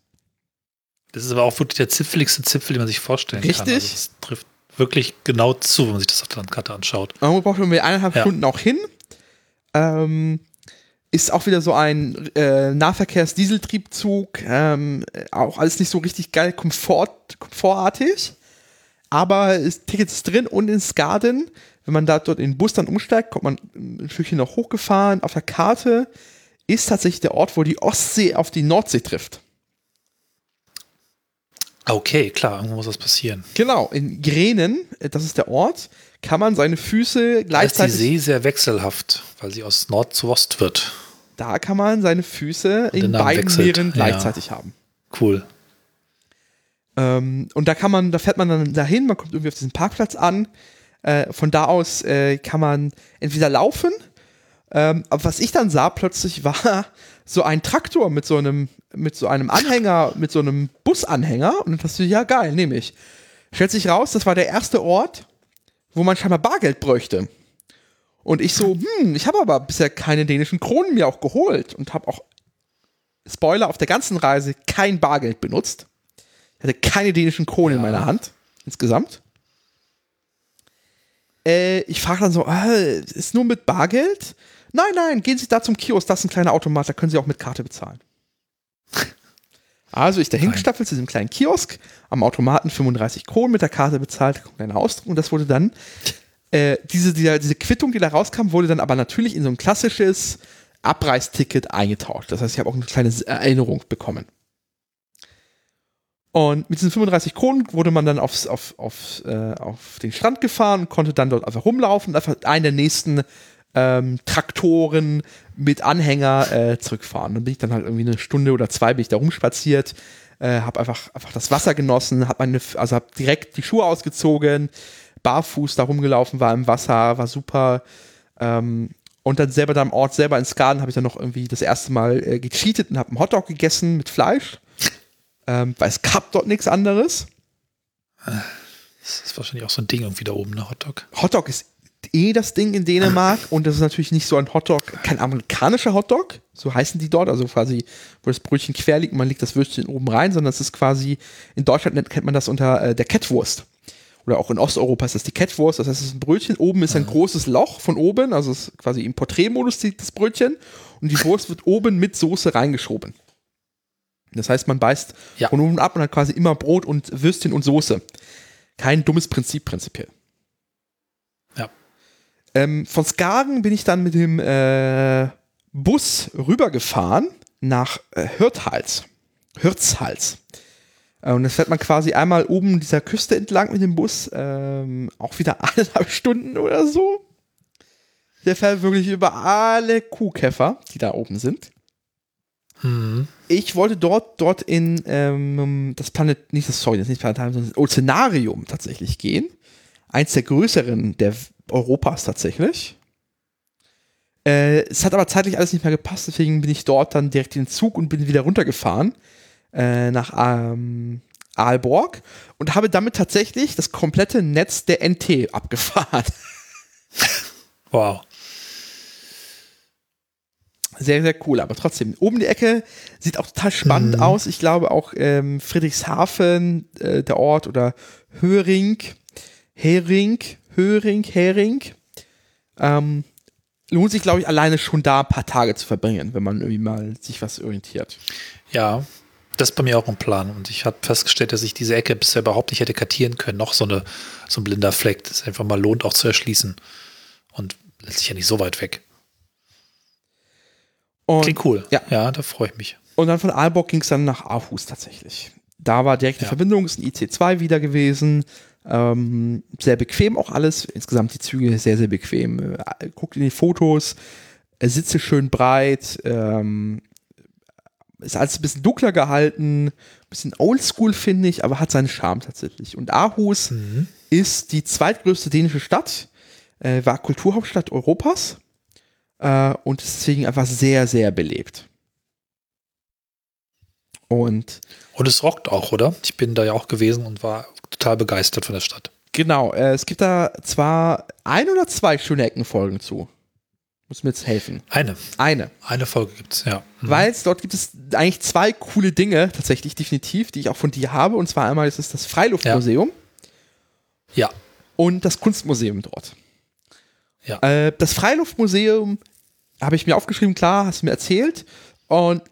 Das 1.14 1.24
ist 1.24 1.32
aber 1.32 1.44
auch 1.44 1.58
wirklich 1.58 1.78
der 1.78 1.88
zipfeligste 1.88 2.42
Zipfel, 2.42 2.74
den 2.74 2.82
man 2.82 2.88
sich 2.88 3.00
vorstellen 3.00 3.42
Richtig. 3.42 3.60
kann. 3.60 3.74
Richtig. 3.74 3.92
Also 3.92 4.10
das 4.10 4.20
trifft 4.20 4.48
wirklich 4.76 5.14
genau 5.24 5.54
zu, 5.54 5.84
wenn 5.84 5.92
man 5.92 6.00
sich 6.00 6.08
das 6.08 6.22
auf 6.22 6.28
der 6.28 6.38
Landkarte 6.38 6.74
anschaut. 6.74 7.14
Man 7.22 7.42
braucht 7.42 7.60
irgendwie 7.60 7.80
eineinhalb 7.80 8.16
ja. 8.16 8.22
Stunden 8.22 8.44
auch 8.44 8.60
hin. 8.60 8.78
Ähm, 9.74 10.42
ist 11.16 11.32
auch 11.32 11.46
wieder 11.46 11.62
so 11.62 11.74
ein 11.74 12.30
äh, 12.36 12.74
Nahverkehrs-Dieseltriebzug, 12.74 14.42
ähm, 14.46 15.06
auch 15.32 15.58
alles 15.58 15.80
nicht 15.80 15.90
so 15.90 16.00
richtig 16.00 16.34
geil, 16.34 16.52
Komfort, 16.52 17.40
komfortartig. 17.40 18.34
Aber 19.10 19.56
ist 19.56 19.88
Tickets 19.88 20.24
drin 20.24 20.46
und 20.46 20.70
in 20.70 20.82
Skaden, 20.82 21.50
wenn 21.86 21.94
man 21.94 22.06
da 22.06 22.20
dort 22.20 22.40
in 22.40 22.52
den 22.52 22.58
Bus 22.58 22.74
dann 22.74 22.88
umsteigt, 22.88 23.32
kommt 23.32 23.44
man 23.44 23.58
ein 23.76 24.10
Stückchen 24.10 24.38
noch 24.38 24.58
hochgefahren. 24.58 25.24
Auf 25.24 25.32
der 25.32 25.42
Karte 25.42 26.08
ist 26.68 26.90
tatsächlich 26.90 27.22
der 27.22 27.34
Ort, 27.34 27.56
wo 27.56 27.64
die 27.64 27.82
Ostsee 27.82 28.36
auf 28.36 28.52
die 28.52 28.64
Nordsee 28.64 29.00
trifft. 29.00 29.40
Okay, 31.86 32.30
klar, 32.32 32.58
irgendwo 32.58 32.76
muss 32.76 32.88
das 32.88 32.98
passieren. 32.98 33.46
Genau, 33.54 33.90
in 33.94 34.22
Grenen, 34.22 34.80
äh, 35.00 35.08
das 35.08 35.24
ist 35.24 35.38
der 35.38 35.48
Ort, 35.48 35.90
kann 36.22 36.42
man 36.42 36.56
seine 36.56 36.76
Füße 36.76 37.46
gleichzeitig. 37.46 37.94
ist 37.94 38.02
die 38.02 38.08
See 38.10 38.18
sehr 38.18 38.44
wechselhaft, 38.44 39.24
weil 39.40 39.54
sie 39.54 39.64
aus 39.64 39.88
Nord 39.88 40.14
zu 40.14 40.30
Ost 40.30 40.60
wird. 40.60 40.92
Da 41.36 41.60
kann 41.60 41.78
man 41.78 42.02
seine 42.02 42.24
Füße 42.24 42.92
in 42.94 43.12
beiden 43.12 43.46
wechselt. 43.46 43.66
Meeren 43.78 43.92
gleichzeitig 43.92 44.48
ja. 44.48 44.58
haben. 44.58 44.74
Cool. 45.20 45.44
Ähm, 46.98 47.50
und 47.54 47.68
da 47.68 47.76
kann 47.76 47.92
man, 47.92 48.12
da 48.12 48.20
fährt 48.20 48.38
man 48.38 48.50
dann 48.50 48.74
dahin, 48.74 49.08
man 49.08 49.18
kommt 49.18 49.34
irgendwie 49.34 49.50
auf 49.50 49.56
diesen 49.56 49.72
Parkplatz 49.72 50.16
an. 50.16 50.48
Äh, 51.02 51.32
von 51.32 51.52
da 51.52 51.66
aus 51.66 52.02
äh, 52.04 52.38
kann 52.38 52.60
man 52.60 52.92
entweder 53.20 53.50
laufen, 53.50 53.92
ähm, 54.72 55.04
aber 55.10 55.24
was 55.24 55.40
ich 55.40 55.52
dann 55.52 55.70
sah 55.70 55.90
plötzlich 55.90 56.44
war 56.44 56.88
so 57.26 57.44
ein 57.44 57.62
Traktor 57.62 58.10
mit 58.10 58.26
so 58.26 58.38
einem, 58.38 58.70
mit 58.94 59.16
so 59.16 59.28
einem 59.28 59.50
Anhänger, 59.50 60.14
mit 60.16 60.32
so 60.32 60.40
einem 60.40 60.70
Busanhänger. 60.84 61.66
Und 61.66 61.72
dann 61.72 61.78
dachte 61.78 62.04
ich, 62.04 62.10
ja 62.10 62.24
geil, 62.24 62.54
nehme 62.54 62.76
ich. 62.76 62.94
Stellt 63.54 63.72
sich 63.72 63.88
raus, 63.88 64.12
das 64.12 64.26
war 64.26 64.36
der 64.36 64.48
erste 64.48 64.82
Ort, 64.84 65.28
wo 65.94 66.04
man 66.04 66.18
scheinbar 66.18 66.40
Bargeld 66.40 66.80
bräuchte. 66.80 67.28
Und 68.26 68.42
ich 68.42 68.56
so, 68.56 68.76
hm, 68.76 69.16
ich 69.16 69.28
habe 69.28 69.40
aber 69.40 69.60
bisher 69.60 69.92
keine 69.92 70.26
dänischen 70.26 70.60
Kronen 70.60 70.96
mir 70.96 71.08
auch 71.08 71.20
geholt 71.20 71.76
und 71.76 71.94
habe 71.94 72.08
auch, 72.08 72.24
Spoiler, 73.28 73.70
auf 73.70 73.78
der 73.78 73.86
ganzen 73.86 74.18
Reise 74.18 74.56
kein 74.66 75.00
Bargeld 75.00 75.42
benutzt. 75.42 75.86
Ich 76.58 76.64
hatte 76.64 76.74
keine 76.74 77.14
dänischen 77.14 77.46
Kronen 77.46 77.74
ja. 77.74 77.76
in 77.76 77.82
meiner 77.84 78.04
Hand, 78.04 78.32
insgesamt. 78.66 79.22
Äh, 81.46 81.82
ich 81.82 82.02
frage 82.02 82.22
dann 82.22 82.32
so, 82.32 82.48
äh, 82.48 83.00
ist 83.00 83.36
nur 83.36 83.44
mit 83.44 83.68
Bargeld? 83.68 84.36
Nein, 84.72 84.94
nein, 84.96 85.22
gehen 85.22 85.38
Sie 85.38 85.48
da 85.48 85.62
zum 85.62 85.78
Kiosk, 85.78 86.08
das 86.08 86.22
ist 86.22 86.26
ein 86.26 86.30
kleiner 86.30 86.54
Automat, 86.54 86.90
da 86.90 86.94
können 86.94 87.12
Sie 87.12 87.20
auch 87.20 87.28
mit 87.28 87.38
Karte 87.38 87.64
bezahlen. 87.64 88.00
Also 89.92 90.20
ich 90.20 90.30
dahin 90.30 90.52
gestaffelt 90.52 90.90
zu 90.90 90.96
diesem 90.96 91.06
kleinen 91.06 91.30
Kiosk, 91.30 91.78
am 92.10 92.24
Automaten 92.24 92.72
35 92.72 93.28
Kronen 93.28 93.52
mit 93.52 93.62
der 93.62 93.70
Karte 93.70 94.00
bezahlt, 94.00 94.42
kleiner 94.58 94.78
Ausdruck 94.78 95.10
und 95.10 95.16
das 95.16 95.32
wurde 95.32 95.46
dann 95.46 95.72
äh, 96.56 96.78
diese, 96.86 97.14
diese, 97.14 97.56
Quittung, 97.56 97.92
die 97.92 98.00
da 98.00 98.08
rauskam, 98.08 98.54
wurde 98.54 98.70
dann 98.70 98.80
aber 98.80 98.96
natürlich 98.96 99.36
in 99.36 99.44
so 99.44 99.50
ein 99.50 99.58
klassisches 99.58 100.40
Abreisticket 100.84 101.72
eingetauscht. 101.72 102.32
Das 102.32 102.40
heißt, 102.40 102.54
ich 102.54 102.60
habe 102.60 102.70
auch 102.70 102.76
eine 102.76 102.86
kleine 102.86 103.12
Erinnerung 103.26 103.84
bekommen. 103.90 104.26
Und 106.32 106.70
mit 106.70 106.80
diesen 106.80 106.92
35 106.92 107.34
Kronen 107.34 107.66
wurde 107.72 107.92
man 107.92 108.06
dann 108.06 108.20
aufs, 108.20 108.48
auf, 108.48 108.74
auf, 108.78 109.22
äh, 109.26 109.54
auf 109.56 110.00
den 110.02 110.14
Strand 110.14 110.40
gefahren 110.40 110.88
konnte 110.88 111.14
dann 111.14 111.30
dort 111.30 111.46
einfach 111.46 111.66
rumlaufen 111.66 112.12
und 112.12 112.16
einfach 112.16 112.36
einen 112.44 112.64
der 112.64 112.72
nächsten 112.72 113.24
ähm, 113.74 114.20
Traktoren 114.24 115.24
mit 115.58 115.82
Anhänger 115.82 116.52
äh, 116.52 116.80
zurückfahren. 116.80 117.34
Dann 117.34 117.44
bin 117.44 117.52
ich 117.52 117.58
dann 117.58 117.74
halt 117.74 117.84
irgendwie 117.84 118.08
eine 118.08 118.18
Stunde 118.18 118.54
oder 118.54 118.70
zwei 118.70 118.94
bin 118.94 119.02
ich 119.02 119.10
da 119.10 119.18
rumspaziert, 119.18 119.94
äh, 120.40 120.62
habe 120.62 120.80
einfach, 120.80 121.14
einfach 121.14 121.34
das 121.34 121.52
Wasser 121.52 121.74
genossen, 121.74 122.30
habe 122.30 122.60
also 122.76 122.96
habe 122.96 123.08
direkt 123.18 123.58
die 123.58 123.64
Schuhe 123.64 123.84
ausgezogen, 123.84 124.70
barfuß 125.26 125.76
da 125.76 125.84
rumgelaufen 125.84 126.40
war 126.40 126.54
im 126.54 126.68
Wasser, 126.68 127.18
war 127.18 127.28
super. 127.28 127.82
Ähm, 128.40 128.92
und 129.24 129.40
dann 129.40 129.52
selber 129.52 129.74
da 129.74 129.82
am 129.82 129.92
Ort, 129.92 130.14
selber 130.14 130.38
in 130.38 130.46
Skaden, 130.46 130.82
habe 130.82 130.92
ich 130.92 130.96
dann 130.96 131.04
noch 131.04 131.20
irgendwie 131.20 131.48
das 131.48 131.64
erste 131.64 131.92
Mal 131.92 132.24
äh, 132.24 132.40
gecheatet 132.40 132.92
und 132.92 133.00
habe 133.00 133.10
einen 133.10 133.20
Hotdog 133.20 133.48
gegessen 133.48 133.98
mit 133.98 134.08
Fleisch. 134.08 134.60
Ähm, 135.48 135.74
weil 135.80 135.90
es 135.90 136.02
gab 136.04 136.32
dort 136.32 136.46
nichts 136.46 136.68
anderes. 136.68 137.26
Das 138.24 139.22
ist 139.26 139.38
wahrscheinlich 139.38 139.66
auch 139.66 139.72
so 139.72 139.82
ein 139.82 139.88
Ding 139.88 140.02
irgendwie 140.02 140.24
da 140.24 140.34
oben, 140.34 140.52
ne 140.52 140.70
Hotdog. 140.70 141.08
Hotdog 141.20 141.50
ist 141.50 141.66
eh 142.14 142.34
das 142.34 142.54
Ding 142.54 142.76
in 142.76 142.86
Dänemark 142.86 143.40
und 143.50 143.66
das 143.66 143.76
ist 143.76 143.82
natürlich 143.82 144.12
nicht 144.12 144.28
so 144.28 144.38
ein 144.38 144.54
Hotdog, 144.54 144.84
kein 145.02 145.20
amerikanischer 145.20 145.94
Hotdog, 145.94 146.40
so 146.54 146.74
heißen 146.74 147.00
die 147.00 147.10
dort, 147.10 147.30
also 147.30 147.46
quasi, 147.46 147.84
wo 148.22 148.30
das 148.30 148.40
Brötchen 148.40 148.76
quer 148.76 149.00
liegt 149.00 149.14
und 149.14 149.18
man 149.18 149.28
legt 149.28 149.42
das 149.42 149.56
Würstchen 149.56 149.88
oben 149.88 150.08
rein, 150.08 150.32
sondern 150.32 150.50
es 150.50 150.62
ist 150.62 150.72
quasi, 150.72 151.18
in 151.56 151.66
Deutschland 151.66 152.10
kennt 152.10 152.26
man 152.26 152.34
das 152.36 152.48
unter 152.48 152.82
äh, 152.82 152.96
der 152.96 153.06
Kettwurst 153.06 153.66
oder 154.26 154.40
auch 154.40 154.50
in 154.50 154.58
Osteuropa 154.58 155.06
ist 155.06 155.16
das 155.16 155.24
die 155.24 155.32
Catwurst, 155.32 155.80
das 155.80 155.88
heißt, 155.88 156.02
es 156.02 156.08
ist 156.08 156.16
ein 156.16 156.20
Brötchen, 156.20 156.58
oben 156.58 156.84
ist 156.84 156.96
ein 156.96 157.04
mhm. 157.04 157.08
großes 157.08 157.48
Loch 157.48 157.80
von 157.80 157.98
oben, 157.98 158.34
also 158.34 158.52
es 158.52 158.70
ist 158.70 158.78
quasi 158.78 159.02
im 159.02 159.14
Porträtmodus 159.14 159.80
das 159.98 160.12
Brötchen 160.12 160.58
und 161.02 161.12
die 161.12 161.24
Wurst 161.24 161.50
wird 161.50 161.66
oben 161.68 161.98
mit 162.00 162.16
Soße 162.16 162.56
reingeschoben. 162.56 163.14
Das 164.34 164.50
heißt, 164.50 164.68
man 164.68 164.80
beißt 164.80 165.14
ja. 165.38 165.50
von 165.50 165.60
oben 165.60 165.80
ab 165.80 165.96
und 165.96 166.02
hat 166.02 166.12
quasi 166.12 166.34
immer 166.34 166.56
Brot 166.56 166.86
und 166.86 167.22
Würstchen 167.22 167.54
und 167.54 167.64
Soße. 167.64 168.02
Kein 168.78 169.06
dummes 169.06 169.28
Prinzip 169.28 169.64
prinzipiell. 169.64 170.10
Ja. 171.56 171.70
Ähm, 172.54 172.86
von 172.86 173.06
Skagen 173.06 173.62
bin 173.62 173.74
ich 173.74 173.86
dann 173.86 174.04
mit 174.04 174.14
dem 174.14 174.40
äh, 174.40 175.30
Bus 175.72 176.32
rübergefahren 176.34 177.30
nach 177.62 178.00
äh, 178.12 178.28
Hirthals. 178.28 179.06
Hirtshals. 179.60 180.40
Äh, 181.26 181.34
und 181.34 181.44
das 181.44 181.56
fährt 181.56 181.68
man 181.68 181.80
quasi 181.80 182.14
einmal 182.14 182.46
oben 182.46 182.80
dieser 182.80 183.02
Küste 183.02 183.36
entlang 183.36 183.74
mit 183.74 183.82
dem 183.82 183.96
Bus, 183.96 184.30
ähm, 184.32 185.10
auch 185.18 185.38
wieder 185.40 185.58
eineinhalb 185.76 186.10
Stunden 186.10 186.58
oder 186.58 186.88
so. 186.88 187.26
Der 188.46 188.56
fährt 188.56 188.84
wirklich 188.84 189.08
über 189.08 189.34
alle 189.34 190.02
Kuhkäfer, 190.02 190.80
die 190.94 191.00
da 191.00 191.14
oben 191.14 191.40
sind. 191.40 191.72
Mhm. 192.84 193.28
Ich 193.48 193.76
wollte 193.76 193.98
dort, 193.98 194.40
dort 194.40 194.62
in 194.62 195.02
ähm, 195.08 195.94
das 195.96 196.12
Planet, 196.12 196.54
nicht 196.54 196.70
das, 196.70 196.80
sorry, 196.80 196.98
das 196.98 197.06
ist 197.06 197.10
nicht 197.10 197.22
Planetarium, 197.22 197.54
sondern 197.54 197.72
das 197.72 197.78
Ozeanarium 197.78 198.66
tatsächlich 198.66 199.18
gehen. 199.18 199.50
Eins 200.08 200.34
der 200.34 200.44
größeren 200.44 201.18
der 201.18 201.34
Europas 201.72 202.26
tatsächlich. 202.26 203.00
Äh, 204.46 204.82
es 204.84 205.04
hat 205.04 205.16
aber 205.16 205.26
zeitlich 205.26 205.58
alles 205.58 205.74
nicht 205.74 205.84
mehr 205.84 205.92
gepasst, 205.92 206.28
deswegen 206.28 206.62
bin 206.62 206.70
ich 206.70 206.86
dort 206.86 207.16
dann 207.16 207.32
direkt 207.32 207.56
in 207.56 207.64
den 207.64 207.68
Zug 207.68 207.98
und 207.98 208.10
bin 208.10 208.28
wieder 208.28 208.42
runtergefahren 208.42 209.16
äh, 209.76 210.10
nach 210.12 210.34
ähm, 210.36 211.22
Aalborg 211.56 212.22
und 212.58 212.76
habe 212.76 212.90
damit 212.90 213.16
tatsächlich 213.16 213.76
das 213.76 213.92
komplette 213.92 214.42
Netz 214.42 214.86
der 214.86 215.08
NT 215.08 215.54
abgefahren. 215.54 216.24
Wow. 217.92 218.24
Sehr, 221.00 221.22
sehr 221.22 221.36
cool, 221.48 221.62
aber 221.62 221.76
trotzdem. 221.76 222.14
Oben 222.20 222.40
die 222.40 222.46
Ecke 222.46 222.84
sieht 223.20 223.38
auch 223.38 223.48
total 223.48 223.72
spannend 223.72 224.18
mhm. 224.18 224.22
aus. 224.22 224.48
Ich 224.48 224.60
glaube 224.60 224.92
auch 224.92 225.14
ähm, 225.16 225.62
Friedrichshafen, 225.62 226.90
äh, 227.00 227.24
der 227.24 227.38
Ort, 227.38 227.68
oder 227.68 227.94
Höring, 228.42 228.98
Hering, 229.74 230.40
Höring, 230.74 231.24
Hering. 231.24 231.84
Ähm, 232.80 233.24
lohnt 233.92 234.12
sich, 234.12 234.22
glaube 234.22 234.42
ich, 234.42 234.48
alleine 234.48 234.78
schon 234.78 235.04
da 235.04 235.22
ein 235.22 235.28
paar 235.28 235.46
Tage 235.46 235.76
zu 235.76 235.86
verbringen, 235.86 236.34
wenn 236.34 236.44
man 236.44 236.60
irgendwie 236.60 236.78
mal 236.78 237.14
sich 237.22 237.42
was 237.42 237.62
orientiert. 237.62 238.18
Ja, 238.72 239.06
das 239.58 239.70
ist 239.70 239.76
bei 239.76 239.84
mir 239.84 239.98
auch 239.98 240.08
ein 240.08 240.18
Plan. 240.18 240.52
Und 240.52 240.70
ich 240.70 240.86
habe 240.86 240.98
festgestellt, 241.02 241.54
dass 241.54 241.64
ich 241.64 241.74
diese 241.74 241.96
Ecke 241.96 242.16
bisher 242.16 242.42
überhaupt 242.42 242.72
nicht 242.72 242.80
hätte 242.80 242.94
kartieren 242.94 243.38
können. 243.38 243.58
Noch 243.58 243.74
so, 243.74 243.86
eine, 243.86 244.04
so 244.48 244.62
ein 244.62 244.64
blinder 244.64 244.92
Fleck, 244.92 245.24
das 245.24 245.44
einfach 245.44 245.64
mal 245.64 245.80
lohnt, 245.80 246.06
auch 246.06 246.14
zu 246.14 246.28
erschließen. 246.28 246.76
Und 247.54 247.76
letztlich 248.02 248.30
ja 248.30 248.36
nicht 248.36 248.48
so 248.48 248.60
weit 248.60 248.82
weg. 248.82 249.02
Und, 251.26 251.44
Klingt 251.44 251.66
cool. 251.66 251.86
Ja. 251.90 252.02
ja, 252.10 252.32
da 252.32 252.42
freue 252.42 252.70
ich 252.70 252.78
mich. 252.78 252.98
Und 253.16 253.28
dann 253.28 253.40
von 253.40 253.50
Aalborg 253.50 253.88
ging 253.88 254.02
es 254.02 254.10
dann 254.10 254.26
nach 254.26 254.46
Aarhus 254.46 254.86
tatsächlich. 254.86 255.52
Da 255.78 256.06
war 256.06 256.18
direkte 256.18 256.44
ja. 256.44 256.48
Verbindung, 256.48 256.86
ist 256.86 257.00
ein 257.00 257.06
IC2 257.06 257.60
wieder 257.60 257.80
gewesen. 257.80 258.44
Ähm, 258.86 259.64
sehr 259.80 259.96
bequem 259.96 260.38
auch 260.38 260.52
alles. 260.52 260.86
Insgesamt 260.86 261.34
die 261.34 261.40
Züge 261.40 261.78
sehr, 261.80 261.98
sehr 261.98 262.08
bequem. 262.08 262.76
Äh, 262.76 263.10
guckt 263.16 263.36
in 263.36 263.44
die 263.44 263.50
Fotos, 263.50 264.16
Sitze 264.82 265.20
schön 265.20 265.50
breit, 265.50 266.20
ähm, 266.24 267.02
ist 268.20 268.38
alles 268.38 268.58
ein 268.58 268.62
bisschen 268.62 268.84
dunkler 268.84 269.12
gehalten, 269.12 269.88
ein 269.88 269.94
bisschen 270.30 270.54
oldschool, 270.58 271.14
finde 271.14 271.50
ich, 271.50 271.64
aber 271.64 271.80
hat 271.80 271.92
seinen 271.92 272.08
Charme 272.08 272.42
tatsächlich. 272.42 272.98
Und 272.98 273.12
Aarhus 273.12 273.72
mhm. 273.72 274.08
ist 274.30 274.72
die 274.72 274.84
zweitgrößte 274.84 275.50
dänische 275.50 275.80
Stadt, 275.80 276.30
äh, 276.80 277.02
war 277.06 277.18
Kulturhauptstadt 277.18 277.92
Europas 277.92 278.58
äh, 279.40 279.74
und 279.84 280.02
ist 280.02 280.20
deswegen 280.20 280.46
einfach 280.46 280.66
sehr, 280.66 281.08
sehr 281.08 281.32
belebt. 281.32 281.90
Und, 284.28 284.82
und 285.14 285.28
es 285.28 285.44
rockt 285.44 285.70
auch, 285.70 285.92
oder? 285.92 286.16
Ich 286.24 286.36
bin 286.36 286.56
da 286.56 286.64
ja 286.64 286.74
auch 286.74 286.88
gewesen 286.88 287.26
und 287.26 287.44
war 287.44 287.68
total 287.92 288.18
begeistert 288.18 288.66
von 288.66 288.74
der 288.74 288.82
Stadt. 288.82 289.12
Genau, 289.32 289.74
äh, 289.74 289.94
es 289.94 290.06
gibt 290.06 290.22
da 290.22 290.52
zwar 290.64 291.28
ein 291.44 291.70
oder 291.70 291.88
zwei 291.88 292.18
schöne 292.18 292.46
Eckenfolgen 292.46 293.00
zu. 293.00 293.28
Muss 294.08 294.24
mir 294.24 294.30
jetzt 294.30 294.46
helfen. 294.46 294.84
Eine. 294.90 295.16
Eine. 295.38 295.72
Eine 295.82 296.06
Folge 296.06 296.34
gibt 296.34 296.54
es, 296.54 296.66
ja. 296.66 296.84
Mhm. 297.02 297.10
Weil 297.10 297.36
dort 297.44 297.62
gibt 297.62 297.74
es 297.74 297.92
eigentlich 298.14 298.40
zwei 298.42 298.72
coole 298.72 299.12
Dinge, 299.12 299.52
tatsächlich, 299.52 299.96
definitiv, 299.96 300.52
die 300.52 300.60
ich 300.60 300.70
auch 300.70 300.78
von 300.78 300.92
dir 300.92 301.12
habe. 301.12 301.36
Und 301.38 301.48
zwar 301.48 301.68
einmal 301.70 301.88
ist 301.88 301.98
es 301.98 302.10
das 302.10 302.28
Freiluftmuseum. 302.28 303.12
Ja. 304.36 304.50
ja. 304.50 304.56
Und 304.96 305.26
das 305.26 305.40
Kunstmuseum 305.40 306.04
dort. 306.04 306.36
Ja. 307.44 307.60
Äh, 307.60 307.94
das 307.98 308.14
Freiluftmuseum 308.14 309.18
habe 309.82 309.96
ich 309.96 310.06
mir 310.06 310.16
aufgeschrieben, 310.16 310.54
klar, 310.54 310.86
hast 310.86 311.02
du 311.02 311.08
mir 311.08 311.12
erzählt. 311.12 311.66
Und 312.08 312.44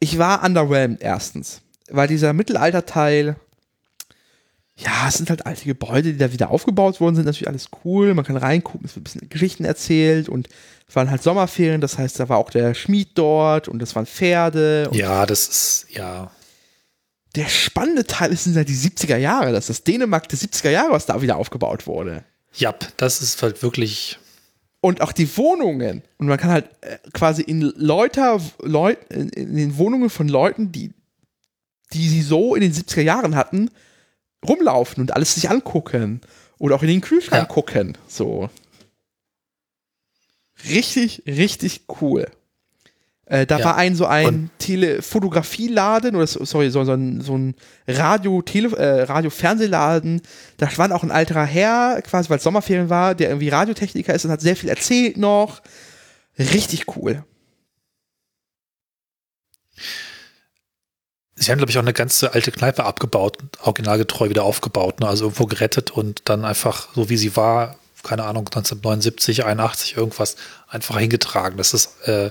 ich 0.00 0.18
war 0.18 0.44
underwhelmed 0.44 1.00
erstens. 1.00 1.62
Weil 1.88 2.08
dieser 2.08 2.32
Mittelalterteil 2.32 3.36
ja, 4.78 5.08
es 5.08 5.14
sind 5.14 5.30
halt 5.30 5.46
alte 5.46 5.64
Gebäude, 5.64 6.12
die 6.12 6.18
da 6.18 6.32
wieder 6.32 6.50
aufgebaut 6.50 7.00
worden 7.00 7.16
sind. 7.16 7.24
Natürlich 7.24 7.48
alles 7.48 7.70
cool. 7.84 8.12
Man 8.12 8.24
kann 8.26 8.36
reingucken, 8.36 8.84
es 8.84 8.94
wird 8.94 9.02
ein 9.02 9.04
bisschen 9.04 9.28
Geschichten 9.30 9.64
erzählt 9.64 10.28
und 10.28 10.48
es 10.86 10.94
waren 10.94 11.10
halt 11.10 11.22
Sommerferien. 11.22 11.80
Das 11.80 11.96
heißt, 11.96 12.20
da 12.20 12.28
war 12.28 12.36
auch 12.36 12.50
der 12.50 12.74
Schmied 12.74 13.10
dort 13.14 13.68
und 13.68 13.78
das 13.78 13.94
waren 13.96 14.06
Pferde. 14.06 14.90
ja, 14.92 15.24
das 15.24 15.48
ist, 15.48 15.86
ja. 15.90 16.30
Der 17.36 17.48
spannende 17.48 18.04
Teil 18.04 18.32
ist, 18.32 18.44
sind 18.44 18.56
halt 18.56 18.68
die 18.68 18.76
70er 18.76 19.16
Jahre. 19.16 19.52
Das 19.52 19.64
ist 19.64 19.80
das 19.80 19.84
Dänemark 19.84 20.28
der 20.28 20.38
70er 20.38 20.70
Jahre, 20.70 20.92
was 20.92 21.06
da 21.06 21.22
wieder 21.22 21.36
aufgebaut 21.36 21.86
wurde. 21.86 22.24
Ja, 22.54 22.74
das 22.98 23.22
ist 23.22 23.42
halt 23.42 23.62
wirklich. 23.62 24.18
Und 24.82 25.00
auch 25.00 25.12
die 25.12 25.36
Wohnungen. 25.38 26.02
Und 26.18 26.26
man 26.26 26.38
kann 26.38 26.50
halt 26.50 26.66
äh, 26.82 26.98
quasi 27.12 27.42
in 27.42 27.60
Leute, 27.60 28.38
Leut, 28.62 28.98
in 29.10 29.56
den 29.56 29.78
Wohnungen 29.78 30.10
von 30.10 30.28
Leuten, 30.28 30.70
die, 30.70 30.92
die 31.92 32.08
sie 32.08 32.22
so 32.22 32.54
in 32.54 32.60
den 32.60 32.72
70er 32.72 33.02
Jahren 33.02 33.36
hatten, 33.36 33.70
rumlaufen 34.48 35.00
und 35.00 35.14
alles 35.14 35.34
sich 35.34 35.50
angucken. 35.50 36.20
Oder 36.58 36.76
auch 36.76 36.82
in 36.82 36.88
den 36.88 37.00
Kühlschrank 37.00 37.48
ja. 37.48 37.54
gucken. 37.54 37.98
So. 38.08 38.48
Richtig, 40.64 41.22
richtig 41.26 41.82
cool. 42.00 42.26
Äh, 43.26 43.44
da 43.44 43.58
ja. 43.58 43.64
war 43.64 43.76
ein 43.76 43.96
so 43.96 44.06
ein 44.06 44.50
Telefotografieladen 44.58 46.14
oder 46.14 46.28
sorry, 46.28 46.70
so, 46.70 46.84
so 46.84 46.92
ein, 46.92 47.20
so 47.20 47.36
ein 47.36 47.54
Radio, 47.88 48.40
Tele, 48.40 48.76
äh, 48.76 49.02
Radio-Fernsehladen. 49.02 50.22
Da 50.58 50.68
war 50.78 50.92
auch 50.92 51.02
ein 51.02 51.10
alter 51.10 51.44
Herr, 51.44 52.00
quasi 52.02 52.30
weil 52.30 52.38
es 52.38 52.44
Sommerferien 52.44 52.88
war, 52.88 53.16
der 53.16 53.30
irgendwie 53.30 53.48
Radiotechniker 53.48 54.14
ist 54.14 54.24
und 54.24 54.30
hat 54.30 54.40
sehr 54.40 54.54
viel 54.54 54.68
erzählt 54.68 55.16
noch. 55.16 55.60
Richtig 56.38 56.96
cool. 56.96 57.24
Sie 61.38 61.50
haben, 61.50 61.58
glaube 61.58 61.70
ich, 61.70 61.76
auch 61.76 61.82
eine 61.82 61.92
ganze 61.92 62.32
alte 62.32 62.50
Kneipe 62.50 62.84
abgebaut, 62.84 63.36
originalgetreu 63.60 64.30
wieder 64.30 64.44
aufgebaut, 64.44 65.00
ne? 65.00 65.08
also 65.08 65.26
irgendwo 65.26 65.44
gerettet 65.44 65.90
und 65.90 66.22
dann 66.24 66.46
einfach, 66.46 66.88
so 66.94 67.10
wie 67.10 67.18
sie 67.18 67.36
war, 67.36 67.78
keine 68.02 68.24
Ahnung, 68.24 68.46
1979, 68.46 69.44
81, 69.44 69.96
irgendwas, 69.96 70.36
einfach 70.68 70.98
hingetragen. 70.98 71.58
Das 71.58 71.74
ist 71.74 72.00
äh, 72.08 72.30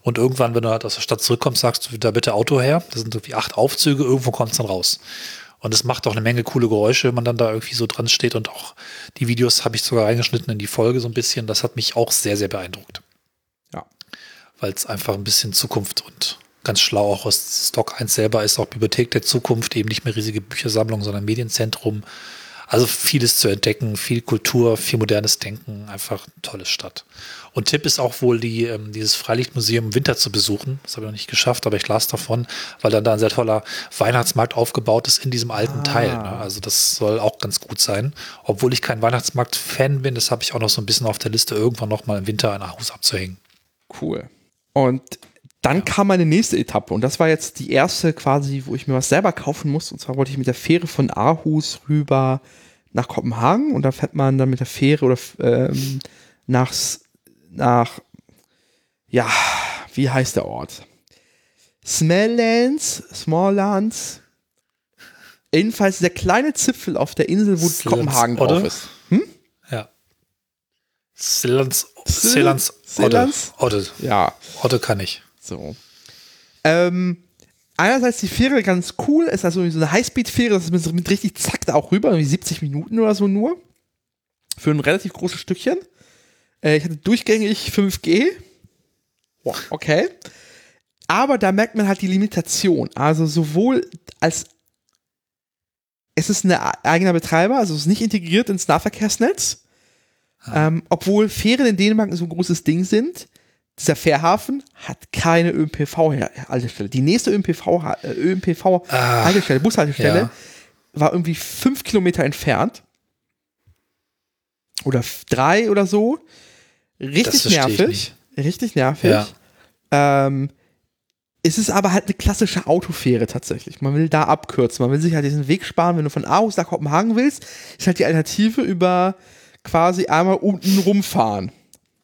Und 0.02 0.18
irgendwann, 0.18 0.56
wenn 0.56 0.64
du 0.64 0.70
halt 0.70 0.86
aus 0.86 0.96
der 0.96 1.02
Stadt 1.02 1.22
zurückkommst, 1.22 1.62
sagst 1.62 1.92
du 1.92 1.98
da 1.98 2.12
bitte 2.12 2.34
Auto 2.34 2.62
her. 2.62 2.82
Das 2.92 3.02
sind 3.02 3.14
irgendwie 3.14 3.36
acht 3.36 3.56
Aufzüge, 3.56 4.04
irgendwo 4.04 4.32
kommt 4.32 4.52
es 4.52 4.58
dann 4.58 4.68
raus. 4.68 5.00
Und 5.60 5.74
es 5.74 5.84
macht 5.84 6.08
auch 6.08 6.14
eine 6.14 6.22
Menge 6.22 6.44
coole 6.44 6.70
Geräusche, 6.70 7.10
wenn 7.10 7.16
man 7.16 7.26
dann 7.26 7.38
da 7.38 7.50
irgendwie 7.50 7.76
so 7.76 7.88
dran 7.88 8.08
steht. 8.08 8.36
Und 8.36 8.50
auch 8.50 8.74
die 9.18 9.28
Videos 9.28 9.66
habe 9.66 9.76
ich 9.76 9.84
sogar 9.84 10.06
reingeschnitten 10.06 10.52
in 10.52 10.60
die 10.60 10.68
Folge 10.68 11.02
so 11.02 11.10
ein 11.10 11.14
bisschen. 11.14 11.48
Das 11.48 11.64
hat 11.64 11.76
mich 11.76 11.96
auch 11.96 12.12
sehr, 12.12 12.38
sehr 12.38 12.48
beeindruckt. 12.48 13.02
Ja. 13.74 13.86
Weil 14.60 14.72
es 14.72 14.86
einfach 14.86 15.16
ein 15.16 15.24
bisschen 15.24 15.54
Zukunft 15.54 16.06
und 16.06 16.38
ganz 16.68 16.80
schlau 16.82 17.12
auch 17.12 17.26
aus 17.26 17.70
Stock 17.70 18.00
1 18.00 18.14
selber 18.14 18.44
ist 18.44 18.60
auch 18.60 18.68
Bibliothek 18.68 19.10
der 19.12 19.24
Zukunft, 19.24 19.76
eben 19.76 19.90
nicht 19.90 20.06
mehr 20.06 20.16
riesige 20.16 20.42
Büchersammlung, 20.42 21.02
sondern 21.02 21.26
Medienzentrum. 21.26 22.04
Also 22.70 22.86
vieles 22.86 23.40
zu 23.40 23.48
entdecken, 23.48 23.96
viel 23.96 24.22
Kultur, 24.22 24.76
viel 24.76 25.00
modernes 25.00 25.40
Denken, 25.40 25.88
einfach 25.88 26.26
eine 26.26 26.42
tolle 26.42 26.66
Stadt. 26.66 27.06
Und 27.54 27.70
Tipp 27.70 27.86
ist 27.86 27.98
auch 27.98 28.22
wohl, 28.22 28.42
die, 28.42 28.66
ähm, 28.66 28.92
dieses 28.92 29.16
Freilichtmuseum 29.16 29.86
im 29.86 29.96
Winter 29.96 30.18
zu 30.18 30.34
besuchen. 30.34 30.82
Das 30.84 30.98
habe 30.98 31.06
ich 31.06 31.08
noch 31.08 31.14
nicht 31.14 31.30
geschafft, 31.30 31.66
aber 31.66 31.78
ich 31.78 31.88
las 31.88 32.10
davon, 32.10 32.46
weil 32.82 32.92
dann 32.92 33.06
da 33.06 33.14
ein 33.14 33.20
sehr 33.20 33.30
toller 33.30 33.64
Weihnachtsmarkt 33.98 34.58
aufgebaut 34.58 35.08
ist 35.08 35.24
in 35.24 35.32
diesem 35.32 35.50
alten 35.50 35.80
ah. 35.80 35.84
Teil. 35.84 36.10
Ne? 36.10 36.34
Also 36.40 36.60
das 36.60 36.98
soll 36.98 37.22
auch 37.22 37.40
ganz 37.40 37.62
gut 37.62 37.80
sein. 37.80 38.14
Obwohl 38.44 38.74
ich 38.74 38.82
kein 38.82 39.02
Weihnachtsmarkt-Fan 39.02 40.02
bin, 40.02 40.14
das 40.14 40.30
habe 40.30 40.44
ich 40.44 40.54
auch 40.54 40.60
noch 40.60 40.70
so 40.70 40.82
ein 40.82 40.86
bisschen 40.86 41.08
auf 41.08 41.20
der 41.20 41.32
Liste, 41.32 41.56
irgendwann 41.56 41.88
noch 41.88 42.06
mal 42.06 42.18
im 42.18 42.28
Winter 42.28 42.52
ein 42.52 42.70
Haus 42.70 42.92
abzuhängen. 42.92 43.38
Cool. 44.02 44.30
Und 44.74 45.02
dann 45.68 45.84
kam 45.84 46.08
meine 46.08 46.26
nächste 46.26 46.58
Etappe 46.58 46.94
und 46.94 47.02
das 47.02 47.20
war 47.20 47.28
jetzt 47.28 47.60
die 47.60 47.74
erste 47.74 48.14
quasi, 48.14 48.64
wo 48.66 48.76
ich 48.76 48.88
mir 48.88 48.94
was 48.94 49.10
selber 49.10 49.34
kaufen 49.34 49.70
muss. 49.70 49.92
Und 49.92 50.00
zwar 50.00 50.16
wollte 50.16 50.32
ich 50.32 50.38
mit 50.38 50.48
der 50.48 50.54
Fähre 50.54 50.88
von 50.88 51.10
Aarhus 51.12 51.82
rüber 51.90 52.40
nach 52.94 53.10
Kopenhagen 53.10 53.74
und 53.74 53.82
da 53.82 53.92
fährt 53.92 54.14
man 54.14 54.38
dann 54.38 54.50
mit 54.50 54.62
der 54.62 54.66
Fähre 54.66 55.04
oder 55.04 55.18
ähm, 55.40 56.00
nach, 56.46 56.72
nach, 57.50 58.00
ja, 59.10 59.30
wie 59.94 60.10
heißt 60.10 60.38
der 60.38 60.46
Ort? 60.46 60.88
Smalllands, 61.86 63.04
Smalllands. 63.14 64.22
Jedenfalls 65.54 66.00
der 66.00 66.12
kleine 66.12 66.54
Zipfel 66.54 66.96
auf 66.96 67.14
der 67.14 67.28
Insel, 67.28 67.60
wo 67.60 67.68
Silence 67.68 67.90
Kopenhagen 67.90 68.38
drauf 68.38 68.52
oder? 68.52 68.66
ist. 68.66 68.88
Hm? 69.10 69.24
Ja. 69.70 69.90
Silans, 71.14 71.88
Silans, 72.06 72.74
Silans, 72.86 73.54
Odde. 73.58 73.86
Ja. 74.00 74.34
Odde 74.64 74.80
kann 74.80 75.02
ich. 75.02 75.24
So. 75.48 75.76
Ähm, 76.64 77.24
einerseits 77.78 78.20
die 78.20 78.28
Fähre 78.28 78.62
ganz 78.64 78.96
cool, 79.08 79.26
ist 79.26 79.46
also 79.46 79.68
so 79.70 79.78
eine 79.78 79.92
Highspeed-Fähre, 79.92 80.56
das 80.56 80.70
ist 80.70 80.94
mit, 80.94 81.10
richtig 81.10 81.36
zack 81.36 81.66
da 81.66 81.76
auch 81.76 81.92
rüber, 81.92 82.10
irgendwie 82.10 82.28
70 82.28 82.62
Minuten 82.62 83.00
oder 83.00 83.16
so 83.16 83.28
nur. 83.28 83.62
Für 84.58 84.72
ein 84.72 84.80
relativ 84.80 85.14
großes 85.14 85.40
Stückchen. 85.40 85.78
Äh, 86.62 86.78
ich 86.78 86.84
hatte 86.84 86.98
durchgängig 86.98 87.72
5G. 87.72 88.26
Wow, 89.44 89.58
okay. 89.70 90.10
Aber 91.08 91.38
da 91.38 91.52
merkt 91.52 91.76
man 91.76 91.88
halt 91.88 92.02
die 92.02 92.08
Limitation. 92.08 92.90
Also 92.96 93.26
sowohl 93.26 93.90
als 94.20 94.46
es 96.16 96.32
ist 96.32 96.44
ein 96.44 96.52
eigener 96.52 97.14
Betreiber, 97.14 97.58
also 97.58 97.76
es 97.76 97.82
ist 97.82 97.86
nicht 97.86 98.02
integriert 98.02 98.50
ins 98.50 98.68
Nahverkehrsnetz. 98.68 99.66
Ah. 100.40 100.68
Ähm, 100.68 100.84
obwohl 100.90 101.30
Fähren 101.30 101.68
in 101.68 101.78
Dänemark 101.78 102.12
so 102.16 102.26
ein 102.26 102.30
großes 102.30 102.64
Ding 102.64 102.84
sind, 102.84 103.28
dieser 103.80 103.96
Fährhafen 103.96 104.64
hat 104.76 105.12
keine 105.12 105.52
ÖPNV-Haltestelle. 105.52 106.90
Die 106.90 107.02
nächste 107.02 107.32
ÖPNV-Haltestelle, 107.32 108.16
ÖPNV 108.16 109.62
Bushaltestelle, 109.62 110.20
ja. 110.20 110.30
war 110.94 111.12
irgendwie 111.12 111.36
fünf 111.36 111.84
Kilometer 111.84 112.24
entfernt. 112.24 112.84
Oder 114.84 115.04
drei 115.30 115.70
oder 115.70 115.86
so. 115.86 116.20
Richtig 117.00 117.50
nervig. 117.52 118.14
Richtig 118.36 118.76
nervig. 118.76 119.12
Ja. 119.12 119.28
Ähm, 119.92 120.50
es 121.44 121.58
ist 121.58 121.70
aber 121.70 121.94
halt 121.94 122.06
eine 122.06 122.14
klassische 122.14 122.68
Autofähre 122.68 123.28
tatsächlich. 123.28 123.82
Man 123.82 123.96
will 123.96 124.10
da 124.10 124.24
abkürzen. 124.24 124.84
Man 124.84 124.92
will 124.92 125.00
sich 125.00 125.14
halt 125.14 125.26
diesen 125.26 125.48
Weg 125.48 125.66
sparen. 125.66 125.98
Wenn 125.98 126.04
du 126.04 126.10
von 126.10 126.26
Aarhus 126.26 126.58
nach 126.58 126.68
Kopenhagen 126.68 127.16
willst, 127.16 127.46
ist 127.78 127.88
halt 127.88 128.00
die 128.00 128.06
Alternative 128.06 128.62
über 128.62 129.16
quasi 129.64 130.08
einmal 130.08 130.36
unten 130.36 130.80
rumfahren. 130.80 131.52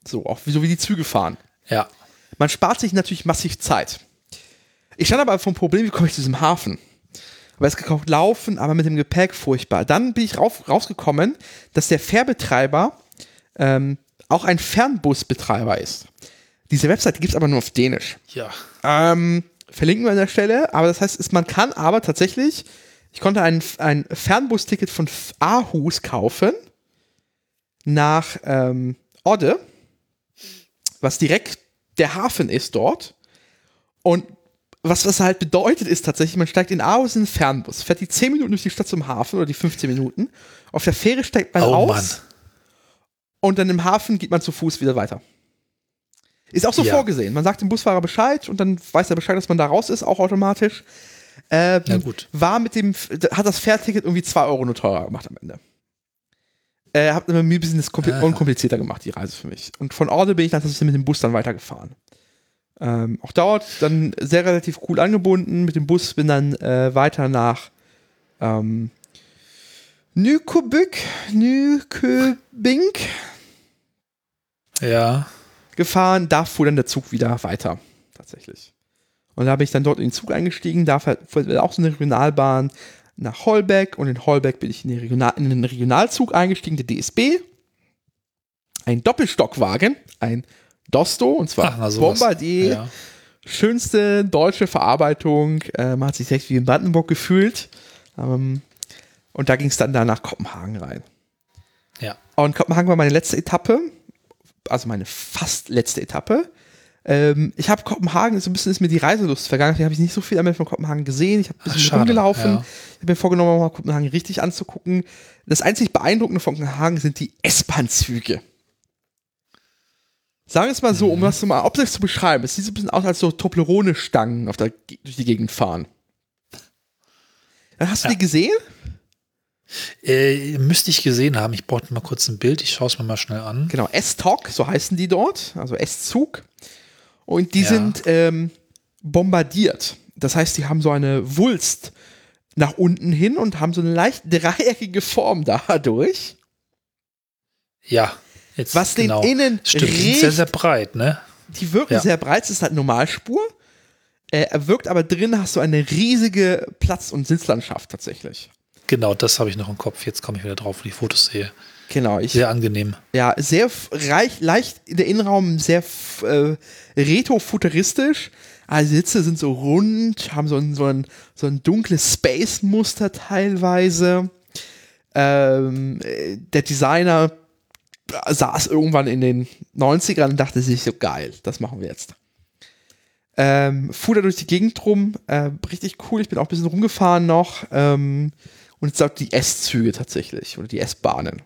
So, 0.07 0.25
auch 0.25 0.39
so 0.45 0.61
wie 0.61 0.67
die 0.67 0.77
Züge 0.77 1.03
fahren. 1.03 1.37
Ja. 1.73 1.87
Man 2.37 2.49
spart 2.49 2.79
sich 2.79 2.93
natürlich 2.93 3.25
massiv 3.25 3.59
Zeit. 3.59 3.99
Ich 4.97 5.07
stand 5.07 5.21
aber 5.21 5.39
vom 5.39 5.53
Problem, 5.53 5.85
wie 5.85 5.89
komme 5.89 6.07
ich 6.07 6.13
zu 6.13 6.21
diesem 6.21 6.41
Hafen? 6.41 6.79
Aber 7.57 7.67
es 7.67 7.77
gekauft 7.77 8.09
laufen, 8.09 8.57
aber 8.57 8.73
mit 8.73 8.85
dem 8.85 8.95
Gepäck 8.95 9.33
furchtbar. 9.33 9.85
Dann 9.85 10.13
bin 10.13 10.23
ich 10.23 10.37
rauf, 10.37 10.67
rausgekommen, 10.67 11.37
dass 11.73 11.87
der 11.87 11.99
Fährbetreiber 11.99 12.97
ähm, 13.57 13.97
auch 14.29 14.45
ein 14.45 14.59
Fernbusbetreiber 14.59 15.77
ist. 15.77 16.05
Diese 16.71 16.89
Webseite 16.89 17.19
gibt 17.19 17.31
es 17.31 17.35
aber 17.35 17.47
nur 17.47 17.59
auf 17.59 17.69
Dänisch. 17.69 18.17
Ja. 18.29 18.49
Ähm, 18.83 19.43
verlinken 19.69 20.05
wir 20.05 20.11
an 20.11 20.17
der 20.17 20.27
Stelle, 20.27 20.73
aber 20.73 20.87
das 20.87 21.01
heißt, 21.01 21.31
man 21.33 21.45
kann 21.45 21.71
aber 21.73 22.01
tatsächlich 22.01 22.65
Ich 23.11 23.19
konnte 23.19 23.43
ein, 23.43 23.63
ein 23.77 24.05
Fernbusticket 24.11 24.89
von 24.89 25.07
Aarhus 25.39 26.01
kaufen 26.01 26.53
nach 27.85 28.37
ähm, 28.43 28.95
Odde, 29.23 29.59
was 30.99 31.19
direkt 31.19 31.59
der 31.97 32.15
Hafen 32.15 32.49
ist 32.49 32.75
dort. 32.75 33.15
Und 34.01 34.25
was 34.81 35.03
das 35.03 35.19
halt 35.19 35.39
bedeutet, 35.39 35.87
ist 35.87 36.03
tatsächlich, 36.05 36.35
man 36.35 36.47
steigt 36.47 36.71
in 36.71 36.81
Aarhus 36.81 37.15
in 37.15 37.21
einen 37.21 37.27
Fernbus, 37.27 37.83
fährt 37.83 38.01
die 38.01 38.07
10 38.07 38.33
Minuten 38.33 38.51
durch 38.51 38.63
die 38.63 38.69
Stadt 38.69 38.87
zum 38.87 39.07
Hafen 39.07 39.37
oder 39.37 39.45
die 39.45 39.53
15 39.53 39.89
Minuten. 39.89 40.29
Auf 40.71 40.83
der 40.83 40.93
Fähre 40.93 41.23
steigt 41.23 41.53
man 41.53 41.63
oh, 41.63 41.73
aus. 41.73 41.87
Mann. 41.87 42.05
Und 43.39 43.59
dann 43.59 43.69
im 43.69 43.83
Hafen 43.83 44.19
geht 44.19 44.31
man 44.31 44.41
zu 44.41 44.51
Fuß 44.51 44.81
wieder 44.81 44.95
weiter. 44.95 45.21
Ist 46.51 46.67
auch 46.67 46.73
so 46.73 46.83
ja. 46.83 46.93
vorgesehen. 46.93 47.33
Man 47.33 47.43
sagt 47.43 47.61
dem 47.61 47.69
Busfahrer 47.69 48.01
Bescheid 48.01 48.47
und 48.47 48.59
dann 48.59 48.79
weiß 48.91 49.09
er 49.09 49.15
Bescheid, 49.15 49.35
dass 49.35 49.49
man 49.49 49.57
da 49.57 49.65
raus 49.65 49.89
ist, 49.89 50.03
auch 50.03 50.19
automatisch. 50.19 50.83
Ähm, 51.49 51.81
ja, 51.87 51.97
gut. 51.97 52.29
War 52.31 52.59
mit 52.59 52.75
dem, 52.75 52.93
hat 52.93 53.45
das 53.45 53.59
Fährticket 53.59 54.03
irgendwie 54.03 54.21
2 54.21 54.45
Euro 54.45 54.63
nur 54.65 54.75
teurer 54.75 55.05
gemacht 55.05 55.27
am 55.27 55.37
Ende. 55.41 55.59
Äh, 56.95 57.11
hat 57.11 57.27
mir 57.27 57.39
ein 57.39 57.49
bisschen 57.49 57.77
das 57.77 57.89
unkomplizierter 57.89 58.77
gemacht, 58.77 59.03
die 59.03 59.09
Reise 59.09 59.35
für 59.35 59.47
mich. 59.47 59.71
Und 59.79 59.95
von 59.95 60.09
Orde 60.09 60.35
bin 60.35 60.45
ich 60.45 60.51
dann 60.51 60.61
tatsächlich 60.61 60.85
mit 60.85 60.95
dem 60.95 61.05
Bus 61.05 61.19
dann 61.19 61.33
weitergefahren. 61.33 61.95
Ähm, 62.79 63.17
auch 63.21 63.31
dort 63.31 63.65
dann 63.81 64.13
sehr 64.19 64.45
relativ 64.45 64.79
cool 64.87 64.99
angebunden. 64.99 65.65
Mit 65.65 65.75
dem 65.75 65.87
Bus 65.87 66.13
bin 66.13 66.27
dann 66.27 66.53
äh, 66.55 66.93
weiter 66.93 67.29
nach 67.29 67.71
ähm, 68.41 68.91
Nykobük, 70.13 70.97
Nyköbink. 71.31 72.99
Ja. 74.79 75.27
Gefahren. 75.75 76.29
Da 76.29 76.45
fuhr 76.45 76.67
dann 76.67 76.75
der 76.75 76.85
Zug 76.85 77.11
wieder 77.11 77.41
weiter. 77.43 77.79
Tatsächlich. 78.13 78.73
Und 79.35 79.47
da 79.47 79.55
bin 79.55 79.63
ich 79.63 79.71
dann 79.71 79.83
dort 79.83 79.97
in 79.97 80.05
den 80.05 80.11
Zug 80.11 80.31
eingestiegen. 80.31 80.85
Da 80.85 80.99
fuhr 80.99 81.15
auch 81.63 81.73
so 81.73 81.81
eine 81.81 81.91
Regionalbahn 81.91 82.71
nach 83.15 83.45
Holbeck. 83.45 83.97
Und 83.97 84.07
in 84.07 84.25
Holbeck 84.25 84.59
bin 84.59 84.69
ich 84.69 84.83
in 84.83 84.91
den, 84.91 84.99
Regional 84.99 85.33
in 85.37 85.49
den 85.49 85.63
Regionalzug 85.63 86.33
eingestiegen, 86.33 86.77
der 86.77 86.87
DSB. 86.87 87.39
Ein 88.85 89.03
Doppelstockwagen, 89.03 89.95
ein 90.19 90.45
Dosto, 90.91 91.31
und 91.31 91.49
zwar 91.49 91.77
Ach, 91.79 91.95
Bombardier. 91.95 92.69
Ja. 92.69 92.89
Schönste 93.45 94.23
deutsche 94.25 94.67
Verarbeitung. 94.67 95.61
Äh, 95.77 95.95
man 95.95 96.09
hat 96.09 96.15
sich 96.15 96.31
echt 96.31 96.49
wie 96.49 96.55
in 96.55 96.65
Brandenburg 96.65 97.07
gefühlt. 97.07 97.69
Ähm, 98.17 98.61
und 99.33 99.49
da 99.49 99.55
ging 99.55 99.67
es 99.67 99.77
dann 99.77 99.93
da 99.93 100.05
nach 100.05 100.21
Kopenhagen 100.21 100.77
rein. 100.77 101.03
Ja. 101.99 102.17
Und 102.35 102.55
Kopenhagen 102.55 102.87
war 102.87 102.95
meine 102.95 103.11
letzte 103.11 103.37
Etappe, 103.37 103.79
also 104.69 104.87
meine 104.87 105.05
fast 105.05 105.69
letzte 105.69 106.01
Etappe. 106.01 106.49
Ähm, 107.05 107.51
ich 107.57 107.69
habe 107.69 107.83
Kopenhagen, 107.83 108.39
so 108.39 108.49
ein 108.49 108.53
bisschen 108.53 108.71
ist 108.71 108.79
mir 108.79 108.87
die 108.87 108.97
Reiselust 108.97 109.49
vergangen, 109.49 109.73
deswegen 109.73 109.85
habe 109.85 109.93
ich 109.93 109.99
nicht 109.99 110.13
so 110.13 110.21
viel 110.21 110.37
einmal 110.37 110.53
von 110.53 110.65
Kopenhagen 110.65 111.03
gesehen. 111.03 111.41
Ich 111.41 111.49
habe 111.49 111.59
ein 111.59 111.73
bisschen 111.73 111.89
Ach, 111.91 111.99
rumgelaufen. 111.99 112.51
Ja. 112.51 112.65
Ich 112.91 113.01
habe 113.01 113.11
mir 113.11 113.15
vorgenommen, 113.15 113.59
mal 113.59 113.69
Kopenhagen 113.69 114.07
richtig 114.07 114.41
anzugucken. 114.41 115.03
Das 115.45 115.61
einzig 115.61 115.91
Beeindruckende 115.91 116.39
von 116.39 116.55
Kopenhagen 116.55 116.97
sind 116.97 117.19
die 117.19 117.33
S-Bahn-Züge. 117.41 118.41
Sagen 120.45 120.67
wir 120.67 120.71
es 120.71 120.81
mal 120.81 120.93
so, 120.93 121.11
um 121.11 121.19
mhm. 121.19 121.23
das 121.23 121.41
mal 121.45 121.61
ob 121.61 121.73
das 121.73 121.93
zu 121.93 121.99
beschreiben. 121.99 122.43
Es 122.43 122.55
sieht 122.55 122.65
so 122.65 122.71
ein 122.71 122.73
bisschen 122.73 122.89
aus, 122.89 123.05
als 123.05 123.19
so 123.19 123.31
Toblerone-Stangen 123.31 124.45
durch 124.45 125.15
die 125.15 125.25
Gegend 125.25 125.51
fahren. 125.51 125.87
Hast 127.79 128.03
du 128.03 128.09
ja. 128.09 128.13
die 128.13 128.19
gesehen? 128.19 128.53
Äh, 130.03 130.57
müsste 130.59 130.91
ich 130.91 131.01
gesehen 131.01 131.37
haben. 131.37 131.53
Ich 131.53 131.65
brauchte 131.65 131.93
mal 131.93 132.01
kurz 132.01 132.27
ein 132.27 132.37
Bild. 132.37 132.61
Ich 132.61 132.71
schaue 132.71 132.87
es 132.87 132.99
mir 132.99 133.05
mal 133.05 133.17
schnell 133.17 133.39
an. 133.39 133.67
Genau, 133.69 133.89
S-Talk, 133.91 134.49
so 134.49 134.67
heißen 134.67 134.95
die 134.95 135.07
dort. 135.07 135.53
Also 135.55 135.75
S-Zug. 135.75 136.43
Und 137.25 137.53
die 137.53 137.61
ja. 137.61 137.69
sind 137.69 138.03
ähm, 138.05 138.51
bombardiert. 139.01 139.97
Das 140.15 140.35
heißt, 140.35 140.57
die 140.57 140.65
haben 140.65 140.81
so 140.81 140.91
eine 140.91 141.37
Wulst 141.37 141.91
nach 142.55 142.77
unten 142.77 143.11
hin 143.11 143.37
und 143.37 143.59
haben 143.59 143.73
so 143.73 143.81
eine 143.81 143.93
leicht 143.93 144.23
dreieckige 144.29 145.01
Form 145.01 145.43
dadurch. 145.43 146.37
Ja. 147.83 148.13
Jetzt, 148.55 148.75
was 148.75 148.95
genau. 148.95 149.21
den 149.21 149.39
innen 149.39 149.59
Stimmt, 149.63 149.91
riecht, 149.91 150.19
sehr, 150.19 150.31
sehr 150.31 150.45
breit, 150.45 150.95
ne? 150.95 151.19
Die 151.47 151.73
wirken 151.73 151.93
ja. 151.93 151.99
sehr 151.99 152.17
breit, 152.17 152.43
es 152.43 152.51
ist 152.51 152.61
halt 152.61 152.73
Normalspur. 152.73 153.41
Äh, 154.31 154.47
er 154.49 154.67
wirkt 154.67 154.87
aber 154.87 155.03
drin, 155.03 155.37
hast 155.39 155.55
du 155.55 155.59
eine 155.59 155.89
riesige 155.89 156.67
Platz- 156.79 157.11
und 157.11 157.27
Sitzlandschaft 157.27 157.89
tatsächlich. 157.89 158.51
Genau, 158.87 159.13
das 159.13 159.39
habe 159.39 159.49
ich 159.49 159.57
noch 159.57 159.69
im 159.69 159.77
Kopf. 159.77 160.05
Jetzt 160.05 160.21
komme 160.21 160.37
ich 160.37 160.43
wieder 160.43 160.55
drauf, 160.55 160.79
wo 160.83 160.87
ich 160.87 160.93
Fotos 160.93 161.27
sehe. 161.27 161.51
Genau, 161.89 162.19
ich, 162.19 162.31
sehr 162.31 162.49
angenehm. 162.49 162.95
Ja, 163.13 163.33
sehr 163.37 163.69
reich, 163.91 164.39
leicht 164.39 164.81
der 164.87 165.05
Innenraum 165.05 165.59
sehr 165.59 165.83
äh, 166.23 166.55
retro-futuristisch. 166.97 168.31
Also 168.67 168.89
die 168.89 168.95
Sitze 168.95 169.23
sind 169.23 169.37
so 169.37 169.51
rund, 169.51 170.33
haben 170.35 170.47
so 170.47 170.57
ein, 170.57 170.73
so 170.73 170.85
ein, 170.85 171.05
so 171.35 171.47
ein 171.47 171.61
dunkles 171.61 172.13
Space-Muster 172.13 173.11
teilweise. 173.11 174.29
Ähm, 175.13 175.99
der 176.53 176.61
Designer 176.61 177.31
saß 178.27 178.67
irgendwann 178.67 179.07
in 179.07 179.21
den 179.21 179.47
90ern 179.77 180.31
und 180.31 180.39
dachte 180.39 180.61
sich 180.61 180.83
so 180.83 180.93
geil, 180.93 181.33
das 181.43 181.59
machen 181.59 181.81
wir 181.81 181.87
jetzt. 181.87 182.15
Ähm, 183.35 183.91
fuhr 183.91 184.15
da 184.15 184.21
durch 184.21 184.35
die 184.35 184.47
Gegend 184.47 184.85
rum, 184.85 185.13
äh, 185.27 185.49
richtig 185.71 185.97
cool. 186.11 186.21
Ich 186.21 186.29
bin 186.29 186.37
auch 186.37 186.43
ein 186.43 186.49
bisschen 186.49 186.67
rumgefahren 186.67 187.25
noch. 187.25 187.65
Ähm, 187.71 188.31
und 188.83 188.89
jetzt 188.89 188.97
sagt 188.97 189.21
die 189.21 189.31
S-Züge 189.31 189.93
tatsächlich 189.93 190.57
oder 190.57 190.67
die 190.67 190.81
S-Bahnen. 190.81 191.41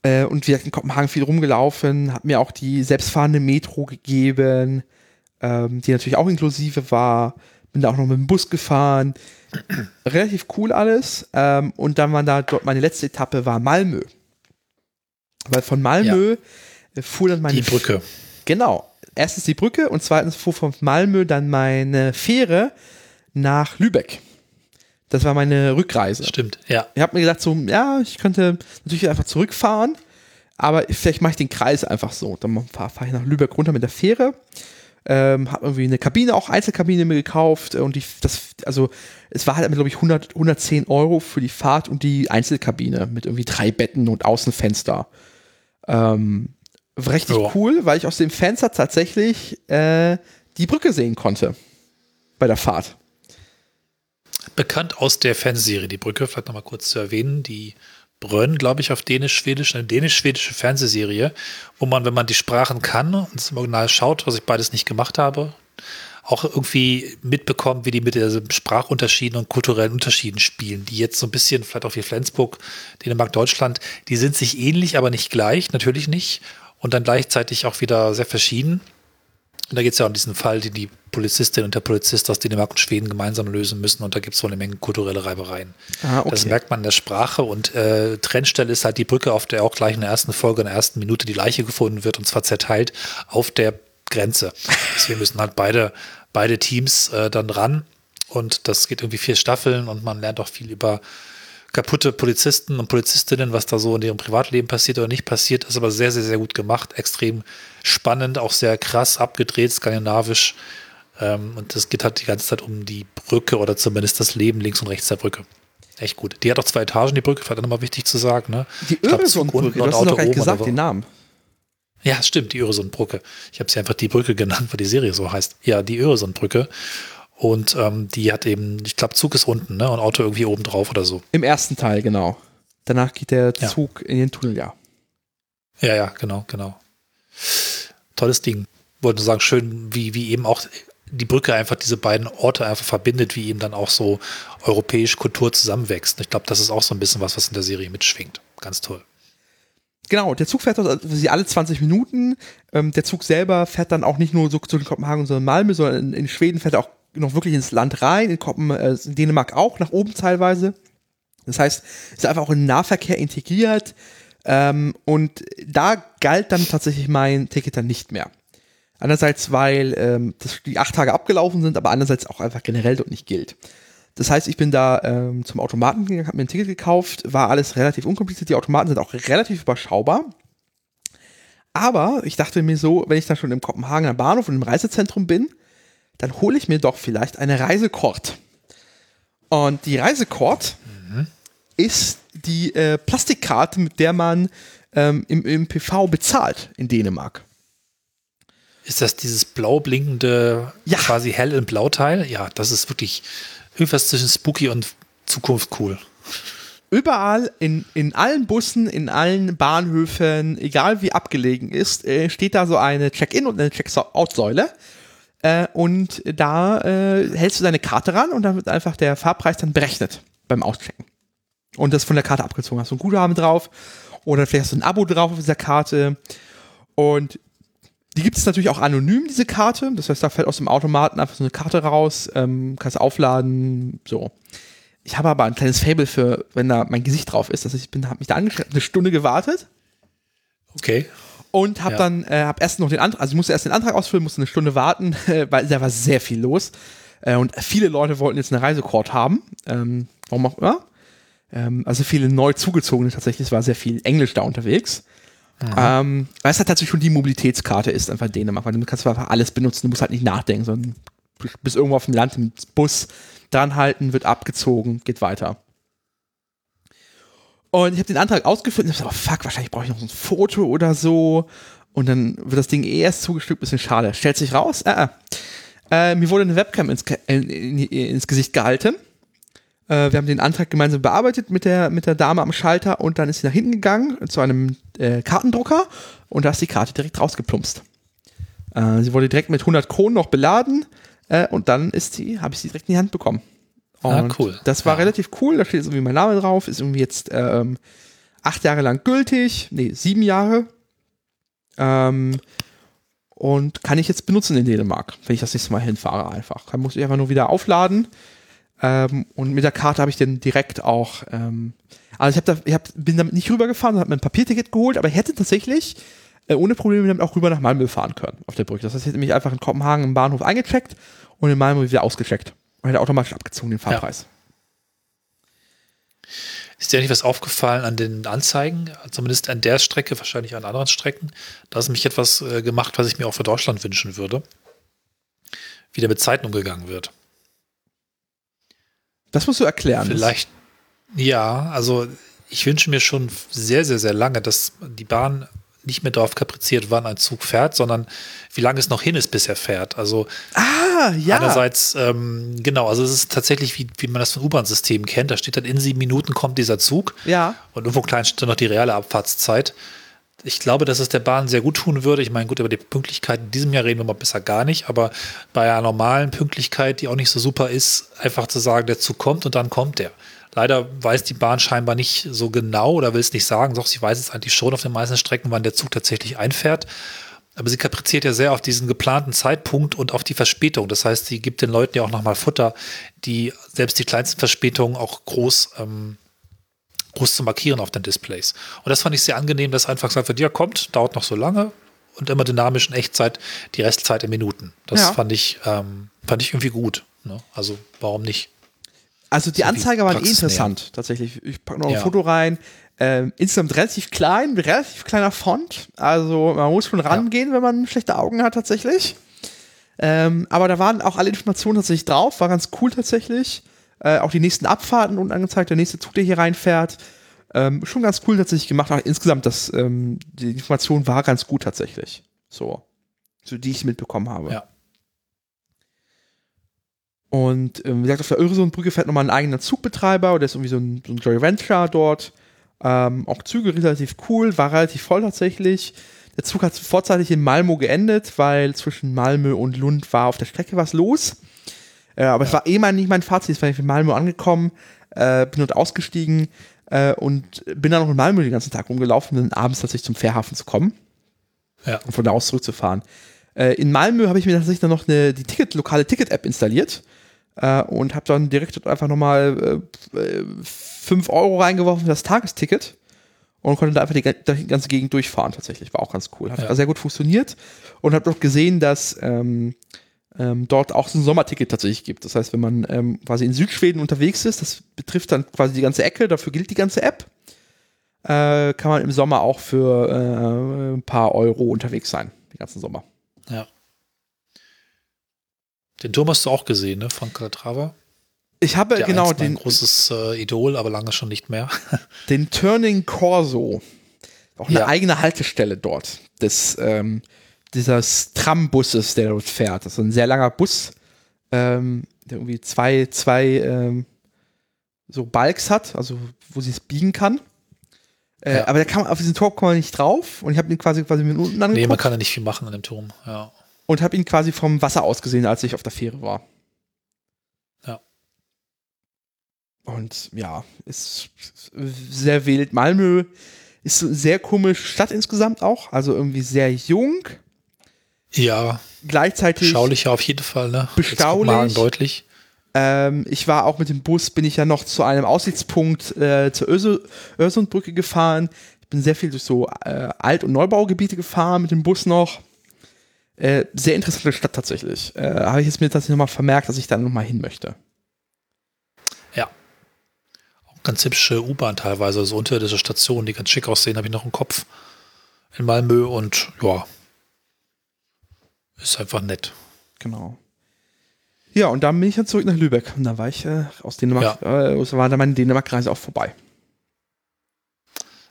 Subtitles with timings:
[0.00, 4.82] Äh, und wir in Kopenhagen viel rumgelaufen, hat mir auch die selbstfahrende Metro gegeben,
[5.42, 7.34] ähm, die natürlich auch inklusive war.
[7.70, 9.12] Bin da auch noch mit dem Bus gefahren.
[10.06, 11.28] Relativ cool alles.
[11.34, 14.00] Ähm, und dann war da dort meine letzte Etappe war Malmö.
[15.50, 16.38] Weil von Malmö
[16.94, 17.02] ja.
[17.02, 18.00] fuhr dann meine Die Brücke.
[18.46, 18.90] Genau.
[19.14, 22.72] Erstens die Brücke und zweitens fuhr von Malmö dann meine Fähre
[23.34, 24.22] nach Lübeck.
[25.08, 26.24] Das war meine Rückreise.
[26.24, 26.86] Stimmt, ja.
[26.94, 29.96] Ich habe mir gedacht, so, ja, ich könnte natürlich einfach zurückfahren,
[30.56, 32.36] aber vielleicht mache ich den Kreis einfach so.
[32.40, 34.34] Dann fahre fahr ich nach Lübeck runter mit der Fähre
[35.08, 38.90] ähm, habe irgendwie eine Kabine, auch Einzelkabine mir gekauft und die, das, also
[39.30, 43.24] es war halt, glaube ich, 100, 110 Euro für die Fahrt und die Einzelkabine mit
[43.24, 45.06] irgendwie drei Betten und Außenfenster.
[45.86, 46.54] Ähm,
[46.98, 47.52] richtig oh.
[47.54, 50.18] cool, weil ich aus dem Fenster tatsächlich äh,
[50.56, 51.54] die Brücke sehen konnte
[52.40, 52.96] bei der Fahrt.
[54.56, 57.74] Bekannt aus der Fernsehserie Die Brücke, vielleicht nochmal kurz zu erwähnen, die
[58.20, 61.32] Brönn, glaube ich, auf Dänisch-Schwedisch, eine dänisch-schwedische Fernsehserie,
[61.78, 64.86] wo man, wenn man die Sprachen kann und im Original schaut, was ich beides nicht
[64.86, 65.52] gemacht habe,
[66.22, 71.26] auch irgendwie mitbekommt, wie die mit den Sprachunterschieden und kulturellen Unterschieden spielen, die jetzt so
[71.26, 72.58] ein bisschen, vielleicht auch wie Flensburg,
[73.04, 76.40] Dänemark, Deutschland, die sind sich ähnlich, aber nicht gleich, natürlich nicht.
[76.78, 78.80] Und dann gleichzeitig auch wieder sehr verschieden.
[79.68, 82.38] Und da geht es ja um diesen Fall, den die Polizistin und der Polizist aus
[82.38, 84.04] Dänemark und Schweden gemeinsam lösen müssen.
[84.04, 85.74] Und da gibt es wohl eine Menge kulturelle Reibereien.
[86.04, 86.30] Ah, okay.
[86.30, 87.42] Das merkt man in der Sprache.
[87.42, 90.60] Und äh, Trennstelle ist halt die Brücke, auf der auch gleich in der ersten Folge,
[90.60, 92.18] in der ersten Minute die Leiche gefunden wird.
[92.18, 92.92] Und zwar zerteilt
[93.26, 93.74] auf der
[94.08, 94.52] Grenze.
[94.94, 95.92] Deswegen müssen halt beide,
[96.32, 97.84] beide Teams äh, dann ran.
[98.28, 101.00] Und das geht irgendwie vier Staffeln und man lernt auch viel über
[101.76, 105.76] kaputte Polizisten und Polizistinnen, was da so in ihrem Privatleben passiert oder nicht passiert, ist
[105.76, 106.94] aber sehr, sehr, sehr gut gemacht.
[106.94, 107.42] Extrem
[107.82, 110.54] spannend, auch sehr krass abgedreht, skandinavisch.
[111.20, 114.58] Ähm, und es geht halt die ganze Zeit um die Brücke oder zumindest das Leben
[114.58, 115.44] links und rechts der Brücke.
[115.98, 116.36] Echt gut.
[116.42, 118.54] Die hat auch zwei Etagen, die Brücke, vielleicht nochmal wichtig zu sagen.
[118.54, 118.66] Ne?
[118.88, 121.04] Die Öresundbrücke, du hast noch gar nicht gesagt, den Namen.
[122.02, 123.20] Ja, stimmt, die Öresundbrücke.
[123.52, 125.56] Ich habe sie einfach die Brücke genannt, weil die Serie so heißt.
[125.62, 126.70] Ja, die Öresundbrücke.
[127.36, 129.90] Und ähm, die hat eben, ich glaube, Zug ist unten, ne?
[129.90, 131.22] Und Auto irgendwie oben drauf oder so.
[131.32, 132.38] Im ersten Teil, genau.
[132.86, 134.08] Danach geht der Zug ja.
[134.08, 134.74] in den Tunnel, ja.
[135.80, 136.78] Ja, ja, genau, genau.
[138.14, 138.66] Tolles Ding.
[139.02, 140.62] Wollte nur sagen, schön, wie, wie eben auch
[141.10, 144.18] die Brücke einfach diese beiden Orte einfach verbindet, wie eben dann auch so
[144.62, 146.18] europäische Kultur zusammenwächst.
[146.20, 148.40] Ich glaube, das ist auch so ein bisschen was, was in der Serie mitschwingt.
[148.60, 149.04] Ganz toll.
[150.08, 152.36] Genau, der Zug fährt also alle 20 Minuten.
[152.72, 155.96] Ähm, der Zug selber fährt dann auch nicht nur so zu Kopenhagen, sondern Malmö, sondern
[155.96, 159.14] in, in Schweden fährt er auch noch wirklich ins Land rein, in, Kopen, äh, in
[159.14, 160.74] Dänemark auch, nach oben teilweise.
[161.46, 163.94] Das heißt, es ist einfach auch in Nahverkehr integriert.
[164.44, 168.30] Ähm, und da galt dann tatsächlich mein Ticket dann nicht mehr.
[168.98, 173.10] Einerseits, weil ähm, das, die acht Tage abgelaufen sind, aber andererseits auch einfach generell dort
[173.10, 173.56] nicht gilt.
[174.14, 177.50] Das heißt, ich bin da ähm, zum Automaten gegangen, habe mir ein Ticket gekauft, war
[177.50, 178.48] alles relativ unkompliziert.
[178.48, 180.24] Die Automaten sind auch relativ überschaubar.
[181.74, 185.26] Aber ich dachte mir so, wenn ich dann schon im Kopenhagener Bahnhof und im Reisezentrum
[185.26, 185.50] bin,
[186.18, 188.38] dann hole ich mir doch vielleicht eine Reisekort.
[189.48, 190.76] Und die Reisekort
[191.10, 191.26] mhm.
[191.76, 194.48] ist die äh, Plastikkarte, mit der man
[194.92, 197.42] ähm, im, im PV bezahlt in Dänemark.
[198.84, 200.98] Ist das dieses blau blinkende, ja.
[200.98, 202.24] quasi hell in Blauteil?
[202.30, 203.22] Ja, das ist wirklich
[203.74, 204.94] irgendwas zwischen spooky und
[205.26, 205.98] Zukunft cool.
[206.90, 212.64] Überall, in, in allen Bussen, in allen Bahnhöfen, egal wie abgelegen ist, äh, steht da
[212.66, 214.70] so eine Check-in und eine Check-out-Säule.
[215.46, 219.56] Äh, und da äh, hältst du deine Karte ran und dann wird einfach der Fahrpreis
[219.58, 221.04] dann berechnet beim Auschecken.
[221.76, 222.90] Und das von der Karte abgezogen hast.
[222.90, 223.70] du ein Guthaben drauf
[224.24, 226.16] oder vielleicht hast du ein Abo drauf auf dieser Karte.
[226.96, 227.38] Und
[228.16, 229.92] die gibt es natürlich auch anonym, diese Karte.
[229.94, 234.00] Das heißt, da fällt aus dem Automaten einfach so eine Karte raus, ähm, kannst aufladen,
[234.04, 234.32] so.
[235.04, 237.64] Ich habe aber ein kleines Fable für, wenn da mein Gesicht drauf ist.
[237.64, 239.68] Also ich bin, habe mich da angeschrieben, eine Stunde gewartet.
[240.74, 241.06] Okay.
[241.56, 241.98] Und habe ja.
[241.98, 244.42] dann, äh, habe erst noch den Antrag, also ich musste erst den Antrag ausfüllen, musste
[244.42, 245.16] eine Stunde warten,
[245.48, 246.70] weil da war sehr viel los.
[247.22, 249.42] Äh, und viele Leute wollten jetzt eine Reisekord haben.
[249.64, 250.84] Ähm, warum auch immer.
[251.50, 253.46] Ähm, also viele neu zugezogene tatsächlich.
[253.46, 255.04] Es war sehr viel Englisch da unterwegs.
[255.78, 259.30] Ähm, weil es halt tatsächlich schon die Mobilitätskarte ist, einfach Dänemark, weil du kannst einfach
[259.30, 260.94] alles benutzen, du musst halt nicht nachdenken, sondern
[261.62, 263.08] bist irgendwo auf dem Land im Bus,
[263.50, 265.56] dranhalten, wird abgezogen, geht weiter.
[267.76, 269.98] Und ich habe den Antrag ausgefüllt und ich dachte, oh fuck, wahrscheinlich brauche ich noch
[269.98, 271.46] so ein Foto oder so.
[271.92, 274.14] Und dann wird das Ding eh erst zugestückt, bisschen schade.
[274.14, 275.08] Stellt sich raus, äh, äh.
[275.90, 278.94] Äh, mir wurde eine Webcam ins, in, in, ins Gesicht gehalten.
[279.88, 283.18] Äh, wir haben den Antrag gemeinsam bearbeitet mit der, mit der Dame am Schalter und
[283.18, 285.86] dann ist sie nach hinten gegangen zu einem äh, Kartendrucker
[286.30, 287.82] und da ist die Karte direkt rausgeplumpst.
[288.74, 290.86] Äh, sie wurde direkt mit 100 Kronen noch beladen
[291.28, 293.42] äh, und dann ist sie, habe ich sie direkt in die Hand bekommen.
[294.02, 294.60] Ah, und ah, cool.
[294.64, 294.98] Das war ja.
[294.98, 297.78] relativ cool, da steht jetzt irgendwie mein Name drauf, ist irgendwie jetzt ähm,
[298.42, 300.66] acht Jahre lang gültig, nee, sieben Jahre.
[301.78, 302.38] Ähm,
[303.28, 306.64] und kann ich jetzt benutzen in Dänemark, wenn ich das nächste Mal hinfahre einfach.
[306.70, 308.08] Dann muss ich einfach nur wieder aufladen
[308.82, 311.72] ähm, und mit der Karte habe ich dann direkt auch, ähm,
[312.18, 314.98] also ich, hab da, ich hab, bin damit nicht rübergefahren, habe mir ein Papierticket geholt,
[314.98, 315.96] aber ich hätte tatsächlich
[316.46, 318.82] äh, ohne Probleme damit auch rüber nach Malmö fahren können auf der Brücke.
[318.82, 320.96] Das heißt, ich hätte mich einfach in Kopenhagen im Bahnhof eingecheckt
[321.38, 322.54] und in Malmö wieder ausgecheckt
[322.86, 324.26] und hätte automatisch abgezogen den Fahrpreis.
[326.22, 326.28] Ja.
[326.78, 328.90] Ist dir nicht was aufgefallen an den Anzeigen?
[329.10, 331.32] Zumindest an der Strecke, wahrscheinlich an anderen Strecken.
[331.70, 334.42] Da ist mich etwas äh, gemacht, was ich mir auch für Deutschland wünschen würde.
[335.92, 337.12] Wie da mit Zeiten umgegangen wird.
[339.32, 340.06] Das musst du erklären.
[340.06, 340.48] Vielleicht,
[341.16, 342.06] ja, also
[342.50, 345.48] ich wünsche mir schon sehr, sehr, sehr lange, dass die Bahn
[345.86, 348.06] nicht mehr darauf kapriziert, wann ein Zug fährt, sondern
[348.52, 349.96] wie lange es noch hin ist, bis er fährt.
[349.96, 351.36] Also ah, ja.
[351.36, 355.36] einerseits, ähm, genau, also es ist tatsächlich, wie, wie man das von U-Bahn-Systemen kennt, da
[355.36, 357.14] steht dann in sieben Minuten kommt dieser Zug.
[357.24, 357.54] Ja.
[357.72, 359.74] Und irgendwo klein steht dann noch die reale Abfahrtszeit.
[360.42, 362.22] Ich glaube, dass es der Bahn sehr gut tun würde.
[362.22, 364.88] Ich meine, gut, über die Pünktlichkeit in diesem Jahr reden wir mal besser gar nicht,
[364.88, 365.10] aber
[365.52, 369.18] bei einer normalen Pünktlichkeit, die auch nicht so super ist, einfach zu sagen, der Zug
[369.18, 370.10] kommt und dann kommt der.
[370.56, 374.00] Leider weiß die Bahn scheinbar nicht so genau oder will es nicht sagen, doch sie
[374.00, 376.86] weiß es eigentlich schon auf den meisten Strecken, wann der Zug tatsächlich einfährt.
[377.54, 380.88] Aber sie kapriziert ja sehr auf diesen geplanten Zeitpunkt und auf die Verspätung.
[380.88, 382.74] Das heißt, sie gibt den Leuten ja auch nochmal Futter,
[383.24, 386.16] die selbst die kleinsten Verspätungen auch groß ähm,
[387.16, 388.54] groß zu markieren auf den Displays.
[388.84, 391.34] Und das fand ich sehr angenehm, dass einfach gesagt wird, ja, kommt, dauert noch so
[391.34, 391.72] lange
[392.14, 393.38] und immer dynamisch in Echtzeit
[393.74, 394.72] die Restzeit in Minuten.
[394.86, 395.12] Das ja.
[395.12, 397.04] fand ich, ähm, fand ich irgendwie gut.
[397.24, 397.42] Ne?
[397.54, 398.50] Also warum nicht?
[399.36, 400.92] Also die so Anzeige war eh interessant, näher.
[400.94, 401.42] tatsächlich.
[401.44, 402.00] Ich packe noch ein ja.
[402.00, 402.56] Foto rein.
[402.98, 405.88] Ähm, insgesamt relativ klein, relativ kleiner Font.
[405.96, 407.54] Also man muss schon rangehen, ja.
[407.56, 409.14] wenn man schlechte Augen hat, tatsächlich.
[409.98, 413.62] Ähm, aber da waren auch alle Informationen tatsächlich drauf, war ganz cool tatsächlich.
[414.00, 416.96] Äh, auch die nächsten Abfahrten und angezeigt, der nächste Zug, der hier reinfährt.
[417.52, 418.90] Ähm, schon ganz cool tatsächlich gemacht.
[418.90, 422.24] Aber insgesamt, das, ähm, die Information war ganz gut tatsächlich.
[422.48, 422.86] So.
[423.44, 424.50] So, die ich mitbekommen habe.
[424.50, 424.64] Ja.
[427.36, 430.70] Und ähm, wie gesagt, auf der Öresundbrücke fährt nochmal ein eigener Zugbetreiber oder ist irgendwie
[430.70, 432.32] so ein, so ein Joy Venture dort.
[432.82, 435.92] Ähm, auch Züge relativ cool, war relativ voll tatsächlich.
[436.38, 440.46] Der Zug hat vorzeitig in Malmö geendet, weil zwischen Malmö und Lund war auf der
[440.46, 441.42] Strecke was los.
[442.14, 442.48] Äh, aber ja.
[442.48, 444.72] es war eh mal nicht mein Fazit, es war ich in Malmö angekommen,
[445.10, 446.48] äh, bin dort ausgestiegen
[446.86, 450.04] äh, und bin dann noch in Malmö den ganzen Tag rumgelaufen, um dann abends tatsächlich
[450.04, 450.94] zum Fährhafen zu kommen.
[451.84, 452.00] Ja.
[452.06, 453.02] Und von da aus zurückzufahren.
[453.54, 457.02] Äh, in Malmö habe ich mir tatsächlich dann noch eine, die Ticket, lokale Ticket-App installiert
[457.56, 459.82] äh, und habe dann direkt einfach nochmal
[460.14, 462.96] äh, 5 Euro reingeworfen für das Tagesticket
[463.62, 465.92] und konnte da einfach die, die, ganze Gegend durchfahren tatsächlich.
[465.92, 466.52] War auch ganz cool.
[466.52, 466.74] Hat ja.
[466.74, 467.56] sehr gut funktioniert
[468.00, 469.74] und habe doch gesehen, dass ähm,
[470.38, 472.24] ähm, dort auch so ein Sommerticket tatsächlich gibt.
[472.24, 475.80] Das heißt, wenn man ähm, quasi in Südschweden unterwegs ist, das betrifft dann quasi die
[475.80, 477.26] ganze Ecke, dafür gilt die ganze App,
[478.22, 482.80] äh, kann man im Sommer auch für äh, ein paar Euro unterwegs sein, den ganzen
[482.80, 483.04] Sommer.
[483.48, 483.66] Ja.
[486.02, 487.94] Den Turm hast du auch gesehen, ne, von Calatrava?
[488.60, 489.52] Ich habe Der genau den.
[489.52, 491.68] Ein großes äh, Idol, aber lange schon nicht mehr.
[492.28, 493.82] den Turning Corso.
[494.56, 494.86] Auch eine ja.
[494.86, 496.20] eigene Haltestelle dort.
[496.40, 497.22] Des, ähm,
[497.74, 499.84] dieses Trambusses, der dort fährt.
[499.84, 500.92] Das ist ein sehr langer Bus,
[501.52, 504.06] ähm, der irgendwie zwei, zwei ähm,
[505.08, 506.18] so Balks hat, also
[506.48, 507.40] wo sie es biegen kann.
[508.40, 508.68] Äh, ja.
[508.68, 511.04] Aber der kann, auf diesen Turm kommt man nicht drauf und ich habe ihn quasi
[511.04, 511.74] quasi mit unten angeguckt.
[511.74, 513.52] Nee, man kann ja nicht viel machen an dem Turm, ja.
[513.86, 516.42] Und habe ihn quasi vom Wasser aus gesehen, als ich auf der Fähre war.
[517.86, 518.00] Ja.
[519.84, 521.30] Und ja, ist
[521.72, 522.72] sehr wild.
[522.72, 523.24] Malmö
[523.84, 527.28] ist eine sehr komische Stadt insgesamt auch, also irgendwie sehr jung.
[528.32, 528.80] Ja.
[529.06, 529.70] Gleichzeitig.
[529.70, 530.88] Schaulicher auf jeden Fall, ne?
[530.96, 531.74] Beschaulich.
[531.74, 532.24] deutlich.
[532.74, 536.52] Ähm, ich war auch mit dem Bus, bin ich ja noch zu einem Aussichtspunkt äh,
[536.52, 536.68] zur
[537.38, 538.50] Öresundbrücke gefahren.
[538.82, 542.40] Ich bin sehr viel durch so äh, Alt- und Neubaugebiete gefahren mit dem Bus noch.
[543.36, 545.14] Äh, sehr interessante Stadt tatsächlich.
[545.14, 547.74] Äh, Habe ich jetzt mir tatsächlich nochmal vermerkt, dass ich da nochmal hin möchte.
[549.34, 549.50] Ja.
[550.66, 554.24] Auch ganz hübsche U-Bahn teilweise, so unterirdische Stationen, die ganz schick aussehen, habe ich noch
[554.24, 554.64] im Kopf.
[555.58, 556.86] In Malmö und ja.
[558.80, 559.52] Ist einfach nett.
[559.98, 560.38] Genau.
[561.52, 562.92] Ja, und dann bin ich dann zurück nach Lübeck.
[562.96, 564.72] Und da war ich äh, aus Dänemark, ja.
[564.72, 566.34] äh, war dann meine Dänemark-Reise auch vorbei.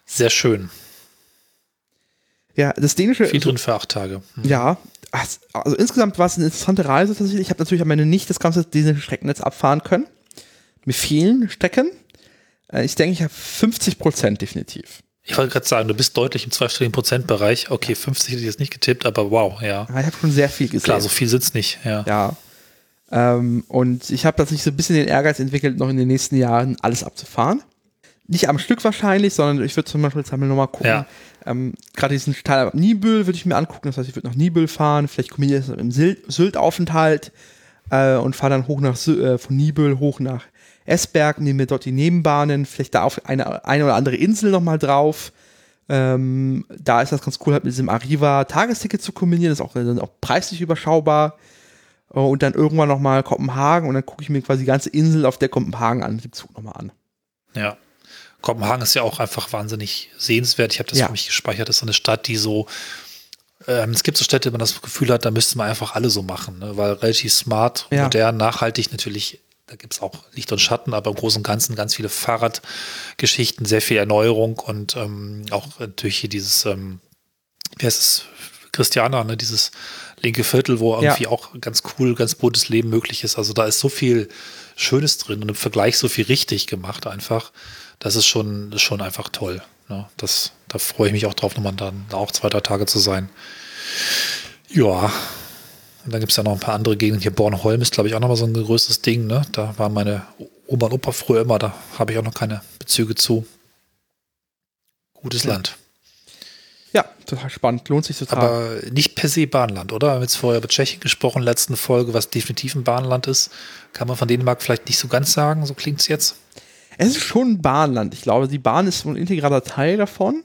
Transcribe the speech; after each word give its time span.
Sehr 0.06 0.30
schön. 0.30 0.70
Ja, 2.56 2.74
das 2.74 2.96
dänische. 2.96 3.26
Viel 3.26 3.40
drin 3.40 3.58
für 3.58 3.74
acht 3.74 3.90
Tage. 3.90 4.22
Mhm. 4.36 4.44
Ja, 4.46 4.78
also 5.12 5.76
insgesamt 5.76 6.18
war 6.20 6.26
es 6.26 6.36
eine 6.36 6.46
interessante 6.46 6.86
Reise 6.86 7.16
tatsächlich. 7.16 7.42
Ich 7.42 7.50
habe 7.50 7.60
natürlich 7.60 7.82
am 7.82 7.92
Ende 7.92 8.06
nicht 8.06 8.30
das 8.30 8.40
ganze 8.40 8.64
dänische 8.66 9.02
Streckennetz 9.02 9.42
abfahren 9.42 9.84
können. 9.84 10.08
Mit 10.86 10.96
vielen 10.96 11.50
Strecken. 11.50 11.90
Äh, 12.72 12.86
ich 12.86 12.96
denke, 12.96 13.14
ich 13.14 13.22
habe 13.22 13.34
50 13.34 13.98
Prozent 13.98 14.42
definitiv. 14.42 15.02
Ich 15.24 15.38
wollte 15.38 15.54
gerade 15.54 15.68
sagen, 15.68 15.88
du 15.88 15.96
bist 15.96 16.16
deutlich 16.16 16.46
im 16.46 16.52
zweistelligen 16.52 16.92
Prozentbereich. 16.92 17.72
Okay, 17.72 17.96
50 17.96 18.32
hätte 18.32 18.40
ich 18.42 18.46
jetzt 18.46 18.60
nicht 18.60 18.72
getippt, 18.72 19.08
aber 19.08 19.32
wow, 19.32 19.60
ja. 19.62 19.88
ja 19.90 20.00
ich 20.00 20.06
habe 20.06 20.16
schon 20.22 20.32
sehr 20.32 20.50
viel 20.50 20.68
gesehen. 20.68 20.84
Klar, 20.84 21.02
so 21.02 21.10
viel 21.10 21.28
sitzt 21.28 21.56
nicht, 21.56 21.80
ja. 21.84 22.04
Ja. 22.08 22.38
Ähm, 23.12 23.64
und 23.68 24.12
ich 24.12 24.26
habe 24.26 24.38
tatsächlich 24.38 24.64
so 24.64 24.70
ein 24.70 24.76
bisschen 24.76 24.96
den 24.96 25.08
Ehrgeiz 25.08 25.40
entwickelt, 25.40 25.80
noch 25.80 25.90
in 25.90 25.98
den 25.98 26.08
nächsten 26.08 26.36
Jahren 26.36 26.78
alles 26.82 27.04
abzufahren. 27.04 27.64
Nicht 28.28 28.50
am 28.50 28.60
Stück 28.60 28.84
wahrscheinlich, 28.84 29.34
sondern 29.34 29.66
ich 29.66 29.76
würde 29.76 29.90
zum 29.90 30.02
Beispiel 30.02 30.22
jetzt 30.22 30.34
einmal 30.34 30.50
nochmal 30.50 30.68
gucken. 30.68 30.88
Ja. 30.88 31.08
Ähm, 31.46 31.74
Gerade 31.96 32.14
diesen 32.14 32.36
Teil 32.44 32.72
Nibel 32.74 33.26
würde 33.26 33.38
ich 33.38 33.46
mir 33.46 33.56
angucken. 33.56 33.88
Das 33.88 33.98
heißt, 33.98 34.10
ich 34.10 34.16
würde 34.16 34.28
nach 34.28 34.36
Nibel 34.36 34.68
fahren, 34.68 35.08
vielleicht 35.08 35.32
kombiniere 35.32 35.60
ich 35.60 35.66
das 35.66 35.76
mit 35.76 35.80
einem 35.80 35.92
Sylt-Aufenthalt 35.92 37.32
äh, 37.92 38.16
und 38.16 38.36
fahre 38.36 38.52
dann 38.52 38.68
hoch 38.68 38.82
nach 38.82 38.96
äh, 39.08 39.38
von 39.38 39.56
Nibel 39.56 40.00
hoch 40.00 40.20
nach 40.20 40.44
Esberg, 40.86 41.40
nehme 41.40 41.58
mir 41.58 41.68
dort 41.68 41.86
die 41.86 41.92
Nebenbahnen, 41.92 42.66
vielleicht 42.66 42.96
da 42.96 43.04
auf 43.04 43.26
eine, 43.26 43.66
eine 43.66 43.86
oder 43.86 43.96
andere 43.96 44.16
Insel 44.16 44.52
nochmal 44.52 44.78
drauf. 44.78 45.32
Ähm, 45.88 46.66
da 46.80 47.02
ist 47.02 47.12
das 47.12 47.22
ganz 47.22 47.40
cool, 47.46 47.54
halt 47.54 47.64
mit 47.64 47.74
diesem 47.74 47.90
Arriva-Tagesticket 47.90 49.02
zu 49.02 49.12
kombinieren. 49.12 49.52
Das 49.52 49.60
ist 49.60 49.66
auch, 49.66 49.74
dann 49.74 50.00
auch 50.00 50.12
preislich 50.20 50.62
überschaubar. 50.62 51.38
Äh, 52.14 52.20
und 52.20 52.44
dann 52.44 52.54
irgendwann 52.54 52.90
nochmal 52.90 53.24
Kopenhagen 53.24 53.88
und 53.88 53.96
dann 53.96 54.06
gucke 54.06 54.24
ich 54.24 54.30
mir 54.30 54.42
quasi 54.42 54.62
die 54.62 54.68
ganze 54.68 54.90
Insel 54.90 55.26
auf 55.26 55.38
der 55.38 55.50
Kopenhagen 55.50 56.04
an, 56.04 56.18
den 56.18 56.34
Zug 56.34 56.56
nochmal 56.56 56.76
an. 56.78 56.92
Ja. 57.54 57.78
Kopenhagen 58.46 58.84
ist 58.84 58.94
ja 58.94 59.02
auch 59.02 59.20
einfach 59.20 59.52
wahnsinnig 59.52 60.12
sehenswert. 60.18 60.72
Ich 60.72 60.80
habe 60.80 60.90
das 60.90 61.00
ja. 61.00 61.08
für 61.08 61.12
mich 61.12 61.26
gespeichert. 61.26 61.68
Das 61.68 61.78
ist 61.78 61.82
eine 61.82 61.94
Stadt, 61.94 62.28
die 62.28 62.38
so, 62.38 62.68
ähm, 63.68 63.90
es 63.90 64.04
gibt 64.04 64.18
so 64.18 64.24
Städte, 64.24 64.50
wo 64.50 64.54
man 64.54 64.60
das 64.60 64.82
Gefühl 64.82 65.10
hat, 65.10 65.26
da 65.26 65.32
müsste 65.32 65.58
man 65.58 65.68
einfach 65.68 65.96
alle 65.96 66.10
so 66.10 66.22
machen, 66.22 66.60
ne? 66.60 66.78
weil 66.78 66.94
relativ 66.94 67.34
smart, 67.34 67.88
ja. 67.92 68.04
modern, 68.04 68.38
nachhaltig 68.38 68.92
natürlich 68.92 69.42
da 69.68 69.76
gibt 69.76 69.94
es 69.94 70.02
auch 70.04 70.14
Licht 70.34 70.52
und 70.52 70.60
Schatten, 70.60 70.94
aber 70.94 71.10
im 71.10 71.16
Großen 71.16 71.40
und 71.40 71.44
Ganzen 71.44 71.76
ganz 71.76 71.96
viele 71.96 72.08
Fahrradgeschichten, 72.10 73.66
sehr 73.66 73.82
viel 73.82 73.98
Erneuerung 73.98 74.60
und 74.60 74.96
ähm, 74.96 75.46
auch 75.50 75.80
natürlich 75.80 76.18
hier 76.18 76.30
dieses, 76.30 76.66
ähm, 76.66 77.00
wie 77.80 77.88
heißt 77.88 78.00
es, 78.00 78.26
Christiana, 78.72 79.24
ne, 79.24 79.38
dieses 79.38 79.72
linke 80.22 80.44
Viertel, 80.44 80.80
wo 80.80 80.94
irgendwie 80.94 81.24
ja. 81.24 81.30
auch 81.30 81.50
ganz 81.62 81.82
cool, 81.98 82.14
ganz 82.14 82.36
buntes 82.36 82.70
Leben 82.70 82.90
möglich 82.90 83.24
ist. 83.24 83.40
Also 83.40 83.54
da 83.54 83.66
ist 83.66 83.80
so 83.80 83.90
viel 83.90 84.30
Schönes 84.76 85.18
drin 85.18 85.42
und 85.42 85.50
im 85.50 85.56
Vergleich 85.56 85.98
so 85.98 86.08
viel 86.10 86.26
richtig 86.26 86.68
gemacht 86.68 87.08
einfach. 87.08 87.52
Das 88.00 88.16
ist 88.16 88.26
schon, 88.26 88.72
ist 88.74 88.82
schon 88.82 89.02
einfach 89.02 89.30
toll. 89.30 89.62
Ne? 89.88 90.06
Das, 90.18 90.52
da 90.68 90.80
freue 90.80 91.08
ich 91.08 91.14
mich 91.14 91.26
auch 91.26 91.34
drauf, 91.34 91.56
nochmal 91.56 91.74
dann 91.74 92.06
auch 92.12 92.32
zwei, 92.32 92.50
drei 92.50 92.62
Tage 92.62 92.86
zu 92.86 93.00
sein. 93.00 93.30
Ja. 94.70 95.12
Und 96.04 96.12
dann 96.14 96.20
gibt 96.20 96.32
es 96.32 96.38
ja 96.38 96.44
noch 96.44 96.52
ein 96.52 96.60
paar 96.60 96.76
andere 96.76 96.98
Gegenden. 96.98 97.22
Hier 97.22 97.32
Bornholm 97.32 97.82
ist, 97.82 97.94
glaube 97.94 98.10
ich, 98.10 98.16
auch 98.16 98.20
nochmal 98.20 98.38
so 98.38 98.46
ein 98.46 98.54
größeres 98.54 99.02
Ding. 99.02 99.26
Ne? 99.28 99.44
Da 99.54 99.74
waren 99.78 99.94
meine 99.94 100.26
Oma 100.68 100.88
und 100.88 100.94
Opa 100.94 101.12
früher 101.12 101.42
immer, 101.42 101.58
da 101.58 101.74
habe 101.98 102.12
ich 102.12 102.18
auch 102.18 102.24
noch 102.24 102.34
keine 102.34 102.62
Bezüge 102.80 103.16
zu. 103.16 103.48
Gutes 105.14 105.44
ja. 105.44 105.54
Land. 105.54 105.78
Ja, 106.96 107.04
total 107.26 107.50
spannend. 107.50 107.90
Lohnt 107.90 108.06
sich 108.06 108.18
total. 108.18 108.40
Aber 108.40 108.78
nicht 108.90 109.16
per 109.16 109.28
se 109.28 109.48
Bahnland, 109.48 109.92
oder? 109.92 110.08
Wir 110.08 110.14
haben 110.14 110.22
jetzt 110.22 110.38
vorher 110.38 110.60
über 110.60 110.70
Tschechien 110.70 111.02
gesprochen, 111.02 111.44
letzten 111.44 111.76
Folge, 111.76 112.14
was 112.14 112.30
definitiv 112.30 112.74
ein 112.74 112.86
Bahnland 112.86 113.28
ist. 113.28 113.52
Kann 113.92 114.08
man 114.08 114.16
von 114.16 114.30
Dänemark 114.30 114.62
vielleicht 114.62 114.88
nicht 114.88 114.98
so 114.98 115.10
ganz 115.10 115.34
sagen, 115.34 115.66
so 115.66 115.74
klingt 115.74 116.00
es 116.00 116.08
jetzt. 116.08 116.38
Es 116.98 117.10
ist 117.10 117.20
schon 117.20 117.50
ein 117.50 117.62
Bahnland. 117.62 118.14
Ich 118.14 118.22
glaube, 118.22 118.48
die 118.48 118.60
Bahn 118.60 118.88
ist 118.88 119.06
ein 119.06 119.18
integraler 119.18 119.62
Teil 119.62 119.98
davon. 119.98 120.44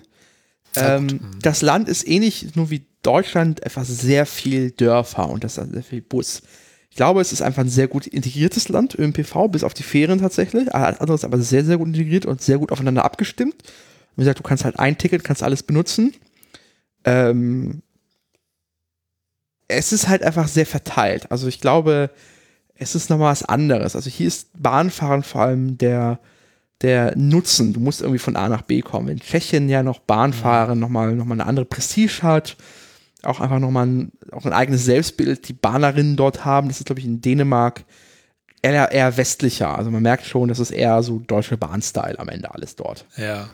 Ähm, 0.74 1.06
mhm. 1.06 1.20
das 1.40 1.62
Land 1.62 1.88
ist 1.88 2.06
ähnlich 2.06 2.56
nur 2.56 2.70
wie 2.70 2.84
Deutschland, 3.02 3.62
etwas 3.64 3.86
sehr 3.88 4.26
viel 4.26 4.72
Dörfer 4.72 5.28
und 5.28 5.42
das 5.42 5.56
ist 5.56 5.72
sehr 5.72 5.82
viel 5.82 6.00
Bus. 6.00 6.42
Ich 6.90 6.96
glaube, 6.96 7.20
es 7.20 7.32
ist 7.32 7.42
einfach 7.42 7.62
ein 7.62 7.68
sehr 7.68 7.88
gut 7.88 8.08
integriertes 8.08 8.68
Land, 8.68 8.96
ÖMPV, 8.96 9.48
bis 9.48 9.62
auf 9.62 9.74
die 9.74 9.82
Ferien 9.84 10.20
tatsächlich. 10.20 10.72
Alles 10.74 11.00
andere 11.00 11.14
ist 11.14 11.24
aber 11.24 11.38
sehr, 11.38 11.64
sehr 11.64 11.78
gut 11.78 11.88
integriert 11.88 12.26
und 12.26 12.42
sehr 12.42 12.58
gut 12.58 12.72
aufeinander 12.72 13.04
abgestimmt. 13.04 13.54
Wie 14.16 14.22
gesagt, 14.22 14.40
du 14.40 14.42
kannst 14.42 14.64
halt 14.64 14.78
ein 14.80 14.98
Ticket, 14.98 15.22
kannst 15.22 15.44
alles 15.44 15.62
benutzen 15.62 16.14
ähm, 17.04 17.82
es 19.68 19.92
ist 19.92 20.08
halt 20.08 20.22
einfach 20.22 20.48
sehr 20.48 20.66
verteilt. 20.66 21.30
Also 21.30 21.46
ich 21.48 21.60
glaube, 21.60 22.10
es 22.74 22.94
ist 22.94 23.10
nochmal 23.10 23.32
was 23.32 23.44
anderes. 23.44 23.94
Also 23.94 24.10
hier 24.10 24.26
ist 24.26 24.48
Bahnfahren 24.60 25.22
vor 25.22 25.42
allem 25.42 25.78
der, 25.78 26.18
der 26.82 27.16
Nutzen. 27.16 27.72
Du 27.72 27.80
musst 27.80 28.00
irgendwie 28.00 28.18
von 28.18 28.36
A 28.36 28.48
nach 28.48 28.62
B 28.62 28.80
kommen. 28.80 29.08
In 29.08 29.20
Tschechien 29.20 29.68
ja 29.68 29.82
noch 29.82 30.00
Bahnfahren 30.00 30.78
mhm. 30.78 30.80
nochmal 30.80 31.14
noch 31.14 31.26
mal 31.26 31.34
eine 31.34 31.46
andere 31.46 31.66
Prestige 31.66 32.22
hat. 32.22 32.56
Auch 33.22 33.40
einfach 33.40 33.58
nochmal 33.58 33.86
ein, 33.86 34.12
auch 34.32 34.46
ein 34.46 34.54
eigenes 34.54 34.86
Selbstbild, 34.86 35.46
die 35.48 35.52
Bahnerinnen 35.52 36.16
dort 36.16 36.44
haben. 36.44 36.68
Das 36.68 36.80
ist, 36.80 36.86
glaube 36.86 37.00
ich, 37.00 37.06
in 37.06 37.20
Dänemark 37.20 37.84
eher, 38.62 38.90
eher 38.90 39.16
westlicher. 39.16 39.76
Also 39.76 39.90
man 39.90 40.02
merkt 40.02 40.24
schon, 40.24 40.48
das 40.48 40.58
ist 40.58 40.70
eher 40.70 41.02
so 41.02 41.18
deutsche 41.18 41.58
Bahn-Style 41.58 42.18
am 42.18 42.28
Ende 42.28 42.54
alles 42.54 42.76
dort. 42.76 43.04
Ja. 43.16 43.50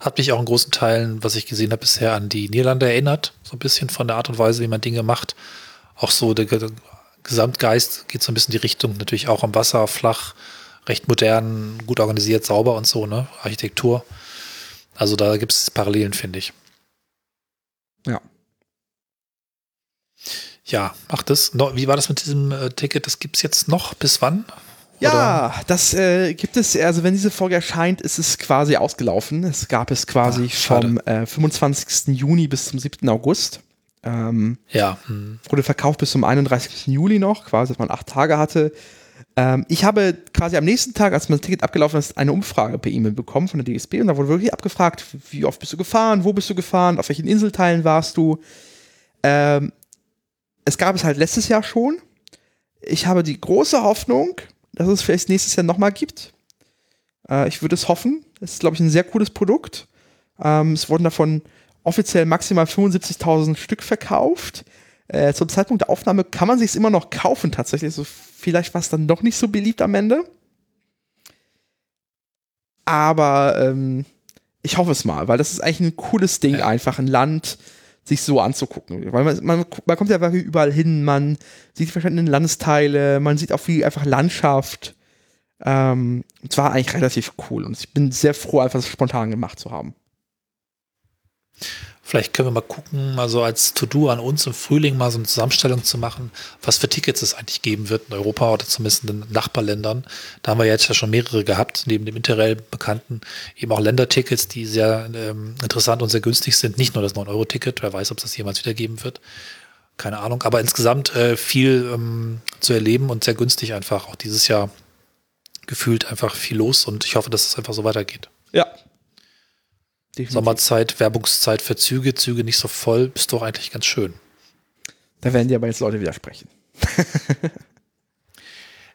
Hat 0.00 0.18
mich 0.18 0.32
auch 0.32 0.40
in 0.40 0.46
großen 0.46 0.72
Teilen, 0.72 1.22
was 1.22 1.36
ich 1.36 1.46
gesehen 1.46 1.72
habe, 1.72 1.80
bisher 1.80 2.14
an 2.14 2.28
die 2.28 2.48
Niederlande 2.48 2.90
erinnert. 2.90 3.34
So 3.42 3.54
ein 3.54 3.58
bisschen 3.58 3.90
von 3.90 4.08
der 4.08 4.16
Art 4.16 4.28
und 4.28 4.38
Weise, 4.38 4.62
wie 4.62 4.68
man 4.68 4.80
Dinge 4.80 5.02
macht. 5.02 5.36
Auch 5.94 6.10
so 6.10 6.32
der, 6.32 6.46
Gesamtgeist 7.22 8.08
geht 8.08 8.22
so 8.22 8.32
ein 8.32 8.34
bisschen 8.34 8.52
die 8.52 8.58
Richtung, 8.58 8.96
natürlich 8.96 9.28
auch 9.28 9.42
am 9.42 9.54
Wasser, 9.54 9.86
flach, 9.86 10.34
recht 10.86 11.08
modern, 11.08 11.78
gut 11.86 12.00
organisiert, 12.00 12.44
sauber 12.44 12.76
und 12.76 12.86
so, 12.86 13.06
ne? 13.06 13.28
Architektur. 13.42 14.04
Also 14.94 15.16
da 15.16 15.36
gibt 15.36 15.52
es 15.52 15.70
Parallelen, 15.70 16.12
finde 16.12 16.38
ich. 16.38 16.52
Ja. 18.06 18.20
Ja, 20.64 20.94
macht 21.08 21.30
das. 21.30 21.52
Wie 21.54 21.88
war 21.88 21.96
das 21.96 22.08
mit 22.08 22.20
diesem 22.20 22.52
äh, 22.52 22.70
Ticket? 22.70 23.06
Das 23.06 23.18
gibt 23.18 23.36
es 23.36 23.42
jetzt 23.42 23.68
noch? 23.68 23.94
Bis 23.94 24.22
wann? 24.22 24.44
Ja, 25.00 25.54
das 25.66 25.94
äh, 25.94 26.34
gibt 26.34 26.56
es, 26.56 26.76
also 26.76 27.02
wenn 27.02 27.14
diese 27.14 27.30
Folge 27.30 27.54
erscheint, 27.54 28.00
ist 28.00 28.18
es 28.18 28.38
quasi 28.38 28.76
ausgelaufen. 28.76 29.44
Es 29.44 29.68
gab 29.68 29.90
es 29.90 30.06
quasi 30.06 30.50
Ach, 30.50 30.54
vom 30.54 30.98
äh, 30.98 31.26
25. 31.26 32.16
Juni 32.18 32.48
bis 32.48 32.66
zum 32.66 32.78
7. 32.78 33.08
August. 33.08 33.60
Ähm, 34.02 34.58
ja. 34.68 34.98
Hm. 35.06 35.40
Wurde 35.48 35.62
verkauft 35.62 36.00
bis 36.00 36.10
zum 36.10 36.24
31. 36.24 36.86
Juli 36.86 37.18
noch, 37.18 37.46
quasi, 37.46 37.72
dass 37.72 37.78
man 37.78 37.90
acht 37.90 38.06
Tage 38.06 38.38
hatte. 38.38 38.72
Ähm, 39.36 39.64
ich 39.68 39.84
habe 39.84 40.16
quasi 40.32 40.56
am 40.56 40.64
nächsten 40.64 40.94
Tag, 40.94 41.12
als 41.12 41.28
mein 41.28 41.40
Ticket 41.40 41.62
abgelaufen 41.62 41.98
ist, 41.98 42.16
eine 42.16 42.32
Umfrage 42.32 42.78
per 42.78 42.90
E-Mail 42.90 43.12
bekommen 43.12 43.48
von 43.48 43.62
der 43.62 43.74
DSB 43.74 44.00
und 44.00 44.08
da 44.08 44.16
wurde 44.16 44.28
wirklich 44.28 44.52
abgefragt, 44.52 45.04
wie 45.30 45.44
oft 45.44 45.60
bist 45.60 45.72
du 45.72 45.76
gefahren, 45.76 46.24
wo 46.24 46.32
bist 46.32 46.50
du 46.50 46.54
gefahren, 46.54 46.98
auf 46.98 47.08
welchen 47.08 47.28
Inselteilen 47.28 47.84
warst 47.84 48.16
du. 48.16 48.38
Ähm, 49.22 49.72
es 50.64 50.78
gab 50.78 50.96
es 50.96 51.04
halt 51.04 51.16
letztes 51.16 51.48
Jahr 51.48 51.62
schon. 51.62 51.98
Ich 52.80 53.06
habe 53.06 53.22
die 53.22 53.40
große 53.40 53.82
Hoffnung, 53.82 54.40
dass 54.86 54.88
es 55.00 55.02
vielleicht 55.02 55.28
nächstes 55.28 55.56
Jahr 55.56 55.64
nochmal 55.64 55.92
gibt. 55.92 56.32
Äh, 57.28 57.48
ich 57.48 57.62
würde 57.62 57.74
es 57.74 57.88
hoffen. 57.88 58.24
Es 58.40 58.54
ist, 58.54 58.60
glaube 58.60 58.74
ich, 58.74 58.80
ein 58.80 58.90
sehr 58.90 59.04
cooles 59.04 59.30
Produkt. 59.30 59.88
Ähm, 60.42 60.72
es 60.72 60.88
wurden 60.88 61.04
davon 61.04 61.42
offiziell 61.82 62.26
maximal 62.26 62.64
75.000 62.64 63.56
Stück 63.56 63.82
verkauft. 63.82 64.64
Äh, 65.08 65.34
zum 65.34 65.48
Zeitpunkt 65.48 65.82
der 65.82 65.90
Aufnahme 65.90 66.24
kann 66.24 66.48
man 66.48 66.58
sich 66.58 66.70
es 66.70 66.76
immer 66.76 66.90
noch 66.90 67.10
kaufen 67.10 67.52
tatsächlich. 67.52 67.88
Also 67.88 68.04
vielleicht 68.04 68.74
war 68.74 68.80
es 68.80 68.88
dann 68.88 69.06
doch 69.08 69.22
nicht 69.22 69.36
so 69.36 69.48
beliebt 69.48 69.82
am 69.82 69.94
Ende. 69.94 70.24
Aber 72.84 73.56
ähm, 73.60 74.04
ich 74.62 74.78
hoffe 74.78 74.92
es 74.92 75.04
mal, 75.04 75.28
weil 75.28 75.38
das 75.38 75.52
ist 75.52 75.60
eigentlich 75.60 75.80
ein 75.80 75.96
cooles 75.96 76.40
Ding, 76.40 76.60
einfach 76.60 76.98
ein 76.98 77.06
Land 77.06 77.58
sich 78.10 78.22
so 78.22 78.40
anzugucken. 78.40 79.12
Weil 79.12 79.24
man, 79.24 79.44
man, 79.44 79.64
man 79.86 79.96
kommt 79.96 80.10
ja 80.10 80.30
überall 80.30 80.72
hin, 80.72 81.04
man 81.04 81.38
sieht 81.74 81.88
die 81.88 81.92
verschiedenen 81.92 82.26
Landesteile, 82.26 83.20
man 83.20 83.38
sieht 83.38 83.52
auch 83.52 83.60
viel 83.60 83.84
einfach 83.84 84.04
Landschaft. 84.04 84.96
Ähm, 85.62 86.24
es 86.48 86.58
war 86.58 86.72
eigentlich 86.72 86.94
relativ 86.94 87.32
cool 87.50 87.64
und 87.64 87.78
ich 87.78 87.92
bin 87.92 88.10
sehr 88.10 88.34
froh, 88.34 88.60
einfach 88.60 88.78
das 88.78 88.88
spontan 88.88 89.30
gemacht 89.30 89.60
zu 89.60 89.70
haben. 89.70 89.94
Vielleicht 92.10 92.34
können 92.34 92.48
wir 92.48 92.52
mal 92.52 92.60
gucken, 92.62 93.14
mal 93.14 93.28
so 93.28 93.40
als 93.40 93.72
To-Do 93.72 94.08
an 94.10 94.18
uns 94.18 94.44
im 94.44 94.52
Frühling 94.52 94.96
mal 94.96 95.12
so 95.12 95.18
eine 95.18 95.28
Zusammenstellung 95.28 95.84
zu 95.84 95.96
machen, 95.96 96.32
was 96.60 96.78
für 96.78 96.88
Tickets 96.88 97.22
es 97.22 97.34
eigentlich 97.34 97.62
geben 97.62 97.88
wird 97.88 98.08
in 98.08 98.14
Europa 98.14 98.52
oder 98.52 98.66
zumindest 98.66 99.04
in 99.04 99.20
den 99.20 99.32
Nachbarländern. 99.32 100.04
Da 100.42 100.50
haben 100.50 100.58
wir 100.58 100.64
jetzt 100.64 100.88
ja 100.88 100.94
schon 100.96 101.10
mehrere 101.10 101.44
gehabt, 101.44 101.84
neben 101.86 102.06
dem 102.06 102.16
Interrail 102.16 102.56
bekannten, 102.56 103.20
eben 103.56 103.70
auch 103.70 103.78
Ländertickets, 103.78 104.48
die 104.48 104.66
sehr 104.66 105.08
ähm, 105.14 105.54
interessant 105.62 106.02
und 106.02 106.08
sehr 106.08 106.20
günstig 106.20 106.56
sind. 106.56 106.78
Nicht 106.78 106.96
nur 106.96 107.02
das 107.04 107.14
9-Euro-Ticket, 107.14 107.80
wer 107.80 107.92
weiß, 107.92 108.10
ob 108.10 108.18
es 108.18 108.24
das 108.24 108.36
jemals 108.36 108.58
wieder 108.58 108.74
geben 108.74 109.04
wird. 109.04 109.20
Keine 109.96 110.18
Ahnung, 110.18 110.42
aber 110.42 110.58
insgesamt 110.58 111.14
äh, 111.14 111.36
viel 111.36 111.88
ähm, 111.94 112.40
zu 112.58 112.72
erleben 112.72 113.10
und 113.10 113.22
sehr 113.22 113.34
günstig 113.34 113.72
einfach. 113.72 114.08
Auch 114.08 114.16
dieses 114.16 114.48
Jahr 114.48 114.68
gefühlt 115.68 116.06
einfach 116.06 116.34
viel 116.34 116.56
los 116.56 116.86
und 116.86 117.04
ich 117.04 117.14
hoffe, 117.14 117.30
dass 117.30 117.46
es 117.46 117.56
einfach 117.56 117.72
so 117.72 117.84
weitergeht. 117.84 118.30
Definitiv. 120.16 120.32
Sommerzeit, 120.32 121.00
Werbungszeit 121.00 121.62
für 121.62 121.76
Züge, 121.76 122.14
Züge 122.14 122.44
nicht 122.44 122.58
so 122.58 122.68
voll, 122.68 123.12
ist 123.14 123.32
doch 123.32 123.42
eigentlich 123.42 123.70
ganz 123.70 123.86
schön. 123.86 124.14
Da 125.20 125.32
werden 125.32 125.48
dir 125.48 125.56
aber 125.56 125.66
jetzt 125.66 125.80
Leute 125.80 126.00
widersprechen. 126.00 126.48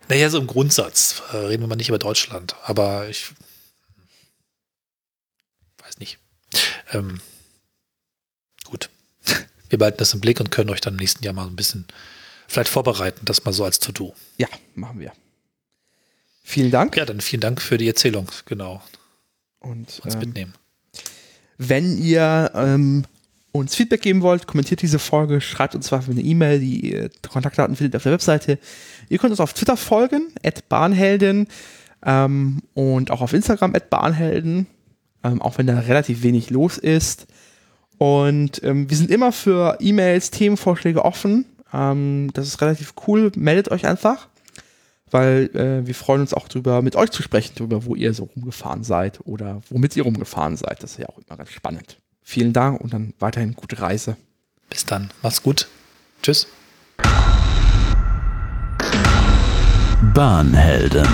naja, 0.09 0.29
so 0.29 0.39
im 0.39 0.47
Grundsatz 0.47 1.21
äh, 1.31 1.37
reden 1.37 1.63
wir 1.63 1.67
mal 1.67 1.75
nicht 1.75 1.89
über 1.89 1.99
Deutschland, 1.99 2.55
aber 2.63 3.07
ich 3.07 3.31
weiß 5.83 5.99
nicht. 5.99 6.17
Ähm, 6.91 7.21
gut. 8.65 8.89
Wir 9.69 9.79
behalten 9.79 9.97
das 9.97 10.13
im 10.13 10.21
Blick 10.21 10.39
und 10.39 10.51
können 10.51 10.69
euch 10.69 10.81
dann 10.81 10.93
im 10.93 10.99
nächsten 10.99 11.23
Jahr 11.23 11.33
mal 11.33 11.47
ein 11.47 11.55
bisschen 11.55 11.87
vielleicht 12.47 12.69
vorbereiten, 12.69 13.25
das 13.25 13.43
mal 13.43 13.53
so 13.53 13.63
als 13.63 13.79
To-Do. 13.79 14.13
Ja, 14.37 14.47
machen 14.75 14.99
wir. 14.99 15.11
Vielen 16.43 16.69
Dank. 16.69 16.95
Ja, 16.95 17.05
dann 17.05 17.21
vielen 17.21 17.41
Dank 17.41 17.61
für 17.61 17.77
die 17.77 17.87
Erzählung, 17.87 18.31
genau. 18.45 18.83
Und 19.59 19.99
uns 20.01 20.13
ähm, 20.13 20.19
mitnehmen. 20.19 20.53
Wenn 21.57 21.97
ihr 21.97 22.51
ähm, 22.53 23.05
uns 23.51 23.75
Feedback 23.75 24.01
geben 24.01 24.21
wollt, 24.21 24.47
kommentiert 24.47 24.81
diese 24.81 24.99
Folge, 24.99 25.39
schreibt 25.41 25.75
uns 25.75 25.87
zwar 25.87 26.03
eine 26.09 26.21
E-Mail, 26.21 26.59
die 26.59 26.93
äh, 26.93 27.09
Kontaktdaten 27.29 27.75
findet 27.75 27.93
ihr 27.93 27.97
auf 27.97 28.03
der 28.03 28.11
Webseite. 28.11 28.59
Ihr 29.09 29.17
könnt 29.17 29.31
uns 29.31 29.39
auf 29.39 29.53
Twitter 29.53 29.77
folgen, 29.77 30.33
at 30.43 30.67
Bahnhelden 30.67 31.47
ähm, 32.05 32.61
und 32.73 33.11
auch 33.11 33.21
auf 33.21 33.33
Instagram 33.33 33.75
at 33.75 33.89
Bahnhelden, 33.89 34.67
ähm, 35.23 35.41
auch 35.41 35.57
wenn 35.57 35.67
da 35.67 35.79
relativ 35.79 36.23
wenig 36.23 36.49
los 36.49 36.77
ist. 36.77 37.27
Und 37.97 38.61
ähm, 38.63 38.89
wir 38.89 38.97
sind 38.97 39.09
immer 39.09 39.31
für 39.31 39.77
E-Mails, 39.79 40.31
Themenvorschläge 40.31 41.05
offen. 41.05 41.45
Ähm, 41.73 42.31
das 42.33 42.47
ist 42.47 42.61
relativ 42.61 42.93
cool. 43.07 43.31
Meldet 43.35 43.71
euch 43.71 43.87
einfach 43.87 44.27
weil 45.15 45.49
äh, 45.55 45.87
wir 45.87 45.95
freuen 45.95 46.19
uns 46.19 46.33
auch 46.33 46.49
drüber, 46.49 46.81
mit 46.81 46.97
euch 46.97 47.09
zu 47.09 47.23
sprechen, 47.23 47.53
darüber, 47.55 47.85
wo 47.85 47.95
ihr 47.95 48.13
so 48.13 48.25
rumgefahren 48.35 48.83
seid 48.83 49.21
oder 49.23 49.61
womit 49.69 49.95
ihr 49.95 50.03
rumgefahren 50.03 50.57
seid. 50.57 50.83
Das 50.83 50.91
ist 50.91 50.97
ja 50.99 51.07
auch 51.07 51.17
immer 51.17 51.37
ganz 51.37 51.51
spannend. 51.51 51.97
Vielen 52.21 52.51
Dank 52.51 52.81
und 52.81 52.91
dann 52.93 53.13
weiterhin 53.19 53.53
gute 53.53 53.79
Reise. 53.79 54.17
Bis 54.69 54.85
dann. 54.85 55.11
Mach's 55.21 55.41
gut. 55.41 55.69
Tschüss. 56.21 56.47
Bahnhelden. 60.13 61.07